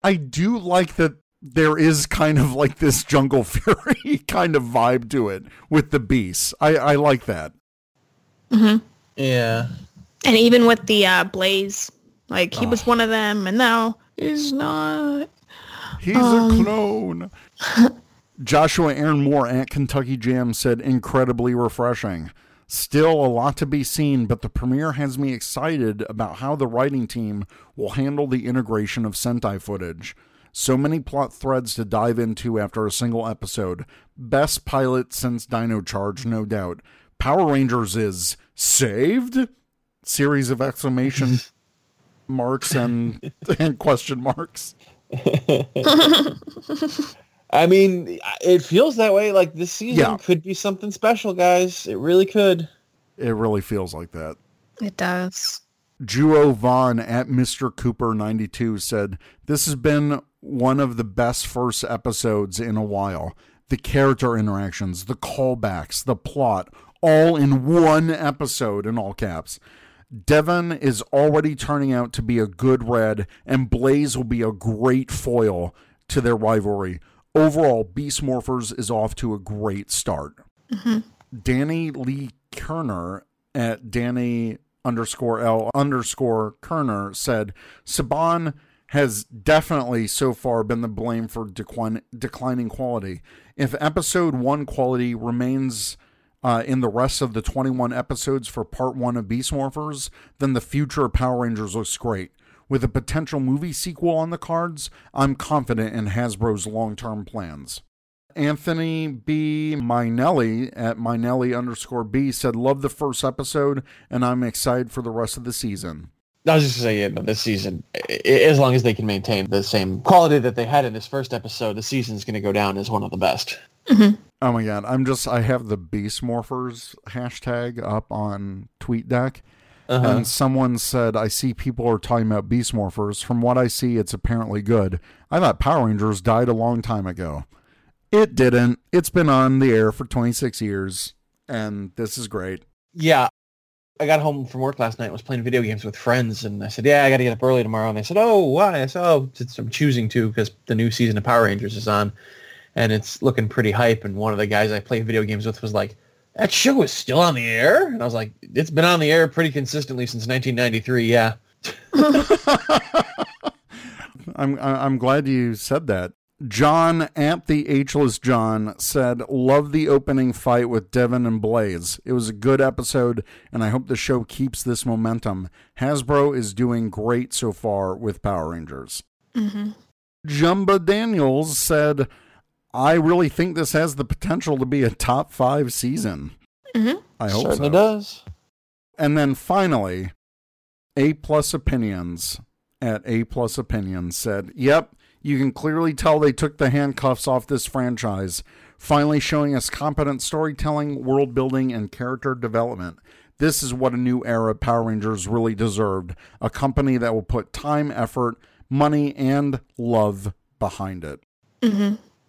I 0.02 0.14
do 0.14 0.58
like 0.58 0.96
that 0.96 1.14
there 1.40 1.76
is 1.76 2.06
kind 2.06 2.38
of 2.38 2.52
like 2.54 2.78
this 2.78 3.04
Jungle 3.04 3.44
Fury 3.44 4.18
kind 4.28 4.54
of 4.54 4.62
vibe 4.62 5.10
to 5.10 5.30
it 5.30 5.44
with 5.68 5.90
the 5.90 6.00
beasts. 6.00 6.54
I, 6.60 6.76
I 6.76 6.94
like 6.96 7.24
that. 7.24 7.52
Yeah. 9.16 9.68
And 10.24 10.36
even 10.36 10.66
with 10.66 10.86
the 10.86 11.06
uh, 11.06 11.24
Blaze, 11.24 11.90
like 12.28 12.54
he 12.54 12.66
was 12.66 12.86
one 12.86 13.00
of 13.00 13.10
them, 13.10 13.46
and 13.46 13.58
now 13.58 13.98
he's 14.16 14.52
not. 14.52 15.28
He's 16.00 16.16
a 16.16 16.20
um, 16.20 16.64
clone. 16.64 17.30
Joshua 18.42 18.92
Aaron 18.94 19.22
Moore 19.22 19.46
at 19.46 19.70
Kentucky 19.70 20.16
Jam 20.16 20.54
said, 20.54 20.80
incredibly 20.80 21.54
refreshing. 21.54 22.30
Still 22.66 23.12
a 23.12 23.28
lot 23.28 23.56
to 23.58 23.66
be 23.66 23.84
seen, 23.84 24.26
but 24.26 24.42
the 24.42 24.48
premiere 24.48 24.92
has 24.92 25.18
me 25.18 25.32
excited 25.32 26.04
about 26.08 26.36
how 26.36 26.56
the 26.56 26.66
writing 26.66 27.06
team 27.06 27.44
will 27.76 27.90
handle 27.90 28.26
the 28.26 28.46
integration 28.46 29.04
of 29.04 29.12
Sentai 29.12 29.60
footage. 29.60 30.16
So 30.50 30.76
many 30.76 31.00
plot 31.00 31.32
threads 31.32 31.74
to 31.74 31.84
dive 31.84 32.18
into 32.18 32.58
after 32.58 32.86
a 32.86 32.92
single 32.92 33.26
episode. 33.26 33.84
Best 34.16 34.64
pilot 34.64 35.12
since 35.12 35.46
Dino 35.46 35.80
Charge, 35.80 36.24
no 36.24 36.44
doubt. 36.44 36.80
Power 37.18 37.52
Rangers 37.52 37.96
is 37.96 38.36
saved? 38.54 39.48
Series 40.04 40.50
of 40.50 40.60
exclamation 40.60 41.38
marks 42.28 42.74
and, 42.74 43.32
and 43.58 43.78
question 43.78 44.22
marks. 44.22 44.74
I 47.50 47.66
mean, 47.68 48.18
it 48.40 48.62
feels 48.62 48.96
that 48.96 49.12
way. 49.14 49.32
Like 49.32 49.54
this 49.54 49.70
season 49.72 49.98
Yeah. 50.00 50.16
could 50.16 50.42
be 50.42 50.54
something 50.54 50.90
special, 50.90 51.34
guys. 51.34 51.86
It 51.86 51.96
really 51.96 52.26
could. 52.26 52.68
It 53.16 53.30
really 53.30 53.60
feels 53.60 53.94
like 53.94 54.10
that. 54.12 54.36
It 54.82 54.96
does. 54.96 55.60
Juo 56.02 56.52
Vaughn 56.52 56.98
at 56.98 57.28
Mr. 57.28 57.74
Cooper 57.74 58.12
92 58.14 58.78
said, 58.78 59.18
This 59.46 59.66
has 59.66 59.76
been 59.76 60.20
one 60.40 60.80
of 60.80 60.96
the 60.96 61.04
best 61.04 61.46
first 61.46 61.84
episodes 61.84 62.58
in 62.58 62.76
a 62.76 62.82
while. 62.82 63.36
The 63.68 63.76
character 63.76 64.36
interactions, 64.36 65.04
the 65.04 65.14
callbacks, 65.14 66.04
the 66.04 66.16
plot, 66.16 66.74
all 67.00 67.36
in 67.36 67.64
one 67.64 68.10
episode 68.10 68.84
in 68.86 68.98
all 68.98 69.14
caps. 69.14 69.60
Devon 70.14 70.72
is 70.72 71.02
already 71.12 71.54
turning 71.54 71.92
out 71.92 72.12
to 72.12 72.22
be 72.22 72.38
a 72.38 72.46
good 72.46 72.88
red, 72.88 73.26
and 73.44 73.70
Blaze 73.70 74.16
will 74.16 74.24
be 74.24 74.42
a 74.42 74.52
great 74.52 75.10
foil 75.10 75.74
to 76.08 76.20
their 76.20 76.36
rivalry. 76.36 77.00
Overall, 77.34 77.84
Beast 77.84 78.22
Morphers 78.22 78.78
is 78.78 78.90
off 78.90 79.14
to 79.16 79.34
a 79.34 79.38
great 79.38 79.90
start. 79.90 80.34
Mm-hmm. 80.72 80.98
Danny 81.42 81.90
Lee 81.90 82.30
Kerner 82.52 83.24
at 83.54 83.90
Danny 83.90 84.58
underscore 84.84 85.40
L 85.40 85.70
underscore 85.74 86.54
Kerner 86.60 87.14
said 87.14 87.52
Saban 87.84 88.54
has 88.88 89.24
definitely 89.24 90.06
so 90.06 90.32
far 90.32 90.62
been 90.62 90.82
the 90.82 90.88
blame 90.88 91.26
for 91.26 91.48
decline, 91.48 92.02
declining 92.16 92.68
quality. 92.68 93.22
If 93.56 93.74
episode 93.80 94.34
one 94.34 94.66
quality 94.66 95.14
remains 95.14 95.96
uh, 96.44 96.62
in 96.66 96.80
the 96.80 96.88
rest 96.88 97.22
of 97.22 97.32
the 97.32 97.42
21 97.42 97.92
episodes 97.92 98.46
for 98.46 98.64
part 98.64 98.94
one 98.94 99.16
of 99.16 99.26
Beast 99.26 99.50
Morphers, 99.50 100.10
then 100.38 100.52
the 100.52 100.60
future 100.60 101.06
of 101.06 101.14
Power 101.14 101.40
Rangers 101.40 101.74
looks 101.74 101.96
great. 101.96 102.32
With 102.68 102.84
a 102.84 102.88
potential 102.88 103.40
movie 103.40 103.72
sequel 103.72 104.16
on 104.16 104.28
the 104.28 104.38
cards, 104.38 104.90
I'm 105.14 105.34
confident 105.34 105.94
in 105.94 106.08
Hasbro's 106.08 106.66
long 106.66 106.96
term 106.96 107.24
plans. 107.24 107.82
Anthony 108.36 109.06
B. 109.06 109.74
Minelli 109.78 110.70
at 110.74 110.98
Minelli 110.98 111.56
underscore 111.56 112.04
B 112.04 112.30
said, 112.30 112.56
Love 112.56 112.82
the 112.82 112.88
first 112.88 113.24
episode, 113.24 113.82
and 114.10 114.24
I'm 114.24 114.42
excited 114.42 114.90
for 114.90 115.02
the 115.02 115.10
rest 115.10 115.36
of 115.36 115.44
the 115.44 115.52
season. 115.52 116.10
I 116.46 116.56
was 116.56 116.64
just 116.64 116.76
gonna 116.76 116.90
say, 116.90 117.00
yeah, 117.00 117.08
this 117.08 117.40
season, 117.40 117.84
as 118.26 118.58
long 118.58 118.74
as 118.74 118.82
they 118.82 118.92
can 118.92 119.06
maintain 119.06 119.48
the 119.48 119.62
same 119.62 120.02
quality 120.02 120.38
that 120.40 120.56
they 120.56 120.66
had 120.66 120.84
in 120.84 120.92
this 120.92 121.06
first 121.06 121.32
episode, 121.32 121.76
the 121.76 121.82
season's 121.82 122.24
gonna 122.24 122.40
go 122.40 122.52
down 122.52 122.76
as 122.76 122.90
one 122.90 123.02
of 123.02 123.10
the 123.10 123.16
best. 123.16 123.58
Mm-hmm. 123.86 124.14
Oh 124.42 124.52
my 124.52 124.64
god, 124.64 124.84
I'm 124.84 125.04
just, 125.04 125.26
I 125.26 125.40
have 125.40 125.68
the 125.68 125.76
Beast 125.76 126.22
Morphers 126.22 126.94
hashtag 127.08 127.82
up 127.82 128.10
on 128.10 128.68
TweetDeck. 128.80 129.40
Uh-huh. 129.88 130.08
And 130.08 130.26
someone 130.26 130.78
said, 130.78 131.14
I 131.14 131.28
see 131.28 131.52
people 131.52 131.86
are 131.88 131.98
talking 131.98 132.26
about 132.26 132.48
Beast 132.48 132.74
Morphers. 132.74 133.22
From 133.22 133.42
what 133.42 133.58
I 133.58 133.66
see, 133.66 133.96
it's 133.96 134.14
apparently 134.14 134.62
good. 134.62 134.98
I 135.30 135.40
thought 135.40 135.60
Power 135.60 135.86
Rangers 135.86 136.22
died 136.22 136.48
a 136.48 136.54
long 136.54 136.80
time 136.80 137.06
ago. 137.06 137.44
It 138.10 138.34
didn't. 138.34 138.78
It's 138.92 139.10
been 139.10 139.28
on 139.28 139.58
the 139.58 139.72
air 139.72 139.92
for 139.92 140.04
26 140.04 140.62
years, 140.62 141.14
and 141.48 141.92
this 141.96 142.16
is 142.16 142.28
great. 142.28 142.62
Yeah. 142.94 143.28
I 144.00 144.06
got 144.06 144.20
home 144.20 144.46
from 144.46 144.60
work 144.60 144.78
last 144.78 144.98
night 144.98 145.06
and 145.06 145.12
was 145.12 145.22
playing 145.22 145.42
video 145.42 145.62
games 145.62 145.84
with 145.84 145.96
friends, 145.96 146.44
and 146.44 146.64
I 146.64 146.68
said, 146.68 146.84
yeah, 146.84 147.04
I 147.04 147.10
got 147.10 147.18
to 147.18 147.24
get 147.24 147.32
up 147.32 147.42
early 147.42 147.62
tomorrow. 147.62 147.88
And 147.88 147.98
they 147.98 148.02
said, 148.02 148.16
oh, 148.16 148.38
why? 148.38 148.82
I 148.82 148.86
said, 148.86 149.04
oh, 149.04 149.30
I'm 149.58 149.68
choosing 149.68 150.08
to 150.10 150.28
because 150.28 150.50
the 150.66 150.74
new 150.74 150.90
season 150.90 151.18
of 151.18 151.24
Power 151.24 151.44
Rangers 151.44 151.76
is 151.76 151.86
on, 151.86 152.12
and 152.76 152.92
it's 152.92 153.22
looking 153.22 153.48
pretty 153.48 153.70
hype. 153.70 154.04
And 154.04 154.16
one 154.16 154.32
of 154.32 154.38
the 154.38 154.46
guys 154.46 154.72
I 154.72 154.80
play 154.80 155.00
video 155.02 155.22
games 155.22 155.46
with 155.46 155.62
was 155.62 155.74
like, 155.74 155.96
that 156.36 156.50
show 156.52 156.82
is 156.82 156.92
still 156.92 157.20
on 157.20 157.34
the 157.34 157.46
air? 157.46 157.86
And 157.86 158.02
I 158.02 158.04
was 158.04 158.14
like, 158.14 158.32
it's 158.42 158.70
been 158.70 158.84
on 158.84 159.00
the 159.00 159.12
air 159.12 159.28
pretty 159.28 159.50
consistently 159.50 160.06
since 160.06 160.26
1993, 160.26 161.06
yeah. 161.06 161.34
I'm 164.36 164.58
I- 164.58 164.84
I'm 164.84 164.98
glad 164.98 165.28
you 165.28 165.54
said 165.54 165.86
that. 165.88 166.12
John 166.46 167.08
at 167.14 167.46
the 167.46 167.68
Ageless 167.68 168.18
John 168.18 168.74
said, 168.78 169.22
"Love 169.28 169.70
the 169.72 169.88
opening 169.88 170.32
fight 170.32 170.68
with 170.68 170.90
Devon 170.90 171.26
and 171.26 171.40
Blaze. 171.40 172.00
It 172.04 172.12
was 172.12 172.28
a 172.28 172.34
good 172.34 172.60
episode, 172.60 173.24
and 173.52 173.62
I 173.62 173.68
hope 173.68 173.86
the 173.86 173.96
show 173.96 174.24
keeps 174.24 174.62
this 174.62 174.84
momentum. 174.84 175.48
Hasbro 175.78 176.36
is 176.36 176.52
doing 176.52 176.90
great 176.90 177.32
so 177.32 177.52
far 177.52 177.94
with 177.94 178.20
Power 178.20 178.50
Rangers." 178.50 179.04
Mm-hmm. 179.34 179.70
Jumba 180.26 180.84
Daniels 180.84 181.56
said, 181.58 182.08
"I 182.74 182.94
really 182.94 183.28
think 183.28 183.54
this 183.54 183.72
has 183.72 183.94
the 183.94 184.04
potential 184.04 184.58
to 184.58 184.66
be 184.66 184.82
a 184.82 184.90
top 184.90 185.32
five 185.32 185.72
season. 185.72 186.32
Mhm. 186.74 187.02
I 187.20 187.30
hope 187.30 187.46
Certainly 187.46 187.68
so." 187.68 187.72
does. 187.72 188.24
And 188.98 189.16
then 189.16 189.34
finally, 189.34 190.10
A 190.96 191.14
plus 191.14 191.54
opinions 191.54 192.40
at 192.82 193.02
A 193.06 193.24
plus 193.24 193.56
opinions 193.58 194.16
said, 194.16 194.50
"Yep, 194.54 194.94
you 195.22 195.38
can 195.38 195.52
clearly 195.52 195.94
tell 195.94 196.18
they 196.18 196.32
took 196.32 196.58
the 196.58 196.70
handcuffs 196.70 197.26
off 197.26 197.46
this 197.46 197.64
franchise, 197.64 198.42
finally 198.76 199.20
showing 199.20 199.54
us 199.54 199.70
competent 199.70 200.20
storytelling, 200.20 201.04
world 201.04 201.34
building, 201.34 201.72
and 201.72 201.90
character 201.90 202.34
development. 202.34 202.98
This 203.38 203.62
is 203.62 203.72
what 203.72 203.94
a 203.94 203.96
new 203.96 204.22
era 204.24 204.50
of 204.50 204.60
Power 204.60 204.82
Rangers 204.82 205.26
really 205.26 205.54
deserved: 205.54 206.14
a 206.40 206.50
company 206.50 206.96
that 206.96 207.14
will 207.14 207.22
put 207.22 207.52
time, 207.52 207.90
effort, 207.90 208.36
money, 208.68 209.14
and 209.16 209.60
love 209.78 210.34
behind 210.58 211.04
it." 211.04 211.20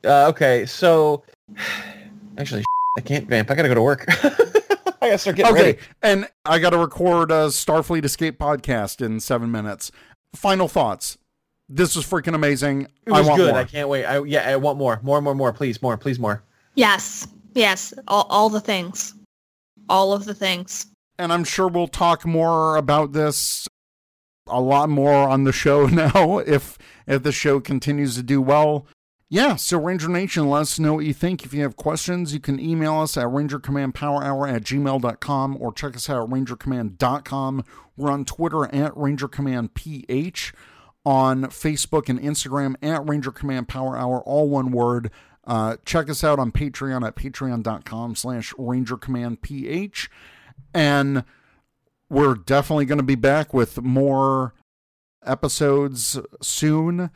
Uh, 0.05 0.27
okay, 0.29 0.65
so 0.65 1.23
actually, 2.37 2.63
I 2.97 3.01
can't 3.01 3.27
vamp. 3.27 3.49
I 3.51 3.55
gotta 3.55 3.67
go 3.67 3.75
to 3.75 3.81
work. 3.81 4.05
I 4.09 5.09
gotta 5.09 5.17
start 5.17 5.35
getting 5.35 5.53
Okay, 5.53 5.63
ready. 5.73 5.79
and 6.01 6.27
I 6.45 6.59
got 6.59 6.71
to 6.71 6.77
record 6.77 7.29
a 7.31 7.47
Starfleet 7.47 8.05
Escape 8.05 8.39
podcast 8.39 9.05
in 9.05 9.19
seven 9.19 9.51
minutes. 9.51 9.91
Final 10.35 10.67
thoughts. 10.67 11.17
This 11.69 11.95
was 11.95 12.05
freaking 12.05 12.33
amazing. 12.35 12.87
It 13.05 13.11
was 13.11 13.25
I 13.25 13.29
want 13.29 13.39
good. 13.39 13.51
more. 13.51 13.59
I 13.59 13.63
can't 13.65 13.89
wait. 13.89 14.05
I 14.05 14.23
yeah, 14.23 14.49
I 14.49 14.55
want 14.55 14.77
more, 14.77 14.99
more, 15.03 15.21
more, 15.21 15.35
more. 15.35 15.51
Please, 15.53 15.81
more, 15.81 15.97
please, 15.97 16.19
more. 16.19 16.43
Yes. 16.75 17.27
Yes. 17.53 17.93
All, 18.07 18.25
all 18.29 18.49
the 18.49 18.59
things. 18.61 19.13
All 19.89 20.13
of 20.13 20.25
the 20.25 20.33
things. 20.33 20.87
and 21.19 21.31
I'm 21.31 21.43
sure 21.43 21.67
we'll 21.67 21.87
talk 21.87 22.25
more 22.25 22.75
about 22.75 23.13
this 23.13 23.67
a 24.47 24.59
lot 24.61 24.89
more 24.89 25.13
on 25.27 25.43
the 25.43 25.51
show 25.51 25.85
now 25.87 26.39
if 26.39 26.77
if 27.07 27.23
the 27.23 27.31
show 27.31 27.59
continues 27.59 28.15
to 28.15 28.23
do 28.23 28.41
well. 28.41 28.87
Yeah, 29.29 29.55
so 29.55 29.79
Ranger 29.79 30.07
Nation, 30.07 30.49
let 30.49 30.61
us 30.61 30.77
know 30.77 30.93
what 30.93 31.05
you 31.05 31.13
think. 31.13 31.43
If 31.43 31.53
you 31.53 31.63
have 31.63 31.75
questions, 31.75 32.31
you 32.33 32.39
can 32.39 32.59
email 32.59 32.99
us 32.99 33.17
at 33.17 33.25
rangercommandpowerhour 33.25 34.53
at 34.53 34.63
gmail.com 34.63 35.57
or 35.59 35.73
check 35.73 35.95
us 35.95 36.09
out 36.09 36.23
at 36.23 36.29
rangercommand.com. 36.29 37.63
We're 37.97 38.11
on 38.11 38.25
Twitter 38.25 38.65
at 38.65 38.93
rangercommandph, 38.93 40.53
on 41.05 41.43
Facebook 41.45 42.07
and 42.07 42.19
Instagram 42.19 42.75
at 42.83 43.07
Ranger 43.07 43.31
Command 43.31 43.67
Power 43.67 43.97
Hour, 43.97 44.21
all 44.21 44.47
one 44.47 44.71
word. 44.71 45.09
Uh, 45.45 45.77
check 45.85 46.09
us 46.09 46.23
out 46.23 46.37
on 46.37 46.51
Patreon 46.51 47.05
at 47.05 47.15
patreon.com 47.15 48.15
slash 48.15 48.53
rangercommandph. 48.53 50.07
And 50.73 51.23
we're 52.09 52.35
definitely 52.35 52.85
going 52.85 52.99
to 52.99 53.03
be 53.03 53.15
back 53.15 53.53
with 53.53 53.81
more 53.81 54.53
episodes 55.25 56.19
soon 56.41 57.09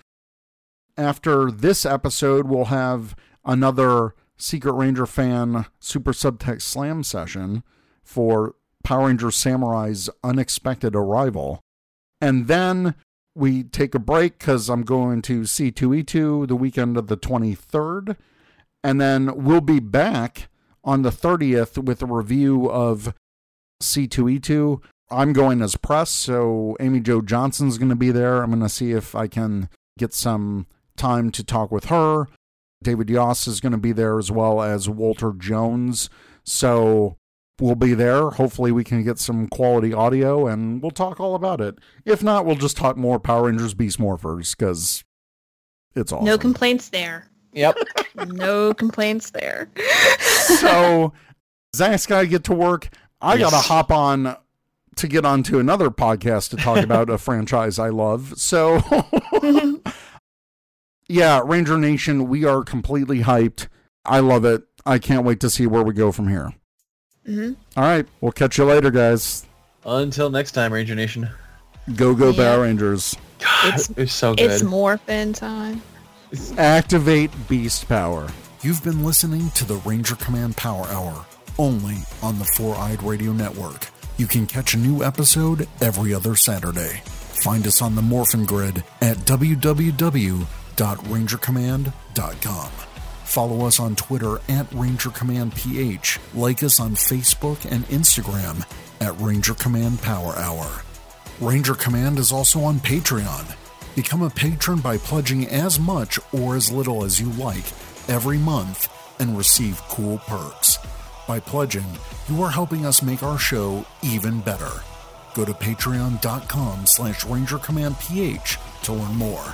after 1.00 1.50
this 1.50 1.86
episode, 1.86 2.47
we'll 2.47 2.66
have 2.66 3.16
another 3.45 4.14
Secret 4.38 4.74
Ranger 4.74 5.06
fan 5.06 5.66
Super 5.80 6.12
Subtext 6.12 6.64
Slam 6.64 7.04
session 7.04 7.64
for 8.04 8.56
Power 8.84 9.08
Ranger 9.08 9.32
Samurai's 9.32 10.10
unexpected 10.24 10.95
arrival. 10.95 11.62
And 12.22 12.47
then 12.47 12.95
we 13.36 13.64
take 13.64 13.95
a 13.95 14.00
break 14.00 14.39
because 14.39 14.70
I'm 14.70 14.84
going 14.84 15.22
to 15.24 15.41
C2E2 15.41 16.47
the 16.47 16.56
weekend 16.56 16.97
of 16.97 17.08
the 17.08 17.18
23rd. 17.18 18.18
And 18.84 19.00
then 19.00 19.43
we'll 19.43 19.62
be 19.62 19.80
back 19.80 20.50
on 20.84 21.02
the 21.04 21.12
30th 21.12 21.84
with 21.84 22.02
a 22.02 22.06
review 22.06 22.70
of 22.70 23.14
C2E2. 23.82 24.82
I'm 25.12 25.34
going 25.34 25.62
as 25.62 25.76
press, 25.76 26.10
so 26.10 26.78
Amy 26.80 27.00
Jo 27.00 27.22
Johnson's 27.22 27.78
going 27.78 27.89
to 27.89 27.95
be 27.95 28.12
there. 28.12 28.43
I'm 28.43 28.52
going 28.52 28.62
to 28.62 28.70
see 28.70 28.91
if 28.91 29.16
I 29.16 29.28
can 29.28 29.70
get 29.97 30.14
some 30.14 30.68
time 31.00 31.32
to 31.32 31.43
talk 31.43 31.72
with 31.72 31.86
her. 31.86 32.28
David 32.84 33.10
Yost 33.10 33.47
is 33.47 33.60
going 33.60 33.72
to 33.72 33.78
be 33.80 33.91
there 33.91 34.20
as 34.20 34.30
well 34.32 34.62
as 34.62 34.88
Walter 34.88 35.34
Jones. 35.34 36.10
So 36.43 37.18
we'll 37.60 37.76
be 37.76 37.93
there. 37.93 38.30
Hopefully, 38.30 38.72
we 38.72 38.84
can 38.84 39.04
get 39.04 39.18
some 39.20 39.47
quality 39.47 39.91
audio 39.93 40.45
and 40.47 40.82
we'll 40.82 40.91
talk 40.91 41.20
all 41.20 41.36
about 41.36 41.60
it. 41.60 41.76
If 42.06 42.24
not, 42.24 42.45
we'll 42.45 42.56
just 42.56 42.78
talk 42.78 42.95
more 42.95 43.20
Power 43.20 43.47
Rangers 43.47 43.74
Beast 43.74 44.00
Morphers 44.00 44.56
because 44.56 45.04
it's 45.95 46.12
awesome. 46.12 46.26
No 46.26 46.38
complaints 46.38 46.89
there. 46.89 47.26
Yep. 47.54 47.76
no 48.28 48.74
complaints 48.76 49.32
there. 49.32 49.70
so 50.60 51.12
Zach's 51.76 52.06
got 52.06 52.22
to 52.22 52.28
get 52.28 52.43
to 52.45 52.54
work. 52.54 52.89
I 53.22 53.34
Yes. 53.36 53.52
got 53.52 53.62
to 53.62 53.68
hop 53.68 53.91
on 53.91 54.38
to 54.95 55.08
get 55.08 55.26
onto 55.26 55.60
another 55.60 55.89
podcast 55.89 56.50
to 56.52 56.58
talk 56.58 56.84
about 56.84 57.10
a 57.10 57.18
franchise 57.18 57.80
I 57.80 57.89
love. 57.89 58.34
So, 58.38 58.80
yeah, 61.10 61.41
Ranger 61.43 61.78
Nation, 61.78 62.30
we 62.30 62.45
are 62.45 62.64
completely 62.64 63.20
hyped. 63.24 63.68
I 64.05 64.20
love 64.20 64.45
it. 64.45 64.64
I 64.86 64.97
can't 64.99 65.26
wait 65.26 65.41
to 65.41 65.49
see 65.49 65.68
where 65.68 65.84
we 65.84 65.93
go 65.93 66.12
from 66.14 66.30
here. 66.30 66.53
hmm 67.26 67.53
All 67.76 67.84
right, 67.84 68.05
we'll 68.22 68.32
catch 68.32 68.57
you 68.57 68.64
later, 68.66 68.89
guys. 68.91 69.45
Until 69.86 70.30
next 70.30 70.51
time, 70.53 70.72
Ranger 70.72 70.95
Nation. 70.95 71.30
Go, 71.95 72.14
go, 72.16 72.30
Yeah. 72.30 72.43
Power 72.53 72.62
Rangers. 72.64 73.16
God, 73.39 73.68
It's- 73.68 73.89
it 73.97 74.10
so 74.10 74.34
good. 74.36 74.51
It's 74.51 74.64
morphin 74.64 75.34
time. 75.34 75.82
Activate 76.57 77.32
Beast 77.47 77.88
Power. 77.89 78.28
You've 78.62 78.84
been 78.84 79.03
listening 79.03 79.49
to 79.51 79.66
the 79.66 79.76
Ranger 79.78 80.16
Command 80.16 80.57
Power 80.57 80.86
Hour, 80.88 81.26
only 81.57 81.97
on 82.22 82.38
the 82.39 82.45
Four 82.55 82.76
Eyed 82.76 83.01
Radio 83.03 83.32
Network. 83.32 83.88
You 84.18 84.28
can 84.28 84.45
catch 84.45 84.74
a 84.74 84.78
new 84.78 85.03
episode 85.03 85.68
every 85.82 86.14
other 86.14 86.36
Saturday. 86.36 87.01
Find 87.05 87.66
us 87.66 87.82
on 87.82 87.95
the 87.95 88.01
Morphin 88.01 88.45
Grid 88.45 88.84
at 89.01 89.18
www.rangercommand.com. 90.80 92.72
Follow 93.26 93.66
us 93.66 93.80
on 93.80 93.96
Twitter 93.96 94.40
at 94.50 94.72
Ranger 94.74 95.10
Command 95.12 95.54
PH. 95.56 96.20
Like 96.34 96.64
us 96.64 96.80
on 96.80 96.96
Facebook 96.96 97.70
and 97.70 97.86
Instagram 97.86 98.66
at 99.02 99.20
Ranger 99.20 99.54
Command 99.54 100.02
Power 100.02 100.34
Hour. 100.36 100.82
Ranger 101.40 101.76
Command 101.76 102.18
is 102.18 102.32
also 102.32 102.62
on 102.62 102.80
Patreon. 102.80 103.56
Become 103.96 104.24
a 104.24 104.30
patron 104.30 104.80
by 104.80 104.98
pledging 104.98 105.48
as 105.48 105.80
much 105.80 106.18
or 106.34 106.56
as 106.56 106.72
little 106.72 107.04
as 107.04 107.20
you 107.20 107.30
like 107.32 107.66
every 108.08 108.38
month 108.38 108.88
and 109.20 109.38
receive 109.38 109.82
cool 109.90 110.20
perks. 110.20 110.80
By 111.28 111.40
pledging, 111.40 111.86
you 112.28 112.42
are 112.42 112.50
helping 112.50 112.86
us 112.86 113.04
make 113.04 113.22
our 113.22 113.38
show 113.38 113.86
even 114.02 114.40
better. 114.40 114.72
Go 115.36 115.46
to 115.46 115.54
patreon.com 115.54 116.88
slash 116.88 117.26
rangercommandph 117.26 118.82
to 118.84 118.94
learn 118.94 119.16
more. 119.16 119.54